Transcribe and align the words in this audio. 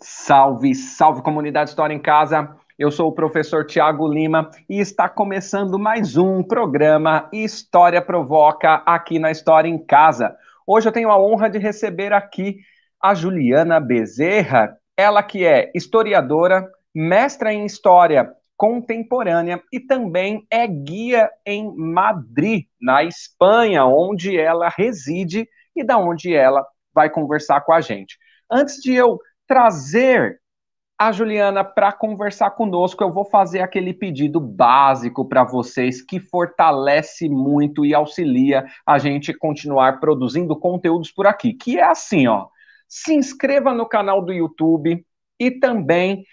Salve, 0.00 0.74
salve 0.74 1.22
comunidade 1.22 1.70
História 1.70 1.94
em 1.94 2.00
Casa. 2.00 2.56
Eu 2.76 2.90
sou 2.90 3.08
o 3.08 3.14
professor 3.14 3.64
Tiago 3.64 4.08
Lima 4.08 4.50
e 4.68 4.80
está 4.80 5.08
começando 5.08 5.78
mais 5.78 6.16
um 6.16 6.42
programa 6.42 7.28
História 7.32 8.02
Provoca 8.02 8.82
aqui 8.84 9.20
na 9.20 9.30
História 9.30 9.68
em 9.68 9.78
Casa. 9.78 10.36
Hoje 10.66 10.88
eu 10.88 10.92
tenho 10.92 11.10
a 11.10 11.18
honra 11.18 11.48
de 11.48 11.58
receber 11.58 12.12
aqui 12.12 12.58
a 13.00 13.14
Juliana 13.14 13.78
Bezerra, 13.78 14.76
ela 14.96 15.22
que 15.22 15.46
é 15.46 15.70
historiadora, 15.74 16.68
mestra 16.92 17.52
em 17.52 17.64
História 17.64 18.32
Contemporânea 18.56 19.62
e 19.72 19.78
também 19.78 20.44
é 20.50 20.66
guia 20.66 21.30
em 21.46 21.72
Madrid, 21.76 22.64
na 22.80 23.04
Espanha, 23.04 23.84
onde 23.84 24.36
ela 24.36 24.68
reside 24.68 25.48
e 25.74 25.84
da 25.84 25.98
onde 25.98 26.34
ela 26.34 26.66
vai 26.92 27.08
conversar 27.08 27.60
com 27.60 27.72
a 27.72 27.80
gente. 27.80 28.18
Antes 28.50 28.76
de 28.82 28.92
eu 28.92 29.20
trazer 29.46 30.40
a 30.98 31.10
Juliana 31.10 31.64
para 31.64 31.92
conversar 31.92 32.52
conosco, 32.52 33.02
eu 33.02 33.12
vou 33.12 33.24
fazer 33.24 33.60
aquele 33.60 33.92
pedido 33.92 34.40
básico 34.40 35.28
para 35.28 35.42
vocês 35.42 36.00
que 36.00 36.20
fortalece 36.20 37.28
muito 37.28 37.84
e 37.84 37.92
auxilia 37.92 38.64
a 38.86 38.98
gente 38.98 39.34
continuar 39.34 39.98
produzindo 39.98 40.56
conteúdos 40.58 41.10
por 41.10 41.26
aqui, 41.26 41.52
que 41.52 41.78
é 41.78 41.82
assim, 41.82 42.26
ó. 42.26 42.46
Se 42.88 43.12
inscreva 43.12 43.74
no 43.74 43.86
canal 43.86 44.24
do 44.24 44.32
YouTube 44.32 45.04
e 45.40 45.50
também 45.50 46.24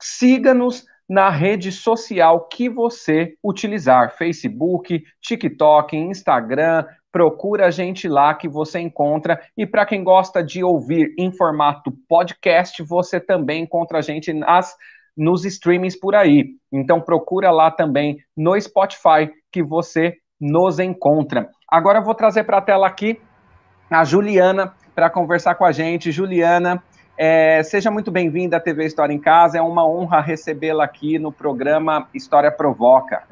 siga-nos 0.00 0.84
na 1.08 1.30
rede 1.30 1.70
social 1.70 2.48
que 2.48 2.68
você 2.68 3.36
utilizar, 3.44 4.16
Facebook, 4.16 5.04
TikTok, 5.20 5.96
Instagram, 5.96 6.86
procura 7.12 7.66
a 7.66 7.70
gente 7.70 8.08
lá 8.08 8.34
que 8.34 8.48
você 8.48 8.80
encontra. 8.80 9.40
E 9.56 9.66
para 9.66 9.84
quem 9.84 10.02
gosta 10.02 10.42
de 10.42 10.64
ouvir 10.64 11.14
em 11.18 11.30
formato 11.30 11.92
podcast, 12.08 12.82
você 12.82 13.20
também 13.20 13.64
encontra 13.64 13.98
a 13.98 14.02
gente 14.02 14.32
nas 14.32 14.74
nos 15.14 15.44
streamings 15.44 15.94
por 15.94 16.14
aí. 16.14 16.52
Então 16.72 16.98
procura 16.98 17.50
lá 17.50 17.70
também 17.70 18.16
no 18.34 18.58
Spotify 18.58 19.30
que 19.52 19.62
você 19.62 20.16
nos 20.40 20.78
encontra. 20.78 21.50
Agora 21.68 21.98
eu 21.98 22.02
vou 22.02 22.14
trazer 22.14 22.44
para 22.44 22.58
a 22.58 22.62
tela 22.62 22.86
aqui 22.86 23.20
a 23.90 24.04
Juliana 24.04 24.74
para 24.94 25.10
conversar 25.10 25.54
com 25.54 25.66
a 25.66 25.72
gente. 25.72 26.10
Juliana, 26.10 26.82
é, 27.16 27.62
seja 27.62 27.90
muito 27.90 28.10
bem-vinda 28.10 28.56
à 28.56 28.60
TV 28.60 28.86
História 28.86 29.12
em 29.12 29.20
Casa. 29.20 29.58
É 29.58 29.62
uma 29.62 29.86
honra 29.86 30.20
recebê-la 30.20 30.84
aqui 30.84 31.18
no 31.18 31.30
programa 31.30 32.08
História 32.14 32.50
Provoca. 32.50 33.22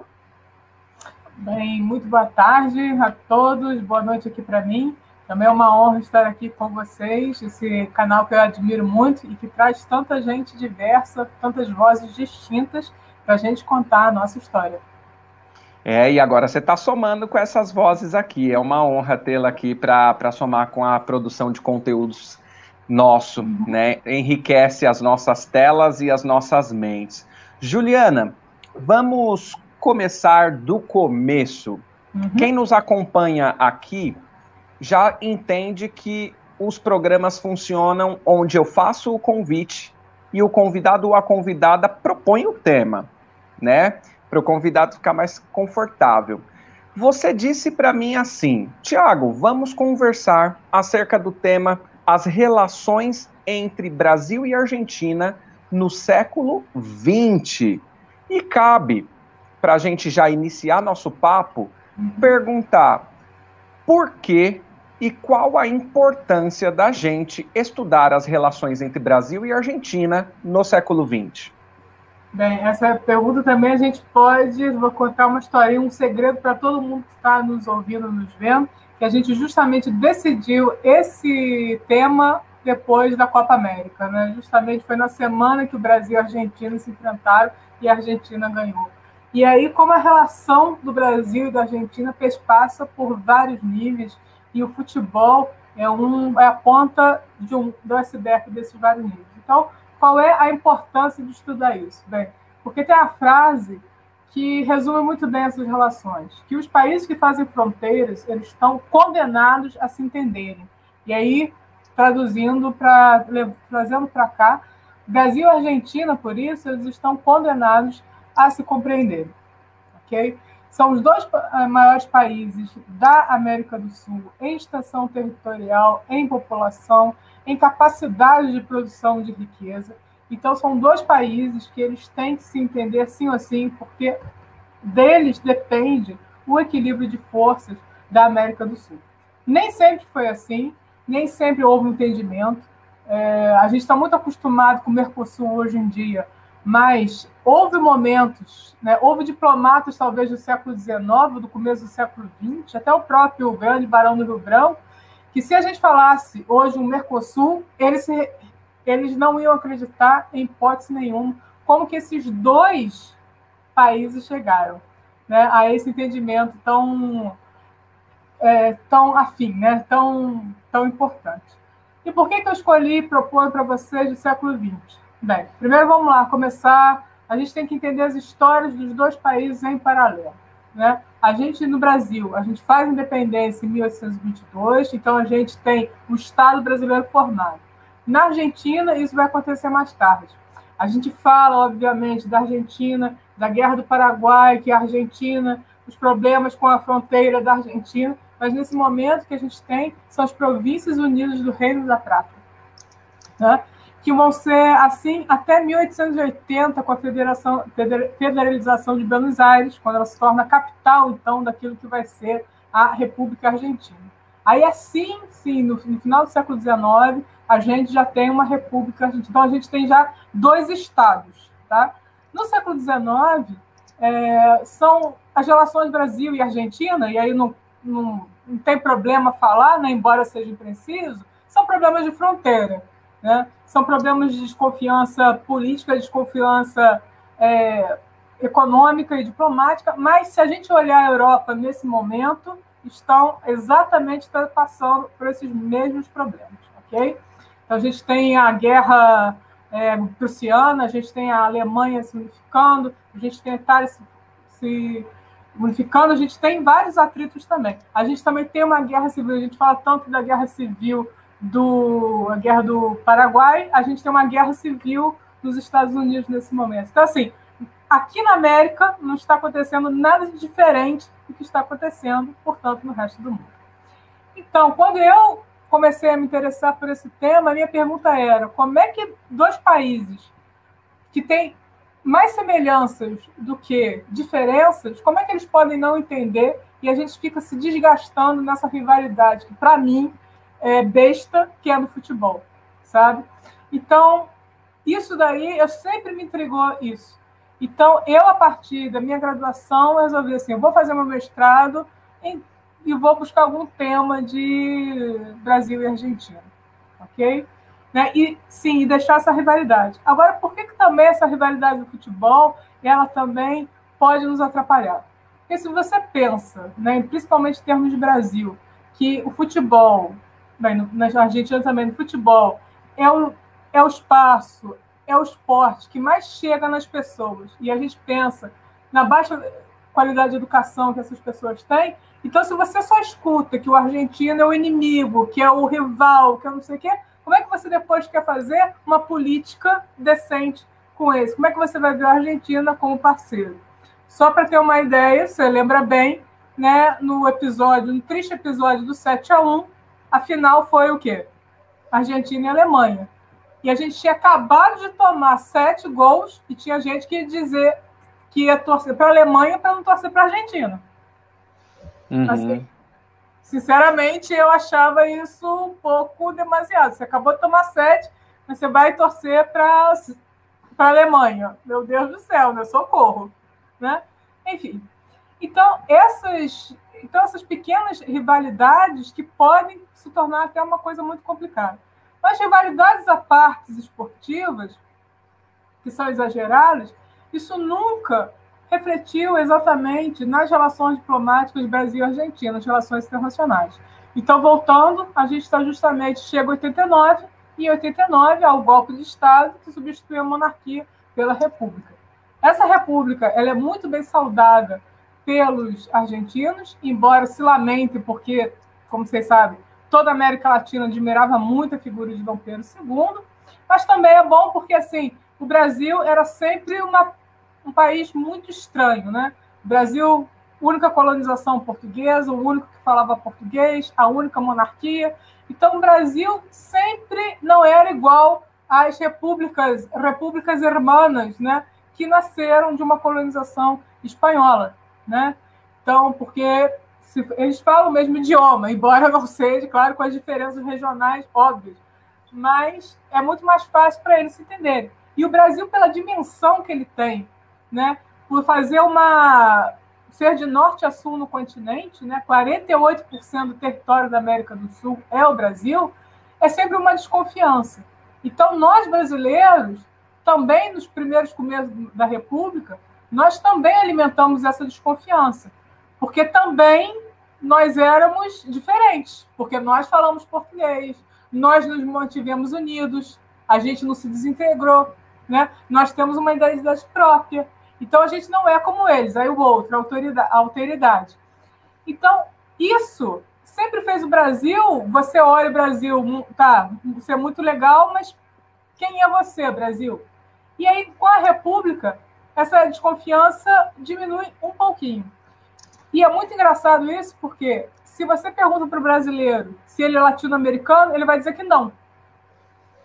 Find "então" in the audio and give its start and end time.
99.42-99.68, 130.30-130.54, 184.94-185.18, 211.10-211.44, 219.14-219.42, 247.64-247.76, 266.90-267.02, 274.36-274.72, 293.72-294.28, 297.60-298.02, 332.24-332.44, 375.40-375.80, 377.02-377.22, 394.14-394.40, 425.48-425.76, 435.82-436.12, 458.22-458.58, 477.80-478.02, 481.86-482.24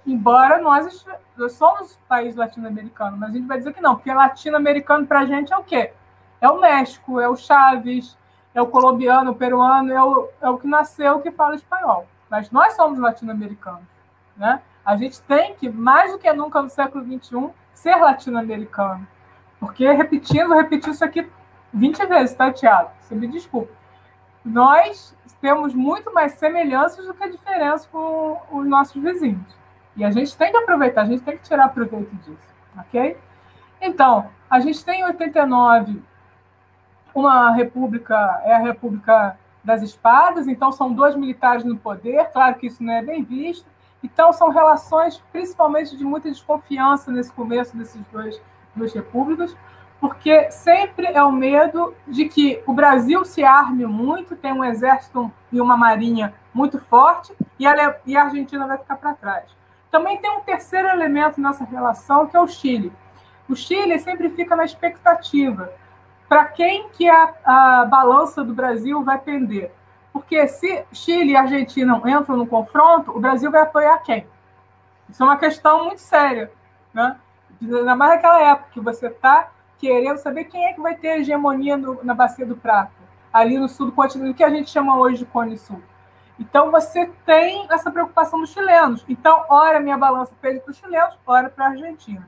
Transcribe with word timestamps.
Embora 0.06 0.62
nós, 0.62 1.06
nós 1.36 1.54
somos 1.54 1.98
país 2.08 2.36
latino-americano, 2.36 3.18
mas 3.18 3.32
a 3.32 3.34
gente 3.34 3.48
vai 3.48 3.58
dizer 3.58 3.74
que 3.74 3.82
não, 3.82 3.96
porque 3.96 4.14
latino-americano 4.14 5.08
para 5.08 5.22
a 5.22 5.26
gente 5.26 5.54
é 5.54 5.58
o 5.58 5.64
quê? 5.64 5.94
É 6.42 6.50
o 6.50 6.60
México, 6.60 7.20
é 7.20 7.28
o 7.28 7.36
Chaves, 7.36 8.18
é 8.54 8.62
o 8.62 8.68
colombiano, 8.68 9.32
o 9.32 9.36
peruano, 9.36 9.92
é 9.92 10.04
o, 10.04 10.30
é 10.42 10.50
o 10.50 10.58
que 10.58 10.68
nasceu 10.68 11.22
que 11.22 11.32
fala 11.32 11.56
espanhol. 11.56 12.06
Mas 12.30 12.52
nós 12.52 12.76
somos 12.76 13.00
latino-americanos. 13.00 13.88
Né? 14.36 14.62
A 14.86 14.96
gente 14.96 15.22
tem 15.22 15.56
que, 15.56 15.70
mais 15.70 16.12
do 16.12 16.20
que 16.20 16.32
nunca 16.34 16.62
no 16.62 16.70
século 16.70 17.04
XXI, 17.04 17.50
ser 17.74 17.96
latino-americano. 17.96 19.08
Porque, 19.60 19.90
repetindo, 19.92 20.54
repetir 20.54 20.92
isso 20.92 21.04
aqui 21.04 21.30
20 21.74 22.06
vezes, 22.06 22.36
tá, 22.36 22.52
Tiago? 22.52 22.92
Você 23.00 23.16
me 23.16 23.28
desculpa. 23.28 23.72
Nós 24.44 25.16
temos 25.42 25.74
muito 25.74 26.14
mais 26.14 26.34
semelhanças 26.34 27.06
do 27.06 27.14
que 27.14 27.30
diferenças 27.30 27.88
com 27.88 28.40
os 28.52 28.66
nossos 28.68 29.02
vizinhos. 29.02 29.56
E 29.96 30.04
a 30.04 30.12
gente 30.12 30.36
tem 30.38 30.52
que 30.52 30.58
aproveitar, 30.58 31.04
a 31.04 31.06
gente 31.06 31.24
tem 31.24 31.38
que 31.38 31.44
tirar 31.44 31.70
proveito 31.70 32.14
disso, 32.18 32.54
ok? 32.78 33.18
Então, 33.82 34.30
a 34.50 34.60
gente 34.60 34.84
tem 34.84 35.02
em 35.02 35.06
89 35.06 36.02
uma 37.14 37.52
república, 37.52 38.42
é 38.44 38.54
a 38.54 38.60
República 38.60 39.38
das 39.64 39.82
Espadas, 39.82 40.48
então 40.48 40.72
são 40.72 40.92
dois 40.92 41.16
militares 41.16 41.64
no 41.64 41.78
poder, 41.78 42.30
claro 42.32 42.56
que 42.56 42.68
isso 42.68 42.84
não 42.84 42.94
é 42.94 43.02
bem 43.02 43.24
visto. 43.24 43.66
Então, 44.04 44.32
são 44.34 44.50
relações 44.50 45.24
principalmente 45.32 45.98
de 45.98 46.04
muita 46.04 46.30
desconfiança 46.30 47.12
nesse 47.12 47.32
começo 47.32 47.76
desses 47.76 48.06
dois 48.12 48.40
duas 48.76 48.94
repúblicas, 48.94 49.56
porque 50.00 50.52
sempre 50.52 51.08
é 51.08 51.24
o 51.24 51.32
medo 51.32 51.94
de 52.08 52.26
que 52.26 52.62
o 52.68 52.74
Brasil 52.74 53.24
se 53.24 53.44
arme 53.44 53.86
muito, 53.86 54.36
tem 54.36 54.52
um 54.52 54.64
exército 54.64 55.32
e 55.52 55.60
uma 55.60 55.78
marinha 55.78 56.34
muito 56.54 56.80
forte, 56.80 57.36
e 57.58 57.66
a, 57.66 57.96
e 58.06 58.16
a 58.16 58.24
Argentina 58.24 58.68
vai 58.68 58.78
ficar 58.78 58.98
para 58.98 59.14
trás. 59.14 59.46
Também 59.90 60.18
tem 60.18 60.30
um 60.30 60.42
terceiro 60.42 60.90
elemento 60.90 61.40
nessa 61.40 61.64
relação, 61.64 62.28
que 62.28 62.36
é 62.36 62.40
o 62.40 62.48
Chile. 62.48 62.92
O 63.48 63.56
Chile 63.56 63.98
sempre 64.00 64.30
fica 64.30 64.56
na 64.56 64.66
expectativa. 64.66 65.72
Para 66.28 66.46
quem 66.46 66.90
que 66.90 67.08
a, 67.08 67.34
a 67.46 67.86
balança 67.86 68.44
do 68.44 68.54
Brasil 68.54 69.04
vai 69.04 69.20
pender? 69.20 69.72
Porque 70.12 70.48
se 70.48 70.84
Chile 70.92 71.32
e 71.32 71.36
Argentina 71.36 72.02
entram 72.06 72.36
no 72.38 72.48
confronto, 72.48 73.12
o 73.12 73.20
Brasil 73.20 73.52
vai 73.52 73.62
apoiar 73.62 73.98
quem? 74.00 74.28
Isso 75.10 75.22
é 75.22 75.26
uma 75.26 75.38
questão 75.38 75.86
muito 75.86 76.02
séria. 76.02 76.52
Né? 76.94 77.16
Ainda 77.62 77.96
mais 77.96 78.12
naquela 78.12 78.42
época 78.42 78.70
que 78.72 78.80
você 78.80 79.08
está 79.08 79.52
querendo 79.78 80.18
saber 80.18 80.46
quem 80.46 80.66
é 80.66 80.74
que 80.74 80.82
vai 80.82 80.96
ter 80.96 81.20
hegemonia 81.20 81.78
no, 81.78 82.04
na 82.04 82.14
Bacia 82.14 82.46
do 82.46 82.56
Prata, 82.56 82.92
ali 83.32 83.58
no 83.58 83.68
sul 83.68 83.88
do 83.88 83.92
continente, 83.92 84.38
que 84.38 84.44
a 84.44 84.50
gente 84.50 84.70
chama 84.70 84.98
hoje 84.98 85.20
de 85.20 85.26
Cone 85.26 85.58
Sul. 85.58 85.82
Então 86.40 86.72
você 86.72 87.10
tem 87.26 87.66
essa 87.70 87.90
preocupação 87.90 88.40
dos 88.40 88.52
chilenos. 88.52 89.06
Então, 89.08 89.46
ora 89.50 89.80
minha 89.80 89.98
balança 89.98 90.34
pede 90.42 90.60
para 90.60 90.72
os 90.72 90.78
chilenos, 90.78 91.18
ora 91.26 91.50
para 91.50 91.66
a 91.66 91.70
Argentina. 91.70 92.28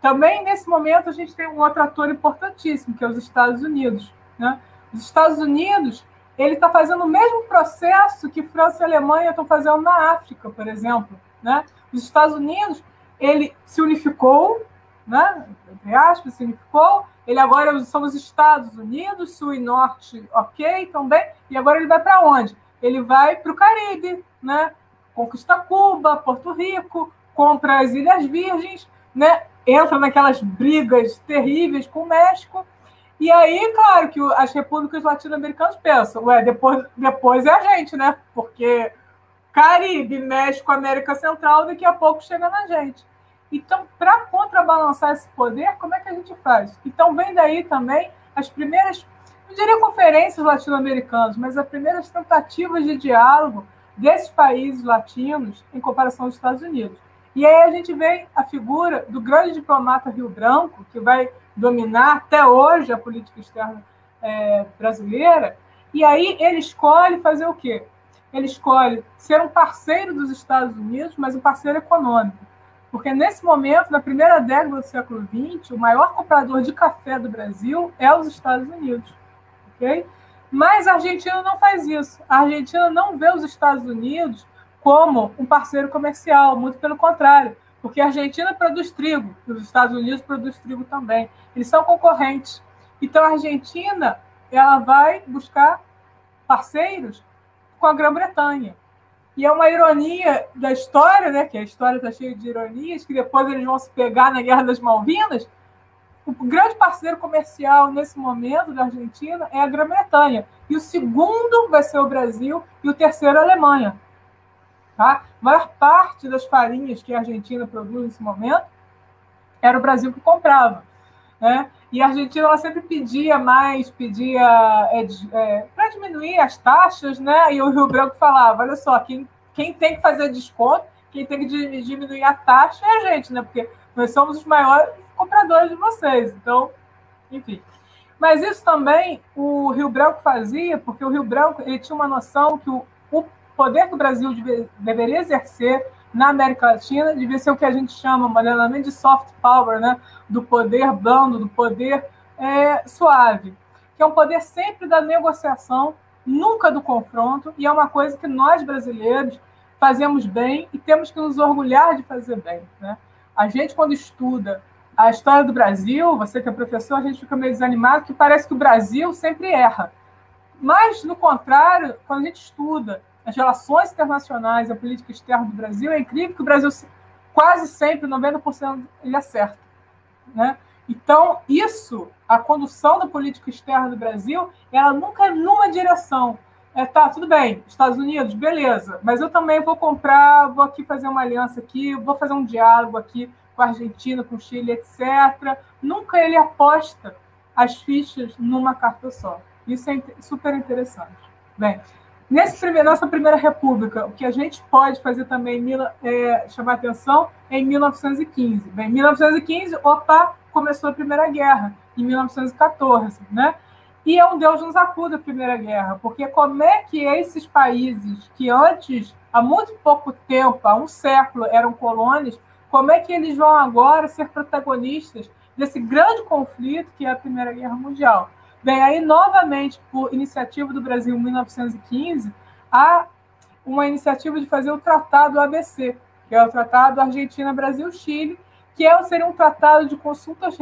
Também 0.00 0.44
nesse 0.44 0.68
momento 0.68 1.08
a 1.08 1.12
gente 1.12 1.34
tem 1.34 1.48
um 1.48 1.60
outro 1.60 1.82
ator 1.82 2.10
importantíssimo, 2.10 2.96
que 2.96 3.04
é 3.04 3.08
os 3.08 3.16
Estados 3.16 3.62
Unidos. 3.62 4.12
Né? 4.38 4.58
Os 4.92 5.02
Estados 5.02 5.38
Unidos 5.38 6.04
ele 6.36 6.54
está 6.54 6.68
fazendo 6.68 7.04
o 7.04 7.08
mesmo 7.08 7.44
processo 7.44 8.28
que 8.28 8.42
França 8.42 8.82
e 8.82 8.84
Alemanha 8.84 9.30
estão 9.30 9.44
fazendo 9.44 9.80
na 9.80 10.12
África, 10.12 10.50
por 10.50 10.66
exemplo. 10.66 11.18
Né? 11.42 11.64
Os 11.92 12.02
Estados 12.02 12.34
Unidos 12.34 12.82
ele 13.22 13.54
se 13.64 13.80
unificou, 13.80 14.66
né? 15.06 15.46
entre 15.70 15.94
aspas, 15.94 16.34
se 16.34 16.44
unificou. 16.44 17.06
Ele 17.26 17.38
agora 17.38 17.78
são 17.80 18.02
os 18.02 18.14
Estados 18.14 18.76
Unidos, 18.76 19.36
Sul 19.36 19.54
e 19.54 19.60
Norte, 19.60 20.28
ok, 20.34 20.86
também. 20.86 21.24
E 21.48 21.56
agora 21.56 21.78
ele 21.78 21.86
vai 21.86 22.00
para 22.00 22.20
onde? 22.20 22.56
Ele 22.82 23.00
vai 23.00 23.36
para 23.36 23.52
o 23.52 23.54
Caribe, 23.54 24.24
né? 24.42 24.72
conquista 25.14 25.56
Cuba, 25.58 26.16
Porto 26.16 26.52
Rico, 26.52 27.12
compra 27.34 27.80
as 27.80 27.92
Ilhas 27.92 28.26
Virgens, 28.26 28.88
né? 29.14 29.44
entra 29.66 29.98
naquelas 29.98 30.42
brigas 30.42 31.18
terríveis 31.20 31.86
com 31.86 32.00
o 32.00 32.06
México. 32.06 32.66
E 33.20 33.30
aí, 33.30 33.72
claro, 33.72 34.08
que 34.08 34.20
as 34.36 34.52
repúblicas 34.52 35.04
latino-americanas 35.04 35.76
pensam, 35.76 36.24
ué, 36.24 36.42
depois, 36.42 36.84
depois 36.96 37.46
é 37.46 37.50
a 37.50 37.76
gente, 37.76 37.96
né? 37.96 38.16
Porque 38.34 38.92
Caribe, 39.52 40.18
México, 40.18 40.72
América 40.72 41.14
Central, 41.14 41.66
daqui 41.66 41.84
a 41.84 41.92
pouco 41.92 42.24
chega 42.24 42.48
na 42.48 42.66
gente. 42.66 43.04
Então, 43.52 43.86
para 43.98 44.20
contrabalançar 44.26 45.12
esse 45.12 45.28
poder, 45.28 45.76
como 45.78 45.94
é 45.94 46.00
que 46.00 46.08
a 46.08 46.14
gente 46.14 46.34
faz? 46.36 46.76
Então, 46.86 47.14
vem 47.14 47.34
daí 47.34 47.62
também 47.62 48.10
as 48.34 48.48
primeiras, 48.48 49.06
não 49.46 49.54
diria 49.54 49.78
conferências 49.78 50.44
latino-americanas, 50.44 51.36
mas 51.36 51.58
as 51.58 51.68
primeiras 51.68 52.08
tentativas 52.08 52.82
de 52.82 52.96
diálogo 52.96 53.66
desses 53.94 54.30
países 54.30 54.82
latinos 54.82 55.62
em 55.72 55.80
comparação 55.80 56.24
aos 56.24 56.34
Estados 56.34 56.62
Unidos. 56.62 56.96
E 57.34 57.44
aí 57.44 57.62
a 57.62 57.70
gente 57.70 57.92
vê 57.92 58.26
a 58.34 58.42
figura 58.44 59.04
do 59.08 59.20
grande 59.20 59.52
diplomata 59.52 60.10
Rio 60.10 60.28
Branco, 60.28 60.84
que 60.90 60.98
vai 60.98 61.30
dominar 61.54 62.16
até 62.16 62.44
hoje 62.46 62.90
a 62.90 62.98
política 62.98 63.38
externa 63.38 63.84
é, 64.22 64.64
brasileira, 64.78 65.56
e 65.92 66.02
aí 66.04 66.38
ele 66.40 66.58
escolhe 66.58 67.20
fazer 67.20 67.46
o 67.46 67.54
quê? 67.54 67.84
Ele 68.32 68.46
escolhe 68.46 69.04
ser 69.18 69.42
um 69.42 69.48
parceiro 69.48 70.14
dos 70.14 70.30
Estados 70.30 70.74
Unidos, 70.74 71.14
mas 71.18 71.34
um 71.34 71.40
parceiro 71.40 71.78
econômico. 71.78 72.38
Porque 72.92 73.14
nesse 73.14 73.42
momento, 73.42 73.90
na 73.90 74.00
primeira 74.00 74.38
década 74.38 74.76
do 74.76 74.82
século 74.82 75.26
XX, 75.26 75.70
o 75.70 75.78
maior 75.78 76.14
comprador 76.14 76.60
de 76.60 76.74
café 76.74 77.18
do 77.18 77.30
Brasil 77.30 77.90
é 77.98 78.14
os 78.14 78.26
Estados 78.26 78.68
Unidos. 78.68 79.12
ok? 79.74 80.06
Mas 80.50 80.86
a 80.86 80.92
Argentina 80.92 81.42
não 81.42 81.58
faz 81.58 81.86
isso. 81.86 82.22
A 82.28 82.40
Argentina 82.40 82.90
não 82.90 83.16
vê 83.16 83.32
os 83.32 83.42
Estados 83.42 83.86
Unidos 83.86 84.46
como 84.82 85.32
um 85.38 85.46
parceiro 85.46 85.88
comercial, 85.88 86.54
muito 86.54 86.76
pelo 86.78 86.96
contrário, 86.96 87.56
porque 87.80 87.98
a 87.98 88.06
Argentina 88.06 88.52
produz 88.52 88.90
trigo, 88.90 89.34
e 89.48 89.52
os 89.52 89.62
Estados 89.62 89.96
Unidos 89.96 90.20
produz 90.20 90.58
trigo 90.58 90.84
também. 90.84 91.30
Eles 91.56 91.68
são 91.68 91.82
concorrentes. 91.84 92.62
Então 93.00 93.24
a 93.24 93.28
Argentina 93.28 94.20
ela 94.50 94.78
vai 94.80 95.22
buscar 95.26 95.80
parceiros 96.46 97.24
com 97.80 97.86
a 97.86 97.94
Grã-Bretanha. 97.94 98.76
E 99.36 99.46
é 99.46 99.50
uma 99.52 99.68
ironia 99.70 100.46
da 100.54 100.72
história, 100.72 101.30
né? 101.30 101.46
Que 101.46 101.56
a 101.56 101.62
história 101.62 101.96
está 101.96 102.12
cheia 102.12 102.34
de 102.34 102.48
ironias, 102.48 103.04
que 103.04 103.14
depois 103.14 103.48
eles 103.48 103.64
vão 103.64 103.78
se 103.78 103.90
pegar 103.90 104.30
na 104.30 104.42
Guerra 104.42 104.62
das 104.62 104.78
Malvinas. 104.78 105.48
O 106.24 106.32
grande 106.32 106.74
parceiro 106.76 107.16
comercial 107.16 107.90
nesse 107.90 108.18
momento 108.18 108.72
da 108.72 108.84
Argentina 108.84 109.48
é 109.50 109.60
a 109.60 109.66
Grã-Bretanha. 109.66 110.46
E 110.68 110.76
o 110.76 110.80
segundo 110.80 111.68
vai 111.70 111.82
ser 111.82 111.98
o 111.98 112.08
Brasil 112.08 112.62
e 112.84 112.88
o 112.88 112.94
terceiro 112.94 113.38
a 113.38 113.42
Alemanha. 113.42 113.96
Tá? 114.96 115.24
A 115.40 115.44
maior 115.44 115.68
parte 115.78 116.28
das 116.28 116.44
farinhas 116.44 117.02
que 117.02 117.14
a 117.14 117.18
Argentina 117.18 117.66
produz 117.66 118.04
nesse 118.04 118.22
momento 118.22 118.66
era 119.60 119.78
o 119.78 119.80
Brasil 119.80 120.12
que 120.12 120.20
comprava. 120.20 120.84
Né? 121.42 121.68
E 121.90 122.00
a 122.00 122.06
Argentina 122.06 122.46
ela 122.46 122.56
sempre 122.56 122.80
pedia 122.82 123.36
mais, 123.36 123.90
pedia 123.90 124.40
é, 124.92 125.04
é, 125.32 125.66
para 125.74 125.88
diminuir 125.88 126.38
as 126.38 126.56
taxas, 126.56 127.18
né? 127.18 127.52
E 127.52 127.60
o 127.60 127.68
Rio 127.68 127.88
Branco 127.88 128.14
falava: 128.14 128.62
olha 128.62 128.76
só, 128.76 128.96
quem, 129.00 129.28
quem 129.52 129.74
tem 129.74 129.96
que 129.96 130.00
fazer 130.00 130.30
desconto, 130.30 130.86
quem 131.10 131.26
tem 131.26 131.40
que 131.40 131.82
diminuir 131.82 132.22
a 132.22 132.32
taxa 132.32 132.86
é 132.86 132.88
a 132.88 133.12
gente, 133.12 133.32
né? 133.32 133.42
Porque 133.42 133.68
nós 133.96 134.12
somos 134.12 134.38
os 134.38 134.44
maiores 134.44 134.94
compradores 135.16 135.70
de 135.70 135.74
vocês. 135.74 136.32
Então, 136.32 136.70
enfim. 137.28 137.60
Mas 138.20 138.40
isso 138.40 138.64
também 138.64 139.20
o 139.34 139.72
Rio 139.72 139.88
Branco 139.88 140.22
fazia, 140.22 140.78
porque 140.78 141.04
o 141.04 141.08
Rio 141.08 141.24
Branco 141.24 141.60
ele 141.62 141.80
tinha 141.80 141.96
uma 141.96 142.06
noção 142.06 142.56
que 142.56 142.70
o, 142.70 142.86
o 143.10 143.24
poder 143.56 143.88
que 143.88 143.94
o 143.94 143.98
Brasil 143.98 144.32
deve, 144.32 144.68
deveria 144.78 145.18
exercer 145.18 145.84
na 146.12 146.28
América 146.28 146.66
Latina 146.66 147.14
devia 147.14 147.38
ser 147.38 147.50
o 147.50 147.56
que 147.56 147.64
a 147.64 147.70
gente 147.70 147.92
chama 147.92 148.28
modernamente 148.28 148.84
de 148.84 148.92
soft 148.92 149.28
power, 149.40 149.80
né? 149.80 150.00
do 150.28 150.42
poder 150.42 150.92
blando, 150.92 151.38
do 151.38 151.48
poder 151.48 152.04
é, 152.38 152.86
suave, 152.86 153.54
que 153.96 154.02
é 154.02 154.06
um 154.06 154.12
poder 154.12 154.40
sempre 154.40 154.88
da 154.88 155.00
negociação, 155.00 155.94
nunca 156.24 156.70
do 156.70 156.82
confronto, 156.82 157.52
e 157.56 157.66
é 157.66 157.72
uma 157.72 157.88
coisa 157.88 158.16
que 158.16 158.26
nós 158.26 158.62
brasileiros 158.62 159.38
fazemos 159.78 160.26
bem 160.26 160.68
e 160.72 160.78
temos 160.78 161.10
que 161.10 161.18
nos 161.18 161.38
orgulhar 161.38 161.96
de 161.96 162.02
fazer 162.02 162.36
bem. 162.40 162.62
Né? 162.80 162.96
A 163.36 163.48
gente, 163.48 163.74
quando 163.74 163.92
estuda 163.92 164.62
a 164.96 165.10
história 165.10 165.42
do 165.42 165.52
Brasil, 165.52 166.16
você 166.16 166.40
que 166.40 166.48
é 166.48 166.52
professor, 166.52 166.96
a 166.96 167.02
gente 167.02 167.20
fica 167.20 167.34
meio 167.34 167.52
desanimado, 167.52 168.04
que 168.04 168.12
parece 168.12 168.46
que 168.46 168.54
o 168.54 168.58
Brasil 168.58 169.12
sempre 169.12 169.50
erra. 169.50 169.92
Mas, 170.60 171.02
no 171.02 171.16
contrário, 171.16 171.96
quando 172.06 172.22
a 172.22 172.26
gente 172.26 172.40
estuda 172.40 173.02
as 173.24 173.36
relações 173.36 173.92
internacionais, 173.92 174.70
a 174.70 174.76
política 174.76 175.12
externa 175.12 175.44
do 175.44 175.52
Brasil, 175.52 175.92
é 175.92 175.98
incrível 175.98 176.34
que 176.34 176.42
o 176.42 176.44
Brasil 176.44 176.68
quase 177.32 177.68
sempre, 177.68 178.08
90%, 178.08 178.84
ele 179.02 179.16
acerta. 179.16 179.58
Né? 180.34 180.56
Então, 180.88 181.38
isso, 181.48 182.08
a 182.28 182.38
condução 182.38 182.98
da 182.98 183.06
política 183.06 183.48
externa 183.48 183.88
do 183.88 183.96
Brasil, 183.96 184.50
ela 184.70 184.92
nunca 184.92 185.26
é 185.26 185.30
numa 185.30 185.70
direção. 185.70 186.38
É, 186.74 186.86
tá, 186.86 187.08
tudo 187.08 187.26
bem, 187.26 187.62
Estados 187.66 187.98
Unidos, 187.98 188.32
beleza, 188.32 188.98
mas 189.02 189.20
eu 189.20 189.28
também 189.28 189.60
vou 189.60 189.76
comprar, 189.76 190.48
vou 190.48 190.64
aqui 190.64 190.82
fazer 190.82 191.06
uma 191.06 191.20
aliança 191.20 191.60
aqui, 191.60 191.94
vou 191.94 192.14
fazer 192.14 192.32
um 192.32 192.44
diálogo 192.44 192.96
aqui 192.96 193.30
com 193.54 193.62
a 193.62 193.66
Argentina, 193.66 194.24
com 194.24 194.36
o 194.36 194.40
Chile, 194.40 194.72
etc. 194.72 195.58
Nunca 195.82 196.18
ele 196.18 196.34
aposta 196.34 197.14
as 197.54 197.82
fichas 197.82 198.34
numa 198.38 198.74
carta 198.74 199.10
só. 199.10 199.40
Isso 199.66 199.90
é 199.90 200.02
super 200.20 200.54
interessante. 200.54 201.12
Bem, 201.58 201.78
Nesse 202.32 202.58
primeiro, 202.58 202.88
nossa 202.88 203.06
primeira 203.06 203.36
república, 203.36 204.06
o 204.06 204.12
que 204.12 204.24
a 204.24 204.30
gente 204.30 204.62
pode 204.70 205.02
fazer 205.02 205.26
também 205.26 205.62
é, 206.02 206.48
chamar 206.48 206.72
atenção 206.76 207.28
é 207.50 207.58
em 207.58 207.66
1915. 207.66 208.70
Bem, 208.70 208.88
em 208.88 208.90
1915, 208.90 209.76
opa, 209.84 210.34
começou 210.50 210.88
a 210.88 210.94
Primeira 210.94 211.28
Guerra, 211.28 211.74
em 211.94 212.02
1914, 212.02 213.20
né? 213.30 213.54
E 214.06 214.18
é 214.18 214.24
um 214.24 214.38
Deus 214.38 214.62
nos 214.62 214.74
acuda 214.74 215.16
a 215.16 215.18
Primeira 215.18 215.58
Guerra, 215.58 215.98
porque 216.00 216.26
como 216.26 216.62
é 216.62 216.84
que 216.84 217.04
esses 217.04 217.46
países 217.46 218.30
que 218.34 218.48
antes, 218.48 219.14
há 219.30 219.42
muito 219.42 219.74
pouco 219.84 220.10
tempo, 220.26 220.58
há 220.62 220.74
um 220.74 220.88
século, 220.88 221.44
eram 221.44 221.74
colônias, 221.74 222.40
como 222.70 222.90
é 222.90 223.00
que 223.00 223.12
eles 223.12 223.36
vão 223.36 223.54
agora 223.54 224.08
ser 224.08 224.30
protagonistas 224.30 225.30
desse 225.54 225.78
grande 225.78 226.22
conflito 226.22 226.90
que 226.96 227.04
é 227.04 227.10
a 227.10 227.16
Primeira 227.16 227.52
Guerra 227.52 227.74
Mundial? 227.74 228.30
Bem, 228.62 228.80
aí 228.80 229.00
novamente, 229.00 229.80
por 229.90 230.14
iniciativa 230.14 230.72
do 230.72 230.80
Brasil 230.80 231.16
em 231.16 231.20
1915, 231.20 232.32
há 232.70 233.06
uma 233.66 233.86
iniciativa 233.86 234.38
de 234.40 234.46
fazer 234.46 234.70
o 234.70 234.78
Tratado 234.78 235.40
ABC, 235.40 235.96
que 236.28 236.34
é 236.34 236.44
o 236.44 236.50
Tratado 236.50 237.00
Argentina-Brasil-Chile, 237.00 238.38
que 238.74 238.86
é, 238.86 239.02
seria 239.02 239.26
um 239.26 239.32
tratado 239.32 239.88
de 239.88 239.96
consultas 239.96 240.56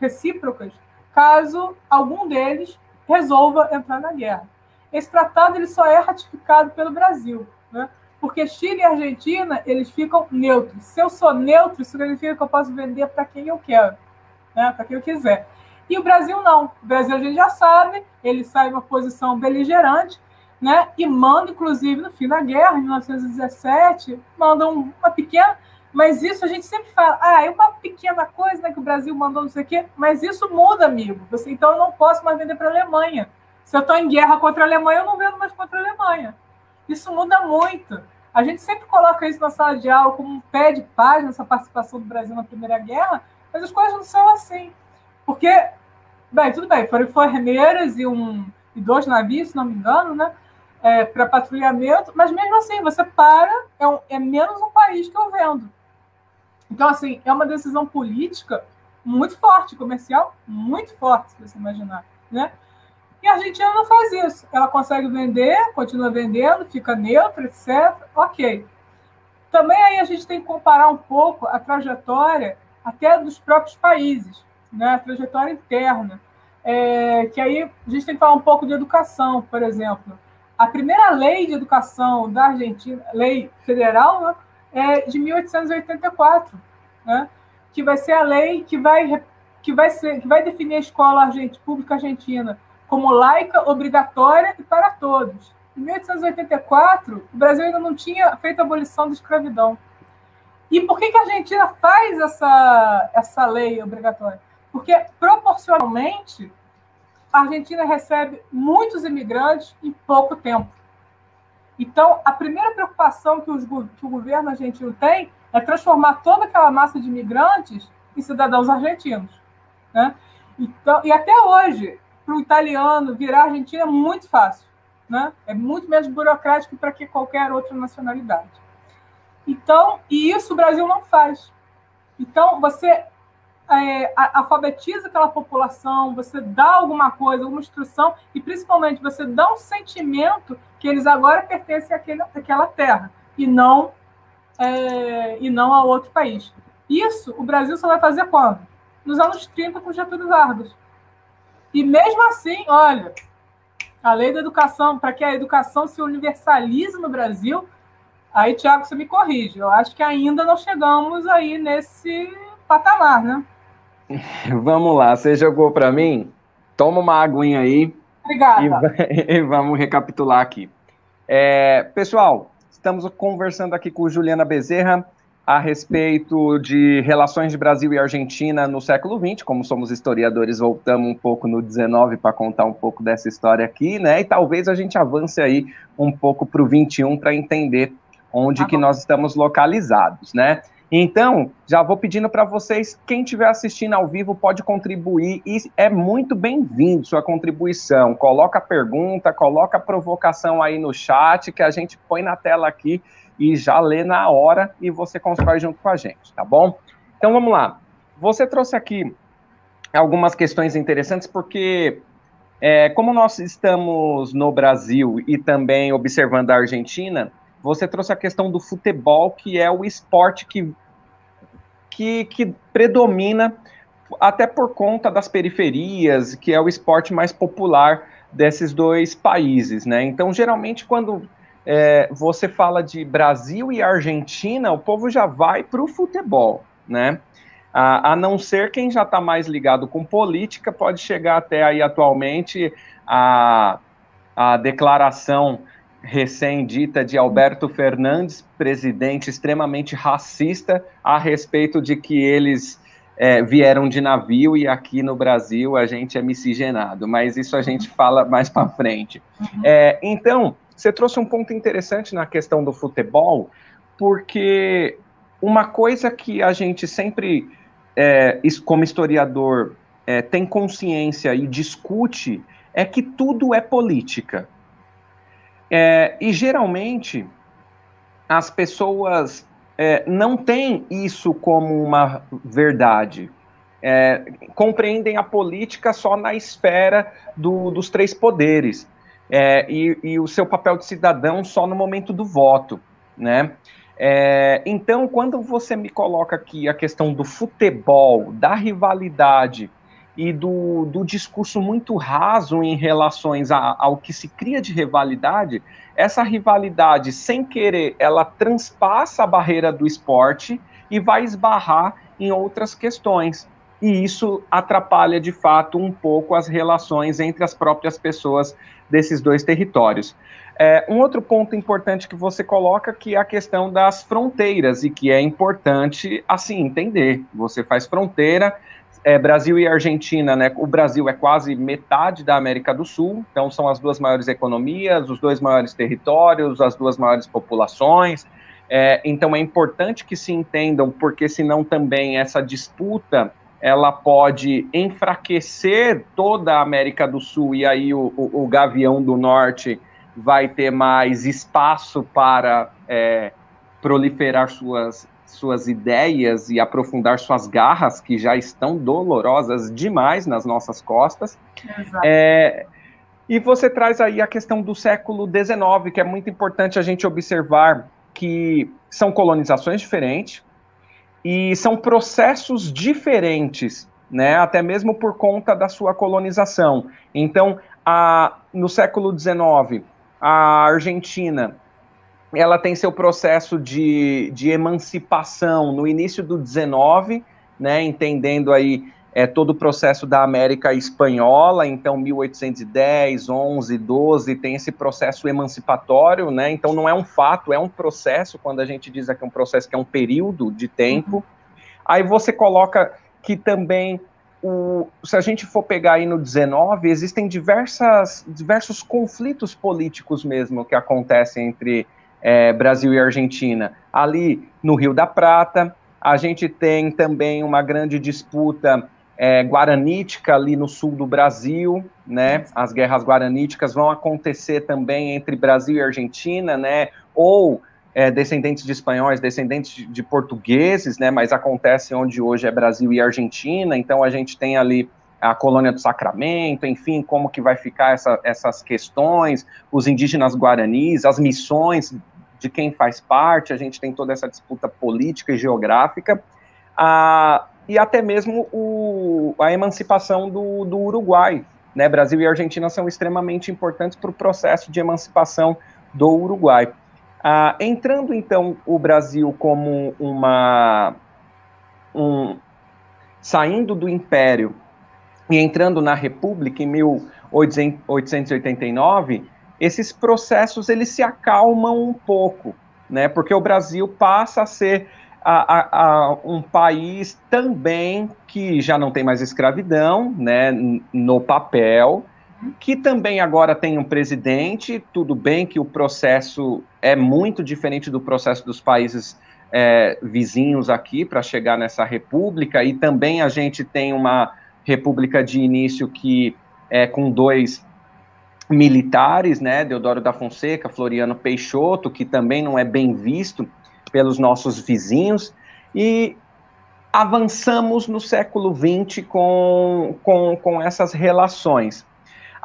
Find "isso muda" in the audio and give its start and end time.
30.22-30.86, 36.88-37.40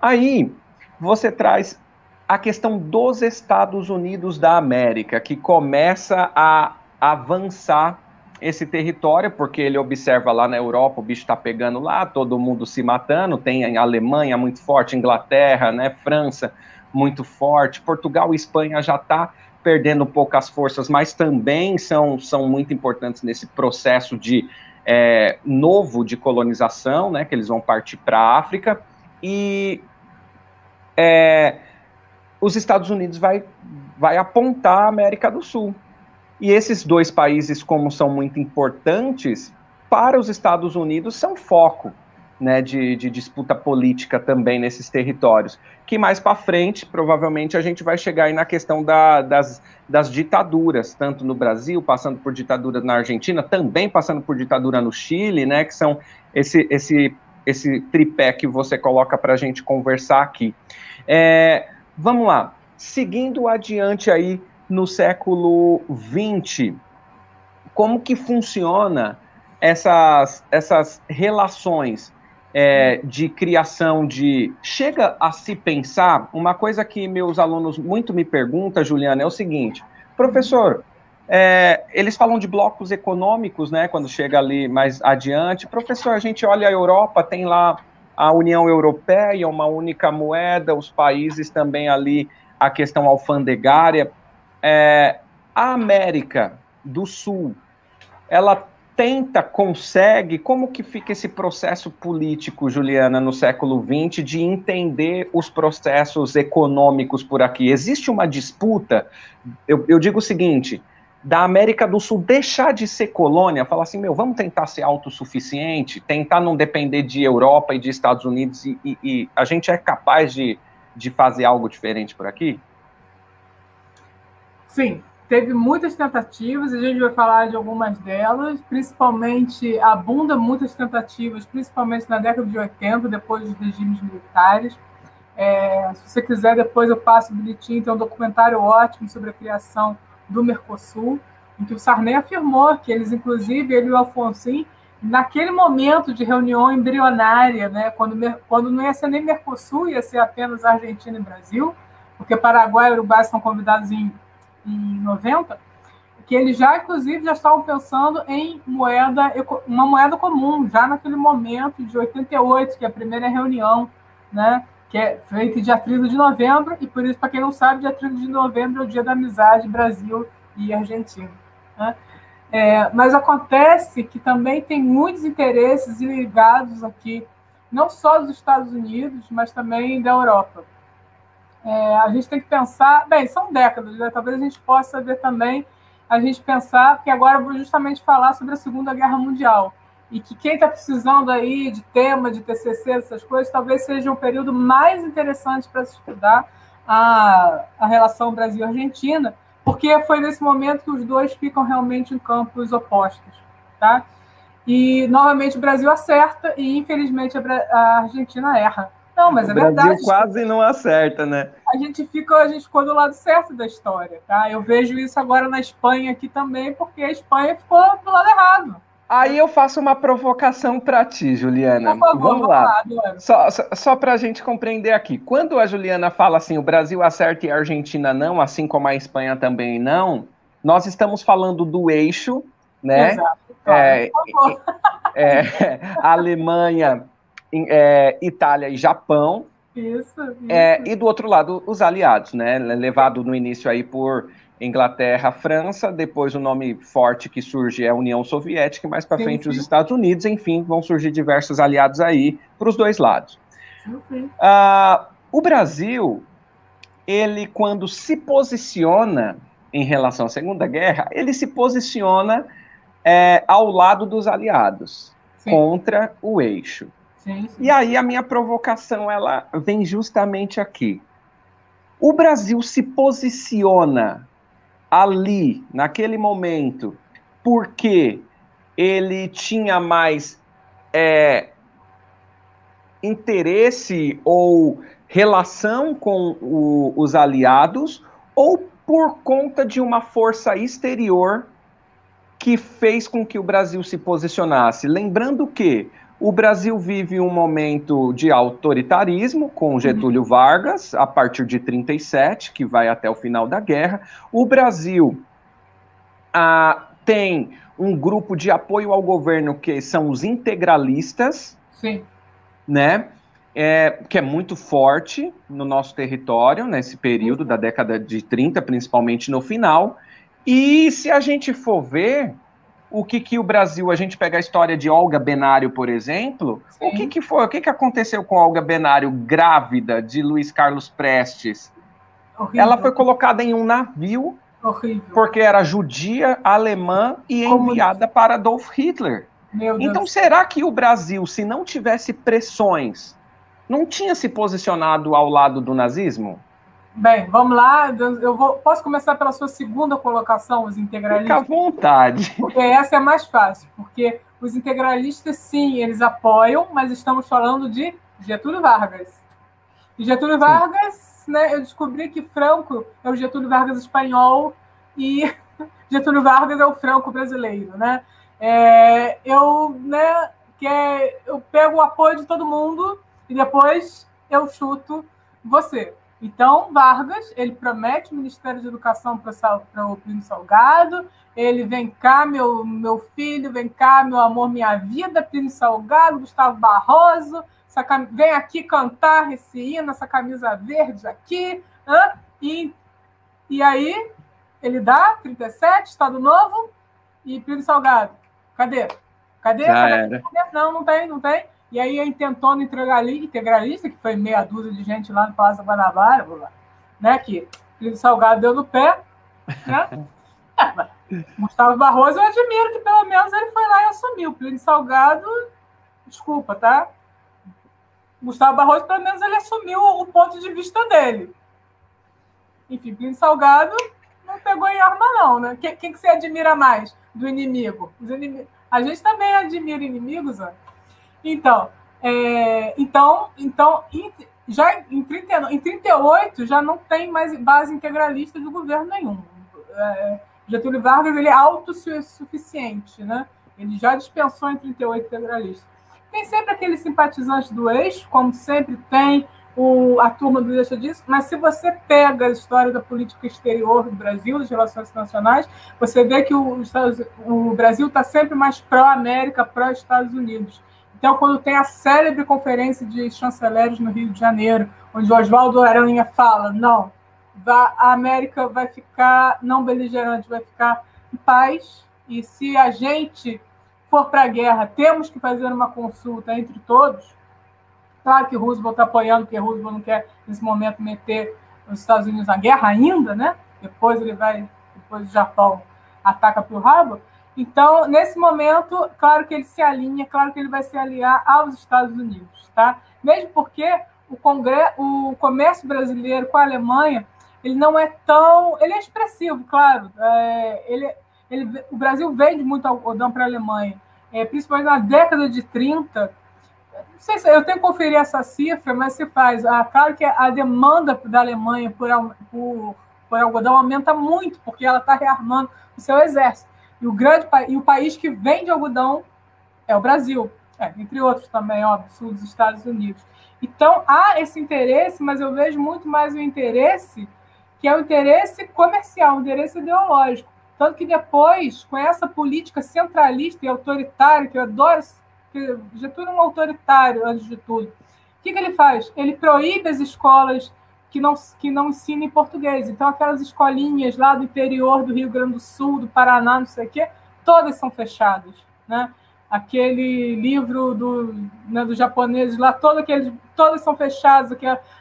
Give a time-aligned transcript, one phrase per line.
[0.02, 0.52] Aí
[1.00, 1.80] você traz
[2.28, 8.00] a questão dos Estados Unidos da América, que começa a avançar
[8.44, 12.66] esse território, porque ele observa lá na Europa, o bicho está pegando lá, todo mundo
[12.66, 16.54] se matando, tem Alemanha muito forte, Inglaterra, né, França
[16.94, 22.74] muito forte, Portugal e Espanha já está perdendo poucas forças, mas também são, são muito
[22.74, 24.48] importantes nesse processo de
[24.86, 28.82] é, novo de colonização, né, que eles vão partir para a África,
[29.22, 29.82] e
[30.98, 31.60] é,
[32.42, 33.44] os Estados Unidos vai,
[33.98, 35.74] vai apontar a América do Sul,
[36.44, 39.54] e esses dois países, como são muito importantes,
[39.90, 41.94] para os Estados Unidos são foco
[42.38, 45.58] né, de, de disputa política também nesses territórios.
[45.86, 50.12] Que mais para frente, provavelmente, a gente vai chegar aí na questão da, das, das
[50.12, 55.46] ditaduras, tanto no Brasil, passando por ditadura na Argentina, também passando por ditadura no Chile,
[55.46, 55.98] né, que são
[56.36, 60.54] esse, esse esse tripé que você coloca para a gente conversar aqui.
[61.08, 64.42] É, vamos lá, seguindo adiante aí
[64.74, 66.74] no século XX,
[67.74, 69.20] como que funciona
[69.62, 72.12] essas, essas relações
[72.54, 74.54] é, de criação de.
[74.62, 79.32] Chega a se pensar, uma coisa que meus alunos muito me perguntam, Juliana, é o
[79.32, 79.84] seguinte:
[80.18, 80.84] professor,
[81.28, 83.88] é, eles falam de blocos econômicos, né?
[83.88, 85.68] Quando chega ali mais adiante.
[85.68, 87.78] Professor, a gente olha a Europa, tem lá
[88.16, 94.12] a União Europeia, uma única moeda, os países também ali, a questão alfandegária.
[94.66, 95.20] É,
[95.54, 97.54] a América do Sul,
[98.30, 105.30] ela tenta, consegue, como que fica esse processo político, Juliana, no século XX, de entender
[105.34, 107.70] os processos econômicos por aqui?
[107.70, 109.06] Existe uma disputa?
[109.68, 110.82] Eu, eu digo o seguinte,
[111.24, 116.00] da América do Sul deixar de ser colônia, falar assim, meu, vamos tentar ser autossuficiente,
[116.00, 119.78] tentar não depender de Europa e de Estados Unidos, e, e, e a gente é
[119.78, 120.58] capaz de,
[120.96, 122.60] de fazer algo diferente por aqui?
[124.74, 131.46] Sim, teve muitas tentativas, a gente vai falar de algumas delas, principalmente abunda muitas tentativas,
[131.46, 134.76] principalmente na década de 80, depois dos regimes militares.
[135.38, 139.96] É, se você quiser, depois eu passo bonitinho, tem um documentário ótimo sobre a criação
[140.28, 141.20] do Mercosul,
[141.60, 144.66] em que o Sarney afirmou que eles, inclusive, ele e o Alfonsin,
[145.00, 148.18] naquele momento de reunião embrionária, né, quando,
[148.50, 151.76] quando não ia ser nem Mercosul, ia ser apenas Argentina e Brasil,
[152.18, 154.12] porque Paraguai e Uruguai são convidados em
[154.66, 155.60] 90,
[156.26, 159.34] que eles já, inclusive, já estavam pensando em moeda,
[159.68, 163.90] uma moeda comum, já naquele momento de 88, que é a primeira reunião,
[164.32, 167.82] né, que é feita dia 30 de novembro, e por isso, para quem não sabe,
[167.82, 171.32] dia 30 de novembro é o dia da amizade Brasil e Argentina.
[171.78, 171.96] Né?
[172.52, 177.26] É, mas acontece que também tem muitos interesses ligados aqui,
[177.72, 180.64] não só dos Estados Unidos, mas também da Europa.
[181.66, 184.10] É, a gente tem que pensar, bem, são décadas, né?
[184.10, 185.66] talvez a gente possa ver também,
[186.10, 189.74] a gente pensar, que agora eu vou justamente falar sobre a Segunda Guerra Mundial
[190.12, 194.16] e que quem está precisando aí de tema, de TCC, essas coisas, talvez seja um
[194.16, 196.46] período mais interessante para se estudar
[196.88, 202.72] a, a relação Brasil-Argentina, porque foi nesse momento que os dois ficam realmente em campos
[202.72, 203.34] opostos,
[203.80, 204.06] tá?
[204.68, 208.92] E, novamente, o Brasil acerta e, infelizmente, a Argentina erra.
[209.16, 209.88] Não, mas é verdade.
[209.88, 211.50] Brasil quase não acerta, né?
[211.74, 214.50] A gente, fica, a gente ficou do lado certo da história, tá?
[214.50, 218.76] Eu vejo isso agora na Espanha aqui também, porque a Espanha ficou do lado errado.
[219.08, 221.96] Aí eu faço uma provocação para ti, Juliana.
[221.98, 222.84] Favor, vamos lá.
[222.90, 225.20] lá só só, só para a gente compreender aqui.
[225.20, 228.96] Quando a Juliana fala assim, o Brasil acerta e a Argentina não, assim como a
[228.96, 230.28] Espanha também não,
[230.64, 232.44] nós estamos falando do eixo,
[232.82, 233.12] né?
[233.12, 233.44] Exato.
[233.66, 234.12] É,
[235.16, 237.06] é, Alemanha,
[237.70, 239.46] é, Itália e Japão.
[239.76, 240.92] Isso, é, isso.
[240.92, 242.60] e do outro lado, os aliados, né?
[242.60, 244.30] Levado no início aí por
[244.62, 249.18] Inglaterra, França, depois o nome forte que surge é a União Soviética, e mais para
[249.18, 249.50] frente sim.
[249.50, 253.40] os Estados Unidos, enfim, vão surgir diversos aliados aí para os dois lados.
[253.88, 256.24] Uh, o Brasil,
[257.06, 259.38] ele quando se posiciona
[259.74, 262.46] em relação à Segunda Guerra, ele se posiciona
[263.04, 265.50] é, ao lado dos aliados, sim.
[265.50, 266.88] contra o eixo.
[267.24, 271.02] Sim, e aí a minha provocação ela vem justamente aqui.
[271.98, 274.28] O Brasil se posiciona
[274.92, 276.98] ali, naquele momento,
[277.42, 278.20] porque
[278.76, 280.38] ele tinha mais
[280.92, 281.52] é,
[283.02, 288.04] interesse ou relação com o, os aliados,
[288.36, 291.48] ou por conta de uma força exterior
[292.38, 294.90] que fez com que o Brasil se posicionasse.
[294.90, 295.90] Lembrando que
[296.24, 302.64] o Brasil vive um momento de autoritarismo com Getúlio Vargas, a partir de 37, que
[302.64, 304.00] vai até o final da guerra.
[304.32, 305.22] O Brasil
[306.34, 312.04] ah, tem um grupo de apoio ao governo que são os integralistas, Sim.
[312.66, 313.10] né?
[313.54, 319.30] É, que é muito forte no nosso território, nesse período da década de 30, principalmente
[319.30, 319.98] no final.
[320.48, 322.34] E se a gente for ver,
[322.94, 326.62] o que, que o Brasil, a gente pega a história de Olga Benário, por exemplo,
[326.70, 326.88] Sim.
[326.88, 330.90] o que, que foi, o que, que aconteceu com Olga Benário, grávida de Luiz Carlos
[330.90, 331.74] Prestes?
[332.38, 332.62] Horrível.
[332.62, 335.12] Ela foi colocada em um navio, Horrível.
[335.12, 339.28] porque era judia, alemã e enviada para Adolf Hitler.
[339.80, 343.18] então, será que o Brasil, se não tivesse pressões,
[343.68, 346.40] não tinha se posicionado ao lado do nazismo?
[346.96, 347.90] Bem, vamos lá.
[348.22, 351.40] Eu vou, posso começar pela sua segunda colocação, os integralistas?
[351.42, 352.34] Fica à vontade.
[352.38, 353.68] Porque essa é mais fácil.
[353.76, 359.22] Porque os integralistas, sim, eles apoiam, mas estamos falando de Getúlio Vargas.
[359.98, 364.56] E Getúlio Vargas, né, eu descobri que Franco é o Getúlio Vargas espanhol
[364.98, 365.34] e
[365.90, 368.04] Getúlio Vargas é o Franco brasileiro, né?
[368.40, 374.48] É, eu, né, que é, eu pego o apoio de todo mundo e depois eu
[374.48, 375.06] chuto
[375.44, 375.94] você.
[376.24, 381.06] Então, Vargas, ele promete o Ministério de Educação para o Plínio Salgado,
[381.36, 386.58] ele vem cá, meu, meu filho, vem cá, meu amor, minha vida, Plínio Salgado, Gustavo
[386.58, 387.44] Barroso,
[387.86, 388.08] cam...
[388.10, 391.62] vem aqui cantar esse hino, essa camisa verde aqui,
[392.42, 392.74] e,
[393.50, 394.10] e aí
[394.62, 396.70] ele dá 37, Estado Novo,
[397.26, 398.14] e Plínio Salgado.
[398.56, 398.88] Cadê?
[399.42, 399.66] Cadê?
[399.66, 400.22] Cadê?
[400.54, 401.46] Não, não tem, não tem.
[401.74, 406.52] E aí a intentona integralista, que foi meia dúzia de gente lá no Palácio Guanabara,
[407.02, 407.48] né, que
[407.80, 409.02] Plínio Salgado deu no pé,
[409.68, 410.08] né?
[410.56, 414.34] É, Gustavo Barroso, eu admiro que pelo menos ele foi lá e assumiu.
[414.34, 415.28] Plínio Salgado,
[416.06, 416.90] desculpa, tá?
[418.22, 421.36] Gustavo Barroso, pelo menos, ele assumiu o ponto de vista dele.
[422.70, 423.76] Enfim, Plínio Salgado
[424.26, 425.58] não pegou em arma, não, né?
[425.60, 427.92] Quem, quem que você admira mais do inimigo?
[428.00, 428.10] Os
[428.70, 430.52] A gente também admira inimigos, ó.
[431.24, 431.70] Então,
[432.02, 433.84] é, então, então
[434.48, 439.18] já em, 30, em 38 já não tem mais base integralista do governo nenhum.
[439.76, 443.28] É, Getúlio Vargas ele é autossuficiente, né?
[443.58, 445.66] Ele já dispensou em 38 integralistas.
[446.12, 451.04] Tem sempre aqueles simpatizantes do eixo, como sempre tem o, a turma do Deixa Disso,
[451.08, 455.48] mas se você pega a história da política exterior do Brasil, das relações internacionais,
[455.80, 456.62] você vê que o,
[457.26, 460.62] o Brasil está sempre mais pró-América, pró-Estados Unidos.
[461.04, 466.06] Então, quando tem a célebre conferência de chanceleres no Rio de Janeiro, onde Oswaldo Aranha
[466.06, 466.94] fala, não,
[467.46, 473.42] a América vai ficar não beligerante, vai ficar em paz, e se a gente
[473.90, 477.14] for para a guerra, temos que fazer uma consulta entre todos.
[478.02, 481.38] Claro que Roosevelt está apoiando, porque Roosevelt não quer, nesse momento, meter
[481.70, 483.36] os Estados Unidos na guerra ainda, né?
[483.62, 485.62] Depois ele vai, depois o Japão
[486.02, 487.02] ataca pelo rabo,
[487.36, 491.56] então, nesse momento, claro que ele se alinha, claro que ele vai se aliar aos
[491.56, 492.80] Estados Unidos, tá?
[493.04, 493.68] Mesmo porque
[494.08, 497.08] o, congresso, o comércio brasileiro com a Alemanha,
[497.44, 499.92] ele não é tão, ele é expressivo, claro.
[499.98, 500.96] É, ele,
[501.30, 506.14] ele, o Brasil vende muito algodão para a Alemanha, é, principalmente na década de 30.
[506.72, 509.44] Não sei se eu tenho que conferir essa cifra, mas se faz.
[509.44, 511.90] Ah, claro que a demanda da Alemanha por,
[512.32, 512.76] por,
[513.10, 516.53] por algodão aumenta muito, porque ela está rearmando o seu exército.
[516.84, 519.04] E o, grande, e o país que vende algodão
[519.66, 523.02] é o Brasil, é, entre outros também, óbvio, dos Estados Unidos.
[523.42, 527.08] Então, há esse interesse, mas eu vejo muito mais o interesse
[527.64, 530.30] que é o interesse comercial, o interesse ideológico.
[530.58, 534.82] Tanto que depois, com essa política centralista e autoritária, que eu adoro,
[535.32, 537.74] que Getúlio é um autoritário, antes de tudo, o
[538.22, 538.92] que, que ele faz?
[538.98, 540.52] Ele proíbe as escolas
[540.94, 542.70] que não, que não ensinem português.
[542.70, 546.68] Então, aquelas escolinhas lá do interior do Rio Grande do Sul, do Paraná, não sei
[546.68, 546.88] o quê,
[547.26, 548.36] todas são fechadas.
[548.68, 548.94] Né?
[549.28, 551.16] Aquele livro do,
[551.50, 554.38] né, dos japoneses lá, todo aqueles, todas são fechadas,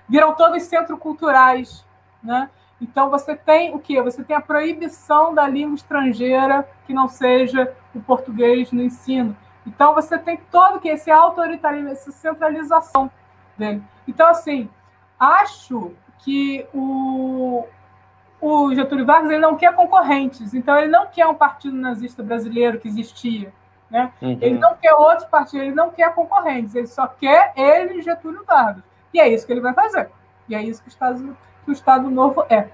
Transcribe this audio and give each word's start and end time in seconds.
viram 0.07 0.35
todos 0.35 0.63
centros 0.65 0.99
culturais. 0.99 1.83
Né? 2.23 2.51
Então, 2.79 3.09
você 3.09 3.35
tem 3.35 3.75
o 3.75 3.79
quê? 3.79 4.03
Você 4.03 4.23
tem 4.23 4.37
a 4.37 4.41
proibição 4.43 5.33
da 5.33 5.49
língua 5.49 5.77
estrangeira 5.77 6.69
que 6.87 6.93
não 6.93 7.09
seja 7.09 7.75
o 7.95 8.03
português 8.03 8.71
no 8.71 8.83
ensino. 8.83 9.35
Então, 9.67 9.95
você 9.95 10.19
tem 10.19 10.37
todo 10.51 10.79
que 10.79 10.91
esse 10.91 11.11
autoritarismo, 11.11 11.89
essa 11.89 12.13
centralização 12.13 13.11
dele. 13.57 13.83
Então, 14.07 14.29
assim, 14.29 14.69
acho 15.23 15.93
que 16.19 16.67
o, 16.75 17.65
o 18.41 18.75
Getúlio 18.75 19.07
Vargas 19.07 19.31
ele 19.31 19.41
não 19.41 19.57
quer 19.57 19.75
concorrentes, 19.75 20.53
então 20.53 20.77
ele 20.77 20.89
não 20.89 21.07
quer 21.07 21.27
um 21.29 21.35
partido 21.35 21.77
nazista 21.77 22.23
brasileiro 22.23 22.81
que 22.81 22.89
existia. 22.89 23.53
Né? 23.89 24.11
Uhum. 24.21 24.39
Ele 24.41 24.59
não 24.59 24.75
quer 24.75 24.95
outros 24.95 25.29
partidos, 25.29 25.67
ele 25.67 25.75
não 25.75 25.91
quer 25.91 26.13
concorrentes, 26.15 26.75
ele 26.75 26.87
só 26.87 27.07
quer 27.07 27.53
ele 27.57 27.99
e 27.99 28.03
Getúlio 28.03 28.45
Vargas. 28.45 28.83
E 29.15 29.21
é 29.21 29.29
isso 29.29 29.47
que 29.47 29.53
ele 29.53 29.61
vai 29.61 29.75
fazer. 29.75 30.11
E 30.49 30.55
é 30.55 30.63
isso 30.63 30.83
que 30.83 30.89
o 30.89 30.91
Estado, 30.91 31.37
que 31.65 31.71
o 31.71 31.73
Estado 31.73 32.11
Novo 32.11 32.45
é. 32.49 32.69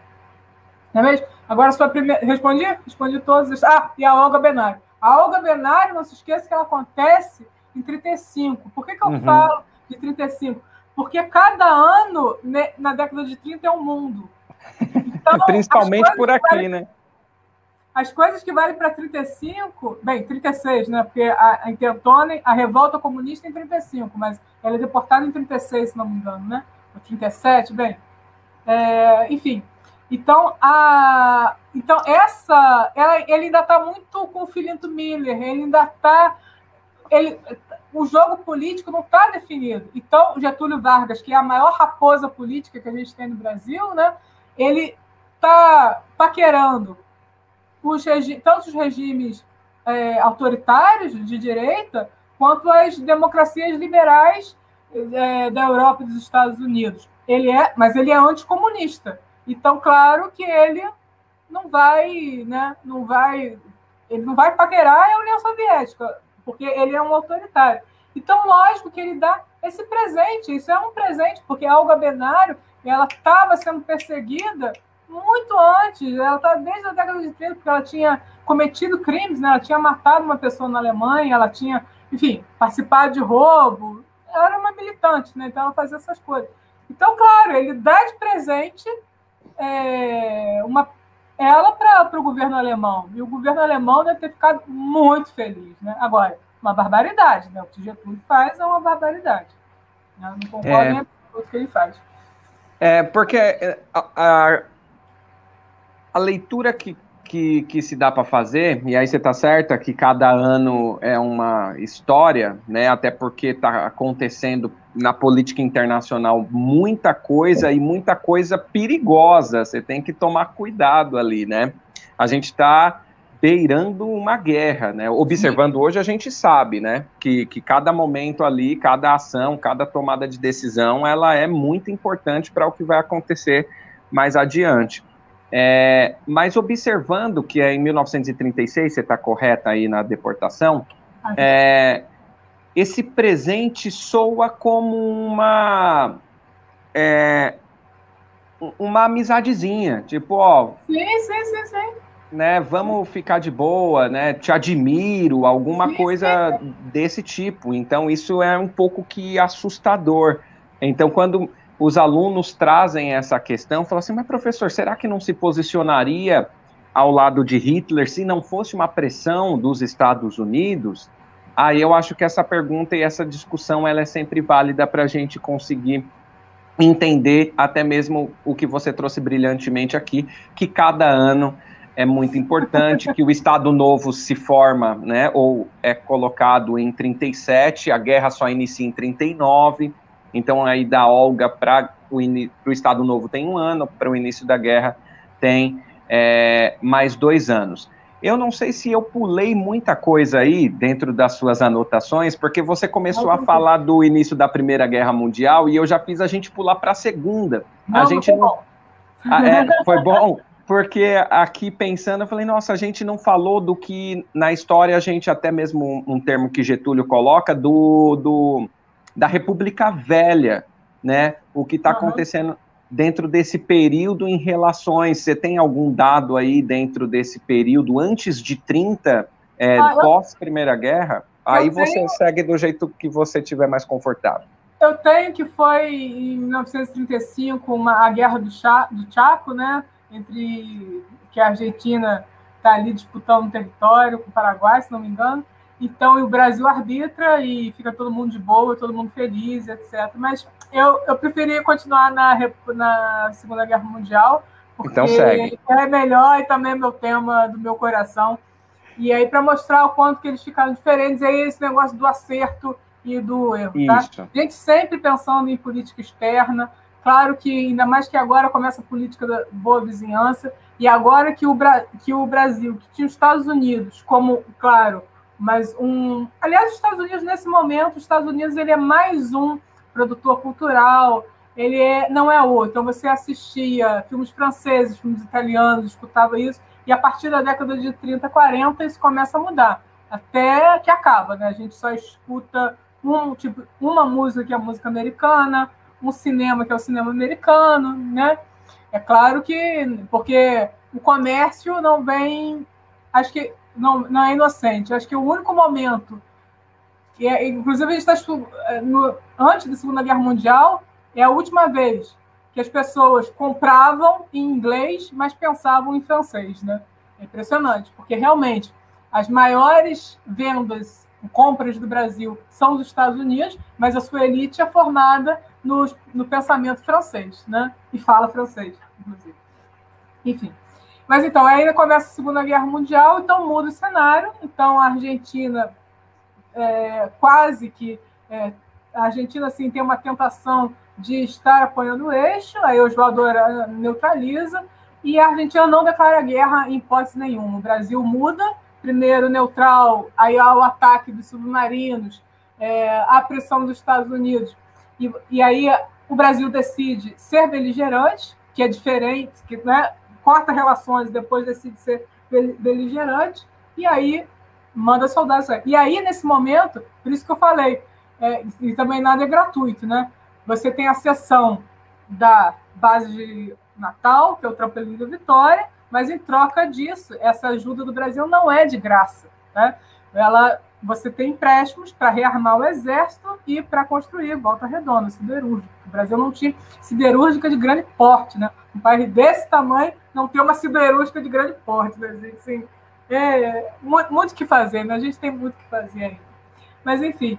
Não 0.95 1.03
é 1.03 1.11
mesmo? 1.11 1.27
Agora, 1.49 1.73
sua 1.73 1.89
primeira. 1.89 2.25
Respondi? 2.25 2.65
Respondi 2.85 3.21
todos. 3.21 3.63
Ah, 3.65 3.93
e 3.99 4.05
a 4.05 4.15
Olga 4.15 4.39
Benário. 4.39 4.81
A 5.01 5.23
Olga 5.23 5.41
Benário, 5.41 5.95
não 5.95 6.05
se 6.05 6.15
esqueça 6.15 6.47
que 6.47 6.55
ela 6.55 6.63
acontece 6.63 7.47
em 7.75 7.83
35. 7.83 8.71
Por 8.71 8.87
que, 8.87 8.95
que 8.95 9.05
eu 9.05 9.09
uhum. 9.09 9.21
falo 9.21 9.65
de 9.89 9.99
35? 9.99 10.61
Porque 10.99 11.23
cada 11.23 11.65
ano, 11.65 12.37
né, 12.43 12.73
na 12.77 12.93
década 12.93 13.23
de 13.23 13.37
30, 13.37 13.65
é 13.65 13.71
um 13.71 13.81
mundo. 13.81 14.29
Então, 14.81 15.39
Principalmente 15.47 16.13
por 16.17 16.29
aqui, 16.29 16.43
valem, 16.51 16.69
né? 16.69 16.89
As 17.95 18.11
coisas 18.11 18.43
que 18.43 18.53
valem 18.53 18.75
para 18.75 18.91
35, 18.91 20.01
bem, 20.03 20.25
36, 20.25 20.89
né? 20.89 21.05
Porque 21.05 21.23
a, 21.23 21.61
a 21.63 21.71
Intentone, 21.71 22.41
a 22.45 22.53
revolta 22.53 22.99
comunista 22.99 23.47
é 23.47 23.51
em 23.51 23.53
35, 23.53 24.19
mas 24.19 24.41
ela 24.61 24.75
é 24.75 24.79
deportada 24.79 25.25
em 25.25 25.31
36, 25.31 25.91
se 25.91 25.97
não 25.97 26.09
me 26.09 26.17
engano, 26.17 26.45
né? 26.49 26.65
Ou 26.93 27.01
37, 27.03 27.73
bem. 27.73 27.97
É, 28.67 29.33
enfim. 29.33 29.63
Então, 30.11 30.57
a, 30.61 31.55
então 31.73 31.99
essa, 32.07 32.91
ela, 32.97 33.21
ele 33.21 33.45
ainda 33.45 33.61
está 33.61 33.79
muito 33.85 34.27
com 34.27 34.43
o 34.43 34.47
Filinto 34.49 34.89
Miller, 34.89 35.37
ele 35.41 35.63
ainda 35.63 35.85
está. 35.85 36.37
Ele, 37.09 37.39
o 37.93 38.07
jogo 38.07 38.39
político 38.39 38.91
não 38.91 39.01
está 39.01 39.31
definido. 39.31 39.89
Então, 39.95 40.35
Getúlio 40.39 40.81
Vargas, 40.81 41.23
que 41.23 41.33
é 41.33 41.37
a 41.37 41.43
maior 41.43 41.73
raposa 41.73 42.29
política 42.29 42.81
que 42.81 42.89
a 42.89 42.93
gente 42.93 43.15
tem 43.15 43.29
no 43.29 43.37
Brasil, 43.37 43.95
né, 43.95 44.15
ele 44.57 44.97
está 45.37 46.03
paquerando 46.17 46.97
os 47.83 48.05
tanto 48.43 48.69
os 48.69 48.75
regimes 48.75 49.45
é, 49.87 50.19
autoritários 50.21 51.13
de 51.25 51.39
direita, 51.39 52.11
quanto 52.37 52.71
as 52.71 52.99
democracias 52.99 53.79
liberais 53.79 54.57
é, 54.93 55.51
da 55.51 55.67
Europa 55.67 56.03
e 56.03 56.07
dos 56.07 56.17
Estados 56.17 56.59
Unidos. 56.59 57.09
Ele 57.27 57.51
é, 57.51 57.73
mas 57.77 57.97
ele 57.97 58.11
é 58.11 58.17
anticomunista. 58.17 59.21
Então, 59.47 59.81
claro 59.81 60.31
que 60.31 60.43
ele 60.43 60.87
não 61.49 61.69
vai, 61.69 62.45
né, 62.47 62.77
não 62.85 63.07
vai, 63.07 63.59
ele 64.11 64.23
não 64.23 64.35
vai 64.35 64.55
paquerar 64.55 65.11
a 65.11 65.21
União 65.21 65.39
Soviética, 65.39 66.21
porque 66.49 66.65
ele 66.65 66.97
é 66.97 67.03
um 67.03 67.15
autoritário. 67.15 67.83
Então, 68.17 68.47
lógico 68.47 68.91
que 68.91 68.99
ele 68.99 69.17
dá 69.17 69.43
esse 69.63 69.85
presente, 69.85 70.57
isso 70.57 70.73
é 70.73 70.79
um 70.79 70.93
presente, 70.93 71.43
porque 71.47 71.67
a 71.67 71.79
Olga 71.79 71.95
Benário 71.95 72.57
ela 72.83 73.05
estava 73.05 73.55
sendo 73.59 73.83
perseguida 73.83 74.73
muito 75.07 75.59
antes, 75.59 76.17
ela 76.17 76.37
está 76.37 76.55
desde 76.55 76.87
a 76.87 76.93
década 76.93 77.21
de 77.21 77.33
30, 77.33 77.55
porque 77.57 77.69
ela 77.69 77.83
tinha 77.83 78.23
cometido 78.47 79.01
crimes, 79.01 79.39
né? 79.39 79.51
ela 79.51 79.61
tinha 79.61 79.79
matado 79.79 80.25
uma 80.25 80.39
pessoa 80.39 80.71
na 80.71 80.79
Alemanha, 80.79 81.35
ela 81.35 81.51
tinha, 81.51 81.85
enfim, 82.11 82.43
participado 82.59 83.13
de 83.13 83.21
roubo, 83.21 84.03
ela 84.27 84.47
era 84.47 84.59
uma 84.59 84.73
militante, 84.73 85.37
né? 85.37 85.49
então 85.49 85.65
ela 85.65 85.75
fazia 85.75 85.99
essas 85.99 86.19
coisas. 86.19 86.49
Então, 86.89 87.15
claro, 87.15 87.53
ele 87.53 87.75
dá 87.75 88.07
de 88.07 88.15
presente 88.15 88.89
é, 89.59 90.63
uma, 90.65 90.89
ela 91.39 91.73
para 91.73 92.19
o 92.19 92.23
governo 92.23 92.57
alemão, 92.57 93.09
e 93.15 93.23
o 93.23 93.27
governo 93.27 93.61
alemão 93.61 94.05
deve 94.05 94.19
ter 94.19 94.31
ficado 94.31 94.63
muito 94.67 95.33
feliz. 95.33 95.75
Né? 95.81 95.97
Agora, 96.01 96.37
uma 96.61 96.75
barbaridade, 96.75 97.49
né? 97.51 97.63
o 97.63 97.67
que 97.67 97.83
Getúlio 97.83 98.21
faz 98.27 98.59
é 98.59 98.65
uma 98.65 98.81
barbaridade. 98.81 99.47
Né? 100.19 100.35
Não 100.43 100.51
concordo 100.51 100.91
é... 100.91 100.93
nem 100.93 101.07
com 101.33 101.39
o 101.39 101.43
que 101.43 101.57
ele 101.57 101.69
faz. 101.69 101.97
É, 102.81 103.03
porque 103.03 103.37
é, 103.37 103.79
a, 103.95 104.05
a, 104.17 104.63
a 106.15 106.19
leitura 106.19 106.73
que, 106.73 106.97
que, 107.29 107.63
que, 107.63 107.83
se 107.83 107.95
dá 107.95 108.11
para 108.11 108.25
fazer, 108.25 108.83
e 108.87 108.97
aí 108.97 109.07
você 109.07 109.19
está 109.19 109.35
certa 109.35 109.77
que 109.77 109.93
cada 109.93 110.31
ano 110.31 110.99
é 111.03 111.19
uma 111.19 111.79
história, 111.79 112.57
né? 112.67 112.89
Até 112.89 113.11
porque 113.11 113.49
está 113.49 113.87
acontecendo 113.87 114.73
na 114.95 115.13
política 115.13 115.61
internacional 115.61 116.49
muita 116.51 117.13
coisa 117.13 117.71
e 117.71 117.79
muita 117.79 118.17
coisa 118.17 118.57
perigosa. 118.57 119.65
Você 119.65 119.83
tem 119.83 120.01
que 120.01 120.13
tomar 120.13 120.55
cuidado 120.55 121.19
ali, 121.19 121.45
né? 121.45 121.75
A 122.19 122.27
gente 122.27 122.45
está 122.45 123.03
beirando 123.41 124.09
uma 124.09 124.37
guerra, 124.39 124.93
né? 124.93 125.11
Observando 125.11 125.79
hoje, 125.79 125.99
a 125.99 126.03
gente 126.03 126.31
sabe, 126.31 126.81
né? 126.81 127.05
Que, 127.21 127.45
que 127.45 127.61
cada 127.61 127.93
momento 127.93 128.43
ali, 128.43 128.75
cada 128.75 129.15
ação, 129.15 129.57
cada 129.59 129.85
tomada 129.85 130.27
de 130.27 130.39
decisão, 130.39 131.07
ela 131.07 131.35
é 131.35 131.47
muito 131.47 131.91
importante 131.91 132.51
para 132.51 132.67
o 132.67 132.73
que 132.73 132.83
vai 132.83 132.99
acontecer 132.99 133.69
mais 134.11 134.35
adiante. 134.35 135.05
É, 135.51 136.17
mas 136.27 136.57
observando 136.57 137.43
que 137.43 137.61
é 137.61 137.73
em 137.73 137.79
1936, 137.79 138.95
você 138.95 139.01
está 139.01 139.17
correta 139.17 139.71
aí 139.71 139.89
na 139.89 140.03
deportação, 140.03 140.87
é, 141.37 142.05
esse 142.77 143.03
presente 143.03 143.91
soa 143.91 144.51
como 144.51 144.97
uma 144.97 146.17
é, 146.95 147.55
uma 148.79 149.05
amizadezinha, 149.05 150.05
tipo, 150.07 150.35
ó. 150.35 150.73
Sim, 150.87 151.19
sim, 151.21 151.45
sim, 151.45 151.67
sim 151.67 151.99
né, 152.31 152.61
vamos 152.61 153.09
ficar 153.09 153.39
de 153.39 153.51
boa, 153.51 154.09
né, 154.09 154.35
te 154.35 154.53
admiro, 154.53 155.47
alguma 155.47 155.89
sim, 155.89 155.95
coisa 155.95 156.59
sim. 156.59 156.75
desse 156.93 157.23
tipo. 157.23 157.73
Então, 157.75 158.11
isso 158.11 158.43
é 158.43 158.57
um 158.59 158.69
pouco 158.69 159.03
que 159.03 159.39
assustador. 159.39 160.41
Então, 160.81 161.11
quando 161.11 161.51
os 161.79 161.97
alunos 161.97 162.53
trazem 162.53 163.15
essa 163.15 163.39
questão, 163.39 163.85
falam 163.85 164.01
assim, 164.01 164.13
mas 164.13 164.27
professor, 164.27 164.71
será 164.71 164.97
que 164.97 165.07
não 165.07 165.21
se 165.21 165.33
posicionaria 165.33 166.49
ao 166.93 167.11
lado 167.11 167.45
de 167.45 167.57
Hitler 167.57 168.11
se 168.11 168.25
não 168.25 168.43
fosse 168.43 168.75
uma 168.75 168.89
pressão 168.89 169.57
dos 169.57 169.81
Estados 169.81 170.39
Unidos? 170.39 171.09
Aí 171.57 171.81
eu 171.81 171.95
acho 171.95 172.15
que 172.15 172.25
essa 172.25 172.43
pergunta 172.43 172.97
e 172.97 173.03
essa 173.03 173.25
discussão 173.25 173.87
ela 173.87 174.01
é 174.01 174.05
sempre 174.05 174.41
válida 174.41 174.87
para 174.87 175.05
a 175.05 175.07
gente 175.07 175.39
conseguir 175.39 176.05
entender 176.79 177.53
até 177.57 177.83
mesmo 177.83 178.31
o 178.45 178.55
que 178.55 178.67
você 178.67 178.93
trouxe 178.93 179.21
brilhantemente 179.21 179.97
aqui, 179.97 180.27
que 180.55 180.67
cada 180.67 181.09
ano 181.09 181.57
é 181.97 182.05
muito 182.05 182.39
importante, 182.39 183.13
que 183.13 183.25
o 183.25 183.31
Estado 183.31 183.73
Novo 183.73 184.13
se 184.13 184.37
forma, 184.37 184.95
né, 184.95 185.33
ou 185.35 185.67
é 185.83 185.93
colocado 185.95 186.79
em 186.79 186.93
37, 186.93 187.91
a 187.91 187.99
guerra 187.99 188.31
só 188.31 188.49
inicia 188.49 188.87
em 188.87 188.93
39, 188.93 189.93
então 190.33 190.65
aí 190.65 190.85
da 190.85 191.07
Olga 191.07 191.49
para 191.49 191.91
o, 192.11 192.19
o 192.67 192.73
Estado 192.73 193.05
Novo 193.05 193.29
tem 193.29 193.47
um 193.47 193.57
ano, 193.57 193.87
para 193.87 194.11
o 194.11 194.17
início 194.17 194.47
da 194.47 194.57
guerra 194.57 194.97
tem 195.41 195.83
é, 196.09 196.77
mais 196.83 197.15
dois 197.15 197.51
anos. 197.51 197.89
Eu 198.21 198.37
não 198.37 198.51
sei 198.51 198.73
se 198.73 198.91
eu 198.91 199.01
pulei 199.01 199.55
muita 199.55 199.95
coisa 199.95 200.41
aí 200.41 200.69
dentro 200.69 201.13
das 201.13 201.35
suas 201.35 201.63
anotações, 201.63 202.35
porque 202.35 202.61
você 202.61 202.89
começou 202.89 203.31
a 203.31 203.39
falar 203.39 203.77
do 203.77 204.03
início 204.03 204.35
da 204.35 204.49
Primeira 204.49 204.87
Guerra 204.89 205.13
Mundial 205.13 205.69
e 205.69 205.77
eu 205.77 205.87
já 205.87 206.01
fiz 206.01 206.21
a 206.21 206.27
gente 206.27 206.51
pular 206.51 206.75
para 206.77 206.91
a 206.91 206.95
Segunda. 206.95 207.65
Não, 207.87 208.01
a 208.01 208.05
gente 208.07 208.33
não. 208.33 208.59
Ah, 209.25 209.47
é, 209.47 209.67
foi 209.85 210.03
bom 210.03 210.39
porque 210.67 211.15
aqui 211.31 211.71
pensando, 211.71 212.25
eu 212.25 212.27
falei, 212.27 212.45
nossa, 212.45 212.75
a 212.75 212.77
gente 212.77 213.03
não 213.03 213.17
falou 213.17 213.59
do 213.59 213.75
que 213.75 214.27
na 214.35 214.53
história 214.53 214.95
a 214.95 215.01
gente, 215.01 215.31
até 215.31 215.51
mesmo 215.51 215.83
um, 215.83 216.17
um 216.17 216.21
termo 216.21 216.51
que 216.51 216.63
Getúlio 216.63 217.07
coloca, 217.07 217.55
do, 217.55 218.17
do 218.17 218.69
da 219.19 219.27
República 219.27 219.91
Velha, 219.91 220.65
né? 221.03 221.35
O 221.53 221.65
que 221.65 221.77
está 221.77 221.91
uhum. 221.91 221.97
acontecendo 221.97 222.57
dentro 222.91 223.27
desse 223.27 223.59
período 223.59 224.29
em 224.29 224.39
relações. 224.39 225.19
Você 225.19 225.35
tem 225.35 225.59
algum 225.59 225.93
dado 225.93 226.37
aí 226.37 226.63
dentro 226.63 227.07
desse 227.07 227.39
período, 227.41 227.99
antes 227.99 228.41
de 228.41 228.57
30, 228.57 229.29
é, 229.59 229.79
ah, 229.79 229.97
pós-Primeira 230.01 230.75
Guerra? 230.77 231.25
Aí 231.45 231.71
tenho... 231.71 231.87
você 231.87 232.09
segue 232.11 232.43
do 232.43 232.57
jeito 232.57 232.89
que 232.99 233.09
você 233.09 233.43
tiver 233.43 233.67
mais 233.67 233.85
confortável. 233.85 234.47
Eu 234.81 234.97
tenho 234.97 235.33
que 235.33 235.45
foi 235.45 235.93
em 235.93 236.39
1935 236.39 237.75
uma, 237.75 238.07
a 238.07 238.11
Guerra 238.11 238.39
do, 238.39 238.51
Chá, 238.51 238.87
do 238.91 239.13
Chaco, 239.13 239.53
né? 239.53 239.83
entre 240.11 241.05
que 241.33 241.41
a 241.41 241.49
Argentina 241.49 242.25
está 242.57 242.75
ali 242.75 242.93
disputando 242.93 243.51
território 243.51 244.19
com 244.19 244.31
o 244.31 244.33
Paraguai, 244.33 244.81
se 244.83 244.91
não 244.91 244.99
me 244.99 245.09
engano. 245.09 245.45
Então, 245.81 246.23
o 246.23 246.29
Brasil 246.29 246.67
arbitra 246.67 247.41
e 247.41 247.73
fica 247.73 247.93
todo 247.93 248.11
mundo 248.11 248.33
de 248.33 248.39
boa, 248.39 248.75
todo 248.77 248.93
mundo 248.93 249.11
feliz, 249.11 249.69
etc. 249.69 250.11
Mas 250.15 250.47
eu, 250.73 251.01
eu 251.07 251.17
preferia 251.17 251.63
continuar 251.63 252.11
na, 252.11 252.37
na 252.75 253.31
Segunda 253.33 253.65
Guerra 253.65 253.85
Mundial, 253.85 254.43
porque 254.77 254.93
então 254.93 255.07
segue. 255.07 255.59
é 255.69 255.87
melhor 255.87 256.41
e 256.41 256.45
também 256.45 256.73
é 256.73 256.75
meu 256.75 256.93
tema 256.93 257.47
do 257.47 257.59
meu 257.59 257.77
coração. 257.77 258.39
E 258.97 259.13
aí, 259.13 259.27
para 259.29 259.41
mostrar 259.41 259.85
o 259.85 259.91
quanto 259.91 260.21
que 260.21 260.27
eles 260.27 260.43
ficaram 260.43 260.75
diferentes, 260.75 261.23
aí 261.23 261.43
esse 261.43 261.61
negócio 261.61 261.97
do 261.97 262.07
acerto 262.07 262.77
e 263.05 263.21
do 263.21 263.55
erro. 263.55 263.73
Tá? 263.87 264.29
A 264.35 264.39
gente 264.39 264.55
sempre 264.55 264.99
pensando 264.99 265.49
em 265.49 265.57
política 265.57 266.01
externa, 266.01 266.71
Claro 267.09 267.37
que, 267.37 267.69
ainda 267.69 267.87
mais 267.87 268.07
que 268.07 268.19
agora 268.19 268.51
começa 268.51 268.81
a 268.81 268.85
política 268.85 269.27
da 269.27 269.45
boa 269.51 269.85
vizinhança, 269.85 270.53
e 270.79 270.87
agora 270.87 271.33
que 271.33 271.47
o, 271.47 271.55
Bra 271.55 271.85
que 272.05 272.13
o 272.13 272.27
Brasil, 272.27 272.77
que 272.77 272.87
tinha 272.91 273.07
os 273.07 273.13
Estados 273.13 273.47
Unidos 273.47 274.03
como, 274.03 274.45
claro, 274.59 275.03
mas 275.39 275.75
um. 275.79 276.27
Aliás, 276.41 276.71
os 276.71 276.77
Estados 276.77 276.99
Unidos, 276.99 277.23
nesse 277.23 277.49
momento, 277.49 277.97
os 277.97 278.03
Estados 278.03 278.29
Unidos 278.29 278.57
ele 278.57 278.71
é 278.71 278.77
mais 278.77 279.33
um 279.33 279.59
produtor 279.95 280.41
cultural, 280.41 281.25
ele 281.57 281.81
é, 281.81 282.09
não 282.09 282.31
é 282.31 282.41
outro. 282.43 282.71
Então, 282.71 282.85
você 282.85 283.07
assistia 283.07 284.05
filmes 284.09 284.31
franceses, 284.31 284.99
filmes 284.99 285.23
italianos, 285.23 285.87
escutava 285.87 286.39
isso, 286.39 286.61
e 286.87 286.93
a 286.93 286.97
partir 286.99 287.31
da 287.31 287.43
década 287.43 287.77
de 287.77 287.93
30, 287.93 288.29
40, 288.29 288.85
isso 288.85 288.99
começa 288.99 289.37
a 289.37 289.41
mudar, 289.41 289.83
até 290.11 290.79
que 290.79 290.91
acaba, 290.91 291.37
né? 291.37 291.47
A 291.47 291.53
gente 291.53 291.75
só 291.75 291.91
escuta 291.91 292.79
um, 293.03 293.35
tipo, 293.35 293.63
uma 293.81 294.05
música 294.05 294.45
que 294.45 294.53
é 294.53 294.57
a 294.57 294.59
música 294.59 294.89
americana, 294.89 295.71
um 296.03 296.13
cinema 296.13 296.65
que 296.65 296.73
é 296.73 296.75
o 296.75 296.79
cinema 296.79 297.11
americano, 297.11 297.93
né? 297.93 298.39
É 298.91 298.99
claro 298.99 299.43
que 299.43 300.07
porque 300.11 300.69
o 300.95 301.01
comércio 301.01 301.81
não 301.81 302.03
vem, 302.03 302.67
acho 303.13 303.33
que 303.33 303.53
não, 303.79 304.01
não 304.01 304.23
é 304.25 304.33
inocente. 304.33 304.93
Acho 304.93 305.09
que 305.09 305.17
o 305.17 305.23
único 305.23 305.55
momento 305.55 306.21
que 307.19 307.27
é, 307.27 307.47
inclusive 307.49 307.85
a 307.85 307.99
gente 307.99 308.09
está 308.09 308.37
é, 308.67 308.81
no, 308.81 309.15
antes 309.39 309.67
da 309.67 309.77
Segunda 309.77 310.03
Guerra 310.03 310.21
Mundial 310.21 310.85
é 311.17 311.23
a 311.23 311.31
última 311.31 311.67
vez 311.67 312.17
que 312.53 312.61
as 312.61 312.69
pessoas 312.69 313.29
compravam 313.31 314.27
em 314.33 314.43
inglês, 314.43 315.11
mas 315.13 315.35
pensavam 315.35 315.95
em 315.97 316.01
francês, 316.01 316.63
né? 316.63 316.81
É 317.19 317.25
impressionante, 317.25 317.93
porque 317.97 318.15
realmente 318.15 318.73
as 319.11 319.29
maiores 319.29 320.19
vendas 320.25 321.07
compras 321.33 321.77
do 321.79 321.87
Brasil 321.87 322.39
são 322.49 322.77
dos 322.77 322.87
Estados 322.87 323.19
Unidos, 323.19 323.59
mas 323.77 323.97
a 323.97 324.01
sua 324.01 324.25
elite 324.25 324.63
é 324.63 324.67
formada 324.67 325.41
no, 325.63 325.87
no 326.15 326.25
pensamento 326.25 326.83
francês, 326.83 327.45
né? 327.49 327.75
E 327.93 327.99
fala 327.99 328.29
francês, 328.29 328.79
inclusive. 329.01 329.35
Enfim. 330.25 330.53
Mas 331.09 331.25
então, 331.25 331.47
aí 331.47 331.73
começa 331.73 332.07
a 332.07 332.11
Segunda 332.11 332.43
Guerra 332.43 332.67
Mundial, 332.67 333.21
então 333.21 333.47
muda 333.49 333.69
o 333.69 333.73
cenário. 333.73 334.31
Então 334.43 334.81
a 334.81 334.87
Argentina 334.87 335.71
é, 336.55 337.09
quase 337.19 337.71
que. 337.71 337.99
É, 338.31 338.53
a 338.95 339.05
Argentina 339.05 339.47
assim, 339.47 339.71
tem 339.71 339.81
uma 339.81 339.97
tentação 339.97 340.73
de 340.97 341.23
estar 341.23 341.63
apoiando 341.63 342.07
o 342.07 342.13
eixo, 342.13 342.59
aí 342.65 342.81
Oswaldo 342.81 343.23
neutraliza, 343.69 344.65
e 345.05 345.19
a 345.19 345.29
Argentina 345.29 345.67
não 345.67 345.85
declara 345.85 346.21
guerra 346.21 346.69
em 346.69 346.77
hipótese 346.77 347.19
nenhuma. 347.19 347.59
O 347.59 347.63
Brasil 347.63 348.03
muda, 348.03 348.45
primeiro 348.83 349.29
neutral, 349.29 350.11
aí 350.17 350.37
há 350.37 350.55
o 350.55 350.63
ataque 350.63 351.13
dos 351.13 351.27
submarinos, 351.27 352.21
é, 352.59 353.01
a 353.09 353.23
pressão 353.23 353.65
dos 353.65 353.77
Estados 353.77 354.11
Unidos 354.11 354.57
e, 354.99 355.11
e 355.31 355.43
aí 355.43 355.69
o 356.09 356.17
Brasil 356.17 356.49
decide 356.51 357.15
ser 357.17 357.47
beligerante, 357.49 358.37
que 358.55 358.63
é 358.63 358.69
diferente, 358.69 359.33
que 359.47 359.57
né, 359.59 359.93
corta 360.29 360.53
relações, 360.53 361.11
depois 361.11 361.47
decide 361.47 361.81
ser 361.81 362.07
beligerante, 362.59 363.49
e 363.79 363.87
aí 363.87 364.27
manda 364.75 365.09
soldados. 365.09 365.49
E 365.65 365.75
aí, 365.75 366.03
nesse 366.03 366.27
momento, 366.27 366.83
por 367.03 367.11
isso 367.11 367.25
que 367.25 367.33
eu 367.33 367.37
falei, 367.37 367.83
é, 368.21 368.45
e 368.61 368.75
também 368.75 369.01
nada 369.01 369.25
é 369.25 369.27
gratuito, 369.27 369.87
né? 369.87 370.13
Você 370.47 370.71
tem 370.71 370.87
a 370.87 370.93
sessão 370.93 371.65
da 372.07 372.55
base 372.75 373.11
de 373.11 373.57
Natal, 373.75 374.37
que 374.37 374.45
é 374.45 374.49
o 374.51 374.53
Trampolim 374.53 374.99
da 374.99 375.07
Vitória, 375.07 375.67
mas 375.91 376.11
em 376.11 376.19
troca 376.19 376.67
disso, 376.67 377.17
essa 377.21 377.49
ajuda 377.49 377.83
do 377.83 377.93
Brasil 377.93 378.27
não 378.27 378.53
é 378.53 378.67
de 378.67 378.77
graça. 378.77 379.29
Né? 379.55 379.77
Ela, 380.13 380.61
você 380.83 381.11
tem 381.11 381.31
empréstimos 381.31 381.93
para 381.93 382.11
rearmar 382.11 382.57
o 382.57 382.65
exército 382.65 383.39
e 383.47 383.61
para 383.61 383.85
construir 383.85 384.37
volta 384.37 384.67
redonda, 384.67 385.11
siderúrgica. 385.11 385.69
O 385.87 385.91
Brasil 385.91 386.17
não 386.17 386.31
tinha 386.31 386.55
siderúrgica 386.81 387.51
de 387.51 387.57
grande 387.57 387.85
porte. 387.97 388.39
Né? 388.39 388.51
Um 388.75 388.81
país 388.81 389.11
desse 389.11 389.49
tamanho 389.49 389.93
não 390.15 390.29
tem 390.29 390.41
uma 390.41 390.55
siderúrgica 390.55 391.21
de 391.21 391.29
grande 391.29 391.55
porte. 391.65 391.99
Né, 391.99 392.17
gente? 392.21 392.37
Assim, 392.37 392.69
é, 393.11 393.73
muito 393.83 394.33
o 394.33 394.35
que 394.35 394.47
fazer, 394.47 394.85
né? 394.85 394.95
a 394.95 394.99
gente 395.01 395.19
tem 395.19 395.31
muito 395.31 395.57
que 395.57 395.65
fazer 395.65 396.05
ainda. 396.05 396.29
Mas, 396.85 397.03
enfim, 397.03 397.39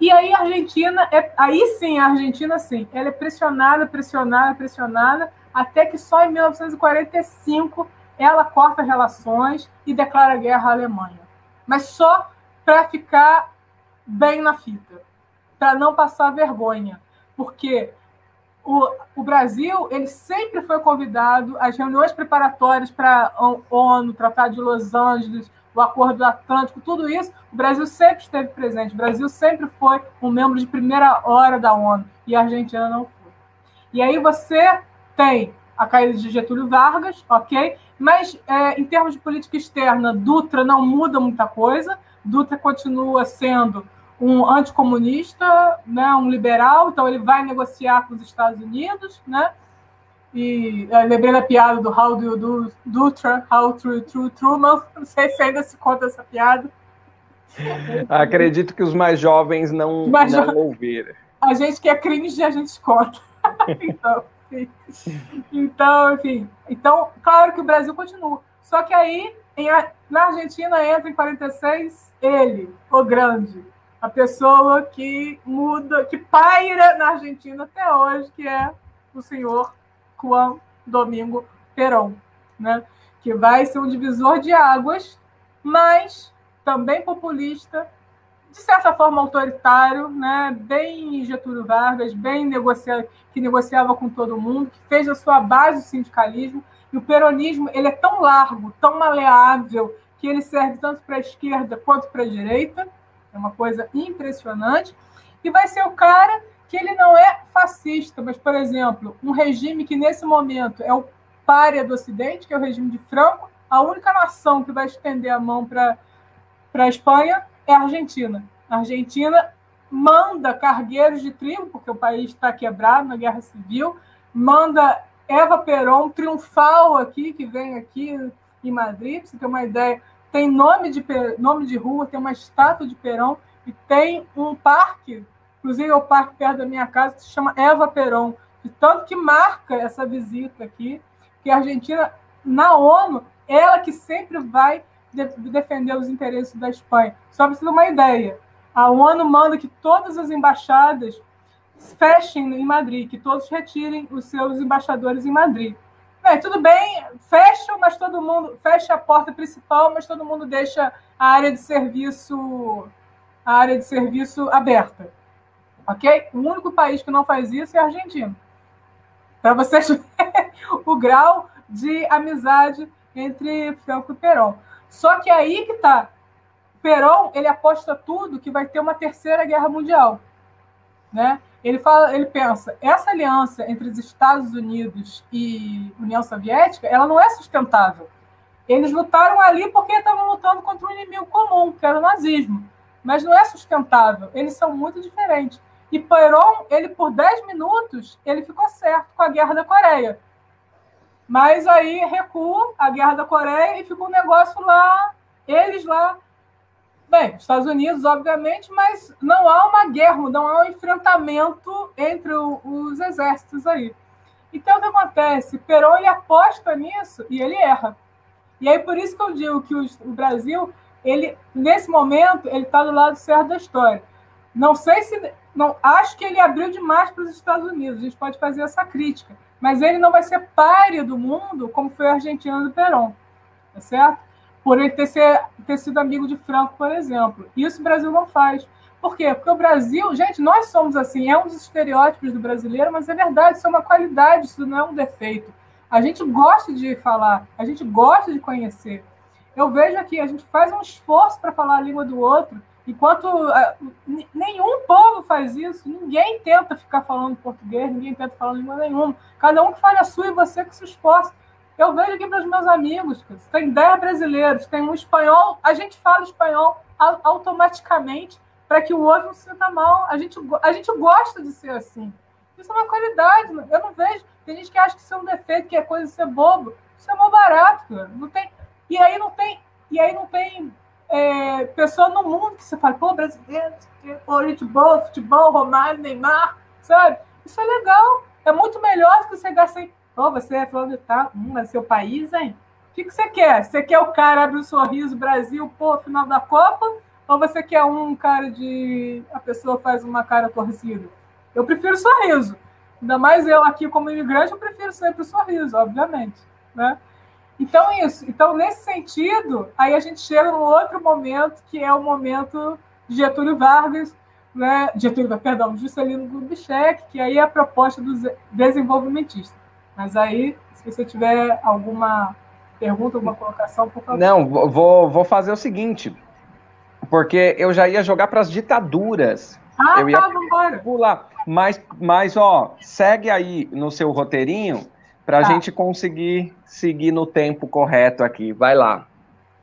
e 0.00 0.12
aí 0.12 0.32
a 0.32 0.40
Argentina, 0.40 1.08
é, 1.10 1.32
aí 1.36 1.60
sim, 1.78 1.98
a 1.98 2.06
Argentina 2.06 2.58
sim, 2.58 2.86
ela 2.92 3.08
é 3.08 3.12
pressionada, 3.12 3.86
pressionada, 3.86 4.54
pressionada, 4.54 5.32
até 5.52 5.86
que 5.86 5.98
só 5.98 6.24
em 6.24 6.30
1945 6.30 7.88
ela 8.16 8.44
corta 8.44 8.82
relações 8.82 9.68
e 9.84 9.92
declara 9.92 10.36
guerra 10.36 10.70
à 10.70 10.72
Alemanha. 10.72 11.20
Mas 11.66 11.86
só 11.86 12.30
para 12.68 12.86
ficar 12.86 13.54
bem 14.06 14.42
na 14.42 14.52
fita, 14.52 15.00
para 15.58 15.74
não 15.74 15.94
passar 15.94 16.32
vergonha, 16.32 17.00
porque 17.34 17.88
o, 18.62 18.90
o, 19.16 19.22
Brasil 19.22 19.88
ele 19.90 20.06
sempre 20.06 20.60
foi 20.60 20.78
convidado 20.80 21.56
às 21.60 21.78
reuniões 21.78 22.12
preparatórias 22.12 22.90
para 22.90 23.32
a 23.34 23.56
ONU, 23.70 24.12
Tratado 24.12 24.54
de 24.54 24.60
Los 24.60 24.94
Angeles, 24.94 25.50
o 25.74 25.80
Acordo 25.80 26.22
Atlântico, 26.22 26.78
tudo 26.82 27.08
isso, 27.08 27.32
o 27.50 27.56
Brasil 27.56 27.86
sempre 27.86 28.24
esteve 28.24 28.48
presente. 28.48 28.92
O 28.92 28.98
Brasil 28.98 29.30
sempre 29.30 29.66
foi 29.78 30.02
um 30.20 30.30
membro 30.30 30.58
de 30.58 30.66
primeira 30.66 31.22
hora 31.24 31.58
da 31.58 31.72
ONU 31.72 32.04
e 32.26 32.36
a 32.36 32.40
Argentina 32.40 32.90
não 32.90 33.06
foi. 33.06 33.32
E 33.94 34.02
aí 34.02 34.18
você 34.18 34.82
tem 35.16 35.54
a 35.74 35.86
caída 35.86 36.18
de 36.18 36.28
Getúlio 36.28 36.68
Vargas, 36.68 37.24
ok? 37.30 37.78
Mas 37.98 38.38
é, 38.46 38.78
em 38.78 38.84
termos 38.84 39.14
de 39.14 39.20
política 39.20 39.56
externa, 39.56 40.12
Dutra 40.12 40.62
não 40.64 40.84
muda 40.84 41.18
muita 41.18 41.46
coisa. 41.46 41.98
Dutra 42.28 42.58
continua 42.58 43.24
sendo 43.24 43.86
um 44.20 44.48
anticomunista, 44.48 45.78
né, 45.86 46.14
um 46.14 46.28
liberal, 46.28 46.90
então 46.90 47.06
ele 47.06 47.18
vai 47.18 47.44
negociar 47.44 48.06
com 48.06 48.14
os 48.14 48.22
Estados 48.22 48.60
Unidos, 48.60 49.20
né? 49.26 49.52
E 50.34 50.88
lembrei 51.08 51.32
da 51.32 51.40
piada 51.40 51.80
do 51.80 51.88
How 51.88 52.16
do, 52.16 52.36
do 52.36 52.72
Dutra, 52.84 53.46
How 53.50 53.72
to, 53.74 54.02
to 54.02 54.28
Truman, 54.30 54.82
não 54.94 55.04
sei 55.04 55.30
se 55.30 55.42
ainda 55.42 55.62
se 55.62 55.76
conta 55.76 56.06
essa 56.06 56.22
piada. 56.22 56.68
Acredito 58.08 58.74
que 58.74 58.82
os 58.82 58.92
mais 58.92 59.18
jovens 59.18 59.72
não, 59.72 60.06
mais 60.08 60.32
não 60.32 60.46
jo... 60.46 60.58
ouviram. 60.58 61.14
A 61.40 61.54
gente 61.54 61.80
que 61.80 61.88
é 61.88 61.94
cringe, 61.94 62.42
a 62.42 62.50
gente 62.50 62.78
conta. 62.80 63.20
então, 63.80 64.24
enfim. 64.52 65.20
então, 65.52 66.14
enfim. 66.14 66.50
Então, 66.68 67.08
claro 67.22 67.52
que 67.52 67.60
o 67.60 67.64
Brasil 67.64 67.94
continua. 67.94 68.42
Só 68.62 68.82
que 68.82 68.92
aí, 68.92 69.34
em, 69.58 69.68
na 70.08 70.26
Argentina, 70.26 70.84
entra 70.86 71.10
em 71.10 71.14
46 71.14 72.12
ele, 72.22 72.72
o 72.90 73.02
grande. 73.02 73.64
A 74.00 74.08
pessoa 74.08 74.82
que 74.82 75.40
muda, 75.44 76.04
que 76.04 76.16
paira 76.16 76.96
na 76.96 77.08
Argentina 77.08 77.64
até 77.64 77.92
hoje, 77.92 78.30
que 78.36 78.46
é 78.46 78.70
o 79.12 79.20
senhor 79.20 79.74
Juan 80.22 80.58
Domingo 80.86 81.44
Perón, 81.74 82.12
né? 82.58 82.84
que 83.20 83.34
vai 83.34 83.66
ser 83.66 83.80
um 83.80 83.88
divisor 83.88 84.38
de 84.38 84.52
águas, 84.52 85.18
mas 85.60 86.32
também 86.64 87.02
populista, 87.02 87.88
de 88.52 88.58
certa 88.58 88.92
forma 88.92 89.20
autoritário, 89.20 90.08
né? 90.08 90.56
bem 90.58 91.24
Getúlio 91.24 91.66
Vargas, 91.66 92.14
bem 92.14 92.46
negocia... 92.46 93.08
que 93.32 93.40
negociava 93.40 93.96
com 93.96 94.08
todo 94.08 94.40
mundo, 94.40 94.70
que 94.70 94.78
fez 94.88 95.08
a 95.08 95.16
sua 95.16 95.40
base 95.40 95.82
do 95.82 95.88
sindicalismo. 95.88 96.62
E 96.92 96.96
o 96.96 97.02
peronismo 97.02 97.68
ele 97.72 97.88
é 97.88 97.92
tão 97.92 98.20
largo, 98.20 98.72
tão 98.80 98.98
maleável, 98.98 99.94
que 100.18 100.26
ele 100.26 100.42
serve 100.42 100.78
tanto 100.78 101.02
para 101.02 101.16
a 101.16 101.20
esquerda 101.20 101.76
quanto 101.76 102.08
para 102.08 102.22
a 102.22 102.28
direita. 102.28 102.88
É 103.32 103.38
uma 103.38 103.50
coisa 103.50 103.88
impressionante. 103.94 104.94
E 105.42 105.50
vai 105.50 105.68
ser 105.68 105.84
o 105.86 105.92
cara 105.92 106.42
que 106.68 106.76
ele 106.76 106.94
não 106.94 107.16
é 107.16 107.40
fascista, 107.52 108.20
mas, 108.20 108.36
por 108.36 108.54
exemplo, 108.54 109.16
um 109.22 109.30
regime 109.30 109.84
que 109.84 109.96
nesse 109.96 110.24
momento 110.24 110.82
é 110.82 110.92
o 110.92 111.04
párea 111.46 111.84
do 111.84 111.94
Ocidente, 111.94 112.46
que 112.46 112.52
é 112.52 112.56
o 112.56 112.60
regime 112.60 112.90
de 112.90 112.98
Franco, 112.98 113.48
a 113.70 113.80
única 113.80 114.12
nação 114.12 114.62
que 114.62 114.72
vai 114.72 114.86
estender 114.86 115.30
a 115.30 115.40
mão 115.40 115.64
para 115.64 115.96
a 116.74 116.88
Espanha 116.88 117.42
é 117.66 117.74
a 117.74 117.80
Argentina. 117.80 118.44
A 118.68 118.78
Argentina 118.78 119.54
manda 119.90 120.52
cargueiros 120.52 121.22
de 121.22 121.30
trigo, 121.30 121.66
porque 121.66 121.90
o 121.90 121.94
país 121.94 122.30
está 122.30 122.52
quebrado 122.52 123.08
na 123.08 123.16
guerra 123.16 123.40
civil, 123.40 123.96
manda 124.32 125.02
Eva 125.28 125.58
Perón 125.58 126.10
triunfal 126.10 126.96
aqui, 126.96 127.32
que 127.32 127.44
vem 127.44 127.76
aqui 127.76 128.16
em 128.64 128.70
Madrid, 128.70 129.20
para 129.20 129.30
você 129.30 129.38
ter 129.38 129.46
uma 129.46 129.62
ideia, 129.62 130.02
tem 130.32 130.50
nome 130.50 130.90
de, 130.90 131.04
nome 131.38 131.66
de 131.66 131.76
rua, 131.76 132.06
tem 132.06 132.18
uma 132.18 132.32
estátua 132.32 132.86
de 132.86 132.94
Perón 132.94 133.36
e 133.66 133.72
tem 133.86 134.26
um 134.36 134.54
parque 134.54 135.24
Inclusive, 135.58 135.90
é 135.90 135.94
o 135.94 136.00
parque 136.00 136.36
perto 136.36 136.58
da 136.58 136.66
minha 136.66 136.86
casa 136.86 137.16
que 137.16 137.22
se 137.22 137.30
chama 137.30 137.52
Eva 137.56 137.88
Peron. 137.88 138.34
De 138.62 138.70
tanto 138.70 139.04
que 139.04 139.16
marca 139.16 139.74
essa 139.74 140.06
visita 140.06 140.64
aqui, 140.64 141.00
que 141.42 141.50
a 141.50 141.56
Argentina, 141.56 142.12
na 142.44 142.74
ONU, 142.74 143.24
ela 143.46 143.78
que 143.80 143.92
sempre 143.92 144.38
vai 144.38 144.82
de 145.12 145.24
defender 145.50 145.96
os 145.96 146.08
interesses 146.08 146.54
da 146.54 146.68
Espanha. 146.68 147.16
Só 147.30 147.46
para 147.46 147.54
você 147.54 147.60
ter 147.60 147.70
uma 147.70 147.86
ideia, 147.86 148.38
a 148.74 148.90
ONU 148.90 149.24
manda 149.24 149.58
que 149.58 149.68
todas 149.68 150.18
as 150.18 150.30
embaixadas 150.30 151.20
fechem 151.78 152.54
em 152.54 152.64
Madrid, 152.64 153.08
que 153.08 153.18
todos 153.18 153.48
retirem 153.48 154.08
os 154.10 154.26
seus 154.26 154.58
embaixadores 154.58 155.24
em 155.24 155.30
Madrid. 155.30 155.74
Bem, 156.22 156.40
tudo 156.40 156.60
bem, 156.60 157.06
fecham, 157.20 157.78
mas 157.78 157.96
todo 157.96 158.20
mundo 158.20 158.58
fecha 158.62 158.94
a 158.94 158.98
porta 158.98 159.32
principal, 159.32 159.92
mas 159.94 160.06
todo 160.06 160.24
mundo 160.24 160.44
deixa 160.44 160.92
a 161.18 161.26
área 161.26 161.50
de 161.50 161.58
serviço 161.58 162.88
a 163.44 163.54
área 163.54 163.78
de 163.78 163.84
serviço 163.84 164.50
aberta. 164.50 165.10
Ok? 165.86 166.28
O 166.34 166.38
único 166.40 166.70
país 166.70 167.02
que 167.02 167.10
não 167.10 167.24
faz 167.24 167.50
isso 167.50 167.74
é 167.78 167.80
a 167.80 167.84
Argentina. 167.84 168.36
Para 169.40 169.54
vocês 169.54 169.88
verem 169.88 170.52
o 170.84 170.96
grau 170.96 171.48
de 171.66 172.04
amizade 172.06 172.86
entre 173.16 173.74
Franco 173.86 174.12
e 174.12 174.14
Perón. 174.14 174.54
Só 174.90 175.18
que 175.20 175.30
aí 175.30 175.64
que 175.64 175.72
está. 175.72 176.10
Perón 176.82 177.30
ele 177.34 177.48
aposta 177.48 177.94
tudo 177.94 178.38
que 178.38 178.50
vai 178.50 178.66
ter 178.66 178.80
uma 178.80 178.92
terceira 178.92 179.46
guerra 179.46 179.68
mundial, 179.68 180.20
né? 181.10 181.40
Ele 181.62 181.78
fala, 181.78 182.14
ele 182.14 182.26
pensa, 182.26 182.76
essa 182.80 183.10
aliança 183.10 183.68
entre 183.68 183.88
os 183.88 183.98
Estados 183.98 184.52
Unidos 184.54 185.24
e 185.32 185.92
União 185.98 186.22
Soviética, 186.22 186.86
ela 186.86 187.06
não 187.06 187.20
é 187.20 187.28
sustentável. 187.30 188.08
Eles 188.68 188.92
lutaram 188.92 189.40
ali 189.40 189.68
porque 189.70 189.92
estavam 189.92 190.28
lutando 190.30 190.62
contra 190.62 190.86
um 190.86 190.90
inimigo 190.90 191.26
comum, 191.26 191.72
que 191.72 191.84
era 191.84 191.98
o 191.98 192.02
nazismo. 192.02 192.68
Mas 193.02 193.24
não 193.24 193.32
é 193.32 193.44
sustentável. 193.44 194.30
Eles 194.34 194.54
são 194.54 194.76
muito 194.76 195.00
diferentes. 195.00 195.60
E 195.90 195.98
Perón, 195.98 196.66
ele 196.68 196.90
por 196.90 197.10
10 197.10 197.46
minutos, 197.46 198.18
ele 198.24 198.42
ficou 198.42 198.68
certo 198.68 199.06
com 199.16 199.22
a 199.22 199.28
Guerra 199.28 199.54
da 199.54 199.64
Coreia. 199.64 200.18
Mas 201.26 201.66
aí 201.66 201.98
recua 202.06 202.74
a 202.78 202.90
Guerra 202.90 203.14
da 203.14 203.24
Coreia 203.24 203.80
e 203.80 203.84
ficou 203.84 204.06
um 204.06 204.10
negócio 204.10 204.60
lá, 204.60 205.14
eles 205.46 205.84
lá. 205.84 206.18
Bem, 207.10 207.36
Estados 207.36 207.66
Unidos, 207.66 208.04
obviamente, 208.04 208.70
mas 208.70 209.14
não 209.20 209.48
há 209.48 209.66
uma 209.66 209.88
guerra, 209.88 210.28
não 210.28 210.46
há 210.46 210.60
um 210.60 210.64
enfrentamento 210.66 211.90
entre 211.96 212.34
o, 212.34 212.60
os 212.62 213.00
exércitos 213.00 213.66
aí. 213.66 213.94
Então, 214.52 214.76
o 214.76 214.80
que 214.80 214.86
acontece? 214.88 215.58
Perón 215.58 215.96
ele 215.96 216.06
aposta 216.06 216.76
nisso 216.76 217.24
e 217.30 217.40
ele 217.40 217.54
erra. 217.54 217.96
E 218.60 218.68
aí, 218.68 218.78
por 218.78 218.98
isso 218.98 219.16
que 219.16 219.22
eu 219.22 219.32
digo 219.32 219.62
que 219.62 219.74
o, 219.74 219.86
o 220.04 220.12
Brasil, 220.12 220.72
ele, 221.02 221.36
nesse 221.54 221.88
momento, 221.88 222.46
ele 222.48 222.64
está 222.64 222.84
do 222.84 222.92
lado 222.92 223.16
certo 223.16 223.48
da 223.48 223.56
história. 223.56 224.02
Não 224.54 224.74
sei 224.74 225.02
se 225.02 225.32
não 225.54 225.76
acho 225.82 226.16
que 226.16 226.24
ele 226.24 226.38
abriu 226.38 226.70
demais 226.70 227.10
para 227.10 227.24
os 227.24 227.30
Estados 227.30 227.70
Unidos. 227.70 228.00
A 228.00 228.04
gente 228.04 228.16
pode 228.16 228.38
fazer 228.38 228.60
essa 228.60 228.84
crítica, 228.84 229.34
mas 229.58 229.80
ele 229.80 229.98
não 229.98 230.12
vai 230.12 230.22
ser 230.22 230.48
páreo 230.54 231.06
do 231.06 231.16
mundo 231.16 231.68
como 231.70 231.88
foi 231.88 232.06
a 232.06 232.14
Argentina 232.14 232.60
do 232.60 232.70
Perón, 232.70 233.12
tá 233.72 233.80
certo? 233.80 234.27
Por 234.68 234.78
ele 234.78 234.90
ter, 234.90 235.06
ser, 235.06 235.40
ter 235.66 235.78
sido 235.78 235.96
amigo 235.96 236.28
de 236.28 236.36
Franco, 236.36 236.74
por 236.76 236.92
exemplo. 236.92 237.48
Isso 237.56 237.80
o 237.80 237.82
Brasil 237.82 238.10
não 238.10 238.26
faz. 238.26 238.68
Por 239.00 239.16
quê? 239.16 239.32
Porque 239.32 239.48
o 239.48 239.56
Brasil, 239.56 240.14
gente, 240.14 240.42
nós 240.42 240.66
somos 240.66 240.94
assim, 240.94 241.30
é 241.30 241.38
um 241.38 241.44
dos 241.44 241.54
estereótipos 241.54 242.34
do 242.34 242.38
brasileiro, 242.38 242.92
mas 242.92 243.08
é 243.08 243.14
verdade, 243.14 243.56
isso 243.56 243.66
é 243.66 243.70
uma 243.70 243.80
qualidade, 243.80 244.44
isso 244.44 244.66
não 244.66 244.78
é 244.78 244.84
um 244.84 244.94
defeito. 244.94 245.50
A 245.90 246.02
gente 246.02 246.22
gosta 246.22 246.70
de 246.74 246.96
falar, 246.96 247.46
a 247.56 247.64
gente 247.64 247.82
gosta 247.82 248.30
de 248.30 248.38
conhecer. 248.40 249.02
Eu 249.56 249.70
vejo 249.70 249.96
aqui, 249.96 250.20
a 250.20 250.26
gente 250.26 250.44
faz 250.52 250.70
um 250.70 250.82
esforço 250.82 251.40
para 251.40 251.50
falar 251.50 251.78
a 251.78 251.80
língua 251.80 252.04
do 252.04 252.20
outro, 252.20 252.60
Enquanto 252.88 253.26
uh, 253.26 253.92
nenhum 254.34 254.80
povo 254.86 255.22
faz 255.24 255.54
isso, 255.54 255.86
ninguém 255.86 256.40
tenta 256.40 256.74
ficar 256.74 257.02
falando 257.02 257.36
português, 257.36 257.92
ninguém 257.92 258.14
tenta 258.14 258.34
falar 258.34 258.54
língua 258.54 258.76
nenhuma. 258.76 259.14
Cada 259.38 259.62
um 259.62 259.74
que 259.74 259.80
fale 259.80 259.98
a 259.98 260.04
sua 260.04 260.28
e 260.28 260.32
você 260.32 260.64
que 260.64 260.74
se 260.74 260.84
esforça. 260.84 261.30
Eu 261.78 261.94
vejo 261.94 262.12
aqui 262.12 262.26
para 262.26 262.40
os 262.40 262.44
meus 262.44 262.66
amigos, 262.66 263.24
tem 263.52 263.70
10 263.70 264.00
brasileiros, 264.00 264.66
tem 264.66 264.82
um 264.82 264.92
espanhol, 264.92 265.58
a 265.62 265.72
gente 265.74 265.96
fala 265.98 266.24
espanhol 266.24 266.82
automaticamente 266.98 268.36
para 268.66 268.82
que 268.82 268.92
o 268.92 269.00
outro 269.00 269.28
não 269.28 269.32
se 269.32 269.48
sinta 269.48 269.70
mal. 269.70 270.04
A 270.08 270.18
gente, 270.18 270.38
a 270.60 270.72
gente 270.72 270.92
gosta 270.98 271.40
de 271.40 271.52
ser 271.52 271.70
assim. 271.70 272.12
Isso 272.58 272.70
é 272.70 272.74
uma 272.74 272.86
qualidade. 272.86 273.52
Eu 273.70 273.78
não 273.80 273.92
vejo. 273.92 274.24
Tem 274.44 274.56
gente 274.56 274.70
que 274.70 274.78
acha 274.78 274.96
que 274.96 275.00
isso 275.00 275.14
é 275.14 275.16
um 275.16 275.24
defeito, 275.24 275.68
que 275.68 275.76
é 275.76 275.82
coisa 275.82 276.06
de 276.06 276.10
ser 276.10 276.26
bobo. 276.26 276.74
Isso 276.98 277.10
é 277.10 277.14
mal 277.14 277.30
barato, 277.30 277.84
cara. 277.88 278.08
Não 278.08 278.28
tem. 278.28 278.50
E 278.90 278.98
aí 278.98 279.16
não 279.16 279.30
tem. 279.30 279.60
E 279.90 279.98
aí 279.98 280.12
não 280.12 280.26
tem 280.26 280.74
é, 281.08 281.64
pessoa 281.66 282.08
no 282.10 282.22
mundo 282.24 282.56
que 282.56 282.64
você 282.64 282.76
fala, 282.76 282.94
pô, 282.94 283.14
brasileiro, 283.14 283.74
pô, 284.26 284.42
gente 284.42 284.64
boa, 284.64 285.00
futebol, 285.02 285.52
Romário, 285.52 286.00
Neymar, 286.00 286.58
sabe? 286.82 287.18
Isso 287.46 287.58
é 287.58 287.64
legal. 287.64 288.24
É 288.44 288.52
muito 288.52 288.80
melhor 288.82 289.20
do 289.20 289.28
que 289.28 289.36
você 289.36 289.50
gastar 289.50 289.82
Pô, 290.18 290.32
você 290.32 290.56
é 290.56 290.66
falando 290.66 290.90
de 290.90 290.96
tá, 290.96 291.30
hum, 291.32 291.56
é 291.56 291.64
seu 291.64 291.80
país, 291.80 292.32
hein? 292.32 292.56
O 292.90 292.94
que, 292.96 293.04
que 293.04 293.10
você 293.12 293.28
quer? 293.28 293.64
Você 293.64 293.80
quer 293.84 294.00
o 294.00 294.10
cara 294.10 294.48
um 294.48 294.64
sorriso, 294.64 295.14
Brasil, 295.16 295.72
pô, 295.78 295.96
final 295.98 296.26
da 296.26 296.40
Copa? 296.40 296.84
Ou 297.28 297.38
você 297.38 297.62
quer 297.62 297.84
um 297.84 298.16
cara 298.16 298.50
de. 298.50 299.22
a 299.32 299.38
pessoa 299.38 299.78
faz 299.78 300.02
uma 300.02 300.24
cara 300.24 300.48
torcida? 300.48 301.08
Eu 301.54 301.64
prefiro 301.64 301.96
sorriso. 301.96 302.56
Ainda 303.00 303.16
mais 303.16 303.46
eu 303.46 303.62
aqui 303.62 303.88
como 303.88 304.10
imigrante, 304.10 304.50
eu 304.50 304.58
prefiro 304.58 304.90
sempre 304.90 305.22
o 305.22 305.24
sorriso, 305.24 305.76
obviamente. 305.76 306.40
Né? 306.74 306.98
Então, 307.60 307.92
isso. 308.04 308.28
Então, 308.28 308.56
nesse 308.56 308.82
sentido, 308.82 309.68
aí 309.78 309.94
a 309.94 310.00
gente 310.00 310.20
chega 310.20 310.50
num 310.50 310.62
outro 310.62 311.00
momento, 311.00 311.62
que 311.70 311.80
é 311.80 311.94
o 311.94 312.02
momento 312.02 312.76
de 313.06 313.18
Getúlio 313.18 313.56
Vargas, 313.56 314.16
né? 314.52 314.90
Getúlio, 314.96 315.38
perdão, 315.38 315.76
Juscelino 315.76 316.28
Kubitschek, 316.28 317.04
que 317.12 317.20
aí 317.20 317.38
é 317.38 317.42
a 317.42 317.46
proposta 317.46 318.02
dos 318.02 318.20
desenvolvimentistas. 318.50 319.67
Mas 319.98 320.14
aí, 320.14 320.56
se 320.74 320.84
você 320.84 321.04
tiver 321.04 321.58
alguma 321.60 322.36
pergunta, 322.78 323.16
alguma 323.16 323.34
colocação, 323.34 323.88
por 323.88 324.00
favor. 324.00 324.16
Não, 324.16 324.46
vou, 324.46 325.10
vou 325.10 325.24
fazer 325.24 325.50
o 325.50 325.56
seguinte, 325.56 326.14
porque 327.10 327.56
eu 327.58 327.72
já 327.72 327.88
ia 327.88 328.00
jogar 328.00 328.28
para 328.28 328.38
as 328.38 328.48
ditaduras. 328.48 329.58
Ah, 329.76 330.00
eu 330.00 330.08
ia 330.08 330.20
tá, 330.20 330.28
vambora. 330.28 330.78
Pular. 330.78 331.28
Mas, 331.44 331.82
mas, 332.00 332.36
ó, 332.36 332.76
segue 332.80 333.28
aí 333.28 333.68
no 333.72 333.90
seu 333.90 334.12
roteirinho 334.12 334.86
para 335.26 335.40
a 335.40 335.42
tá. 335.42 335.48
gente 335.48 335.72
conseguir 335.72 336.54
seguir 336.64 337.10
no 337.10 337.26
tempo 337.26 337.66
correto 337.66 338.22
aqui. 338.22 338.52
Vai 338.52 338.76
lá. 338.76 339.04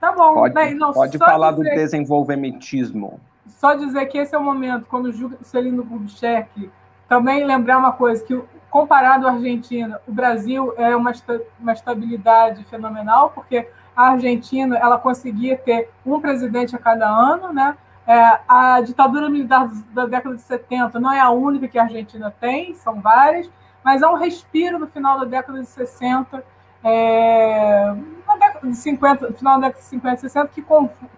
Tá 0.02 0.12
bom. 0.12 0.34
Pode, 0.34 0.74
não, 0.74 0.92
pode 0.92 1.18
falar 1.18 1.52
dizer, 1.52 1.70
do 1.70 1.76
desenvolvimentismo. 1.76 3.22
Só 3.48 3.74
dizer 3.74 4.06
que 4.08 4.18
esse 4.18 4.36
é 4.36 4.38
o 4.38 4.44
momento, 4.44 4.86
quando 4.90 5.06
o 5.06 5.14
Juscelino 5.14 5.86
Kubitschek, 5.86 6.70
também 7.08 7.46
lembrar 7.46 7.78
uma 7.78 7.94
coisa, 7.94 8.22
que 8.22 8.38
comparado 8.76 9.26
à 9.26 9.32
Argentina, 9.32 10.02
o 10.06 10.12
Brasil 10.12 10.74
é 10.76 10.94
uma, 10.94 11.14
uma 11.62 11.72
estabilidade 11.72 12.62
fenomenal, 12.66 13.30
porque 13.30 13.70
a 13.96 14.10
Argentina 14.10 14.78
ela 14.78 14.98
conseguia 14.98 15.58
ter 15.58 15.90
um 16.06 16.20
presidente 16.20 16.76
a 16.76 16.78
cada 16.78 17.08
ano, 17.08 17.54
né? 17.54 17.78
É, 18.06 18.40
a 18.46 18.82
ditadura 18.82 19.30
militar 19.30 19.70
da 19.94 20.06
década 20.06 20.36
de 20.36 20.42
70 20.42 21.00
não 21.00 21.14
é 21.14 21.22
a 21.22 21.30
única 21.30 21.70
que 21.70 21.80
a 21.80 21.84
Argentina 21.84 22.30
tem, 22.38 22.74
são 22.74 23.00
várias, 23.00 23.50
mas 23.82 24.04
há 24.04 24.12
um 24.12 24.18
respiro 24.18 24.78
no 24.78 24.88
final 24.88 25.20
da 25.20 25.26
década 25.26 25.62
de 25.62 25.68
60, 25.68 26.44
é, 26.84 27.96
na 28.28 28.36
década 28.36 28.68
de 28.68 28.76
50, 28.76 29.34
final 29.36 29.54
da 29.58 29.68
década 29.68 29.82
de 29.82 29.88
50 29.88 30.16
e 30.16 30.20
60, 30.20 30.48
que, 30.50 30.66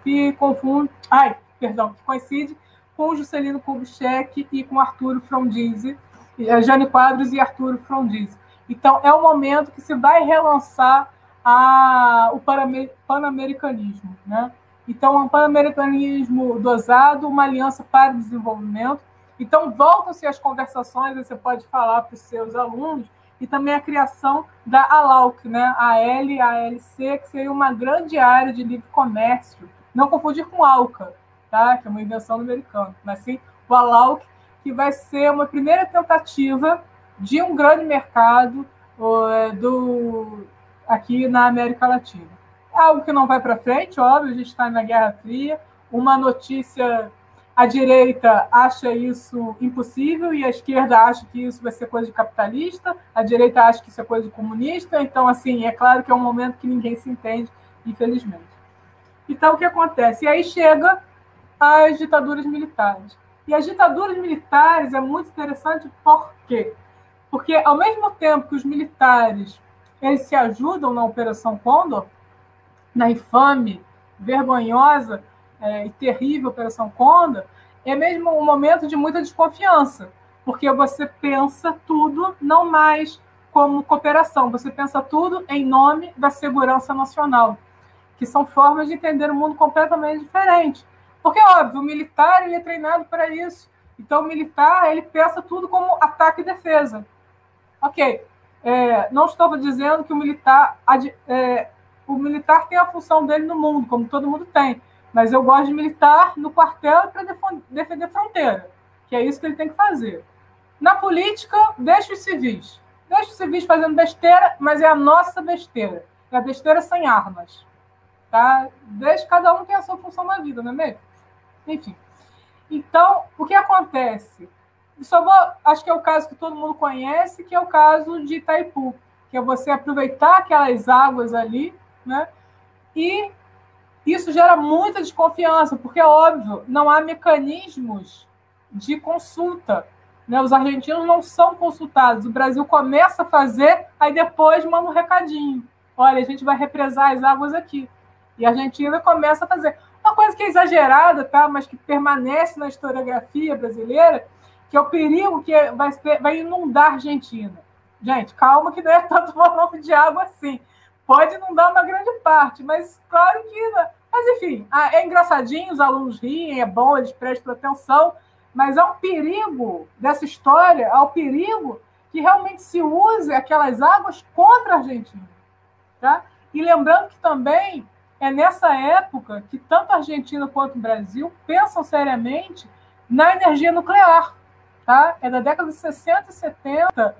que 0.03 0.33
confunde, 0.33 0.91
ai, 1.09 1.35
perdão, 1.59 1.95
que 1.95 2.03
coincide 2.03 2.55
com 2.95 3.09
o 3.09 3.15
Juscelino 3.15 3.59
Kubitschek 3.59 4.47
e 4.51 4.63
com 4.63 4.79
Arturo 4.79 5.21
Frondizi, 5.21 5.97
Jane 6.38 6.88
Quadros 6.88 7.33
e 7.33 7.39
Arturo 7.39 7.77
Frondizi. 7.79 8.38
Então, 8.69 8.99
é 9.03 9.13
o 9.13 9.21
momento 9.21 9.71
que 9.71 9.81
se 9.81 9.95
vai 9.95 10.23
relançar 10.23 11.09
a, 11.43 12.31
o 12.33 12.41
panamericanismo. 13.07 14.15
Né? 14.25 14.51
Então, 14.88 15.17
um 15.17 15.27
panamericanismo 15.27 16.59
dosado, 16.59 17.27
uma 17.27 17.43
aliança 17.43 17.83
para 17.83 18.13
o 18.13 18.17
desenvolvimento, 18.17 19.01
então, 19.39 19.71
voltam-se 19.71 20.25
as 20.25 20.39
conversações, 20.39 21.15
você 21.15 21.35
pode 21.35 21.65
falar 21.67 22.01
para 22.03 22.15
os 22.15 22.21
seus 22.21 22.55
alunos, 22.55 23.07
e 23.39 23.45
também 23.45 23.73
a 23.73 23.79
criação 23.79 24.45
da 24.65 24.83
ALAUC, 24.89 25.47
né? 25.47 25.75
a 25.77 25.99
L, 25.99 26.41
a 26.41 26.57
LC, 26.65 27.19
que 27.19 27.29
seria 27.29 27.51
uma 27.51 27.71
grande 27.71 28.17
área 28.17 28.51
de 28.51 28.63
livre 28.63 28.88
comércio. 28.91 29.69
Não 29.93 30.09
confundir 30.09 30.45
com 30.47 30.63
ALCA, 30.63 31.13
tá? 31.51 31.77
que 31.77 31.88
é 31.88 31.91
uma 31.91 32.01
invenção 32.01 32.39
americana, 32.39 32.95
mas 33.03 33.19
sim 33.19 33.39
o 33.69 33.75
ALAUC, 33.75 34.25
que 34.68 34.74
vai 34.74 34.91
ser 34.91 35.32
uma 35.32 35.45
primeira 35.45 35.86
tentativa 35.86 36.84
de 37.18 37.41
um 37.41 37.55
grande 37.55 37.86
mercado 37.86 38.65
uh, 38.99 39.55
do, 39.55 40.45
aqui 40.86 41.26
na 41.26 41.47
América 41.47 41.88
Latina. 41.88 42.28
É 42.76 42.80
algo 42.80 43.01
que 43.01 43.13
não 43.13 43.26
vai 43.26 43.39
para 43.39 43.55
frente, 43.55 43.97
óbvio, 43.97 44.34
a 44.34 44.38
gente 44.38 44.47
está 44.47 44.70
na 44.70 44.84
Guerra 44.84 45.13
Fria, 45.22 45.57
uma 45.89 46.18
notícia 46.18 47.09
a 47.55 47.65
direita 47.65 48.47
acha 48.51 48.91
isso 48.91 49.55
impossível 49.61 50.34
e 50.34 50.43
a 50.43 50.49
esquerda 50.49 50.99
acha 50.99 51.26
que 51.32 51.43
isso 51.43 51.63
vai 51.63 51.72
ser 51.72 51.88
coisa 51.88 52.07
de 52.07 52.13
capitalista, 52.13 52.93
a 53.15 53.24
direita 53.24 53.63
acha 53.63 53.82
que 53.82 53.89
isso 53.89 54.01
é 54.01 54.03
coisa 54.03 54.28
de 54.28 54.34
comunista. 54.34 55.01
Então, 55.01 55.30
assim, 55.30 55.65
é 55.65 55.72
claro 55.72 56.03
que 56.03 56.11
é 56.11 56.13
um 56.13 56.20
momento 56.20 56.57
que 56.57 56.68
ninguém 56.68 56.95
se 56.97 57.09
entende, 57.09 57.49
infelizmente. 57.86 58.43
Então, 59.30 59.55
o 59.55 59.57
que 59.57 59.65
acontece? 59.65 60.26
E 60.26 60.28
aí 60.28 60.43
chega 60.43 61.01
as 61.57 61.97
ditaduras 61.97 62.45
militares. 62.45 63.18
E 63.47 63.53
as 63.53 63.65
ditaduras 63.65 64.17
militares 64.17 64.93
é 64.93 64.99
muito 64.99 65.29
interessante 65.29 65.89
por 66.03 66.33
quê? 66.47 66.73
Porque, 67.31 67.55
ao 67.55 67.77
mesmo 67.77 68.11
tempo 68.11 68.49
que 68.49 68.55
os 68.55 68.63
militares 68.63 69.59
eles 70.01 70.21
se 70.21 70.35
ajudam 70.35 70.93
na 70.93 71.03
Operação 71.03 71.57
Condor, 71.57 72.05
na 72.93 73.09
infame, 73.09 73.81
vergonhosa 74.19 75.23
é, 75.59 75.85
e 75.85 75.89
terrível 75.91 76.49
Operação 76.49 76.89
Condor, 76.89 77.43
é 77.85 77.95
mesmo 77.95 78.37
um 78.37 78.43
momento 78.43 78.85
de 78.85 78.95
muita 78.95 79.21
desconfiança, 79.21 80.11
porque 80.43 80.71
você 80.71 81.05
pensa 81.05 81.75
tudo 81.85 82.35
não 82.41 82.69
mais 82.69 83.19
como 83.51 83.81
cooperação, 83.81 84.51
você 84.51 84.69
pensa 84.69 85.01
tudo 85.01 85.43
em 85.47 85.65
nome 85.65 86.13
da 86.15 86.29
segurança 86.29 86.93
nacional, 86.93 87.57
que 88.17 88.25
são 88.25 88.45
formas 88.45 88.87
de 88.87 88.93
entender 88.93 89.31
o 89.31 89.35
mundo 89.35 89.55
completamente 89.55 90.23
diferente. 90.23 90.85
Porque, 91.28 91.41
óbvio, 91.41 91.82
o 91.82 91.84
militar 91.84 92.43
ele 92.43 92.55
é 92.55 92.59
treinado 92.61 93.03
para 93.03 93.28
isso. 93.28 93.69
Então, 93.99 94.21
o 94.21 94.23
militar 94.23 94.89
ele 94.89 95.01
pensa 95.01 95.41
tudo 95.41 95.67
como 95.67 95.97
ataque 95.99 96.39
e 96.39 96.43
defesa. 96.45 97.05
Ok, 97.82 98.23
é, 98.63 99.11
não 99.11 99.25
estou 99.25 99.57
dizendo 99.57 100.05
que 100.05 100.13
o 100.13 100.15
militar, 100.15 100.80
é, 101.28 101.67
o 102.07 102.13
militar 102.13 102.69
tem 102.69 102.78
a 102.78 102.86
função 102.86 103.25
dele 103.25 103.45
no 103.45 103.59
mundo, 103.59 103.89
como 103.89 104.07
todo 104.07 104.30
mundo 104.30 104.45
tem. 104.45 104.82
Mas 105.11 105.34
eu 105.34 105.43
gosto 105.43 105.65
de 105.65 105.73
militar 105.73 106.32
no 106.38 106.49
quartel 106.49 107.09
para 107.09 107.23
defender 107.69 108.07
fronteira, 108.07 108.71
que 109.09 109.15
é 109.15 109.21
isso 109.21 109.38
que 109.38 109.47
ele 109.47 109.57
tem 109.57 109.67
que 109.67 109.75
fazer. 109.75 110.23
Na 110.80 110.95
política, 110.95 111.57
deixa 111.78 112.13
os 112.13 112.19
civis. 112.19 112.80
Deixa 113.09 113.32
os 113.32 113.36
civis 113.36 113.65
fazendo 113.65 113.95
besteira, 113.95 114.55
mas 114.59 114.82
é 114.82 114.88
a 114.88 114.95
nossa 114.95 115.41
besteira. 115.41 116.05
É 116.32 116.38
a 116.38 116.41
besteira 116.41 116.80
sem 116.80 117.05
armas. 117.05 117.65
Tá? 118.32 118.69
Deixa 118.84 119.28
cada 119.28 119.53
um 119.55 119.65
ter 119.65 119.73
a 119.73 119.82
sua 119.82 119.97
função 119.97 120.23
na 120.23 120.39
vida, 120.39 120.63
não 120.63 120.71
é 120.71 120.75
mesmo? 120.75 121.06
Enfim. 121.68 121.95
Então, 122.70 123.24
o 123.38 123.45
que 123.45 123.53
acontece? 123.53 124.49
Só 125.01 125.24
vou, 125.24 125.34
acho 125.65 125.84
que 125.84 125.89
é 125.89 125.93
o 125.93 126.01
caso 126.01 126.28
que 126.28 126.36
todo 126.36 126.55
mundo 126.55 126.74
conhece, 126.74 127.43
que 127.43 127.53
é 127.53 127.59
o 127.59 127.68
caso 127.68 128.26
de 128.26 128.36
Itaipu, 128.36 128.95
que 129.30 129.38
é 129.38 129.41
você 129.41 129.70
aproveitar 129.70 130.38
aquelas 130.38 130.89
águas 130.89 131.34
ali, 131.34 131.74
né? 132.05 132.28
E 132.95 133.32
isso 134.05 134.32
gera 134.32 134.55
muita 134.55 135.01
desconfiança, 135.01 135.76
porque, 135.76 135.99
é 135.99 136.05
óbvio, 136.05 136.63
não 136.68 136.89
há 136.89 137.01
mecanismos 137.01 138.28
de 138.72 138.99
consulta. 138.99 139.86
Né? 140.28 140.41
Os 140.41 140.51
argentinos 140.51 141.05
não 141.05 141.22
são 141.22 141.55
consultados. 141.55 142.26
O 142.26 142.32
Brasil 142.32 142.65
começa 142.65 143.22
a 143.22 143.26
fazer, 143.26 143.86
aí 143.99 144.13
depois 144.13 144.65
manda 144.65 144.89
um 144.89 144.93
recadinho. 144.93 145.63
Olha, 145.95 146.20
a 146.20 146.26
gente 146.26 146.43
vai 146.43 146.57
represar 146.57 147.11
as 147.11 147.24
águas 147.24 147.53
aqui. 147.53 147.89
E 148.38 148.45
a 148.45 148.49
Argentina 148.49 148.99
começa 148.99 149.45
a 149.45 149.47
fazer. 149.47 149.78
Uma 150.07 150.15
coisa 150.15 150.37
que 150.37 150.43
é 150.43 150.47
exagerada, 150.47 151.25
tá? 151.25 151.49
mas 151.49 151.67
que 151.67 151.75
permanece 151.75 152.57
na 152.57 152.69
historiografia 152.69 153.57
brasileira, 153.57 154.25
que 154.69 154.77
é 154.77 154.79
o 154.79 154.85
perigo 154.85 155.43
que 155.43 155.51
vai, 155.71 155.91
vai 156.21 156.39
inundar 156.39 156.91
a 156.91 156.93
Argentina. 156.93 157.61
Gente, 158.01 158.33
calma 158.33 158.71
que 158.71 158.81
não 158.81 158.91
é 158.91 159.01
tanto 159.01 159.33
volume 159.35 159.81
de 159.81 159.93
água 159.93 160.23
assim. 160.23 160.61
Pode 161.05 161.35
inundar 161.35 161.71
uma 161.71 161.83
grande 161.83 162.09
parte, 162.19 162.63
mas 162.63 163.01
claro 163.09 163.43
que 163.43 163.71
né, 163.71 163.89
mas, 164.09 164.37
enfim, 164.37 164.65
é 164.93 165.05
engraçadinho, 165.05 165.73
os 165.73 165.79
alunos 165.81 166.19
riem, 166.19 166.61
é 166.61 166.65
bom, 166.65 166.97
eles 166.97 167.11
prestam 167.11 167.51
atenção, 167.51 168.13
mas 168.53 168.77
há 168.77 168.85
um 168.85 168.95
perigo 168.95 169.89
dessa 169.97 170.23
história, 170.23 170.89
há 170.89 171.03
o 171.03 171.07
um 171.07 171.09
perigo 171.09 171.81
que 172.13 172.21
realmente 172.21 172.63
se 172.63 172.81
use 172.81 173.33
aquelas 173.33 173.81
águas 173.81 174.25
contra 174.33 174.75
a 174.75 174.77
Argentina. 174.77 175.27
Tá? 175.99 176.23
E 176.53 176.63
lembrando 176.63 177.09
que 177.09 177.19
também 177.19 177.85
é 178.20 178.32
nessa 178.32 178.74
época 178.74 179.43
que 179.49 179.57
tanto 179.57 179.91
a 179.91 179.97
Argentina 179.97 180.47
quanto 180.47 180.76
o 180.76 180.82
Brasil 180.82 181.32
pensam 181.45 181.84
seriamente 181.84 182.68
na 183.09 183.36
energia 183.36 183.72
nuclear. 183.72 184.36
Tá? 184.86 185.18
É 185.22 185.30
da 185.30 185.39
década 185.39 185.70
de 185.70 185.76
60 185.76 186.30
e 186.30 186.34
70, 186.34 187.15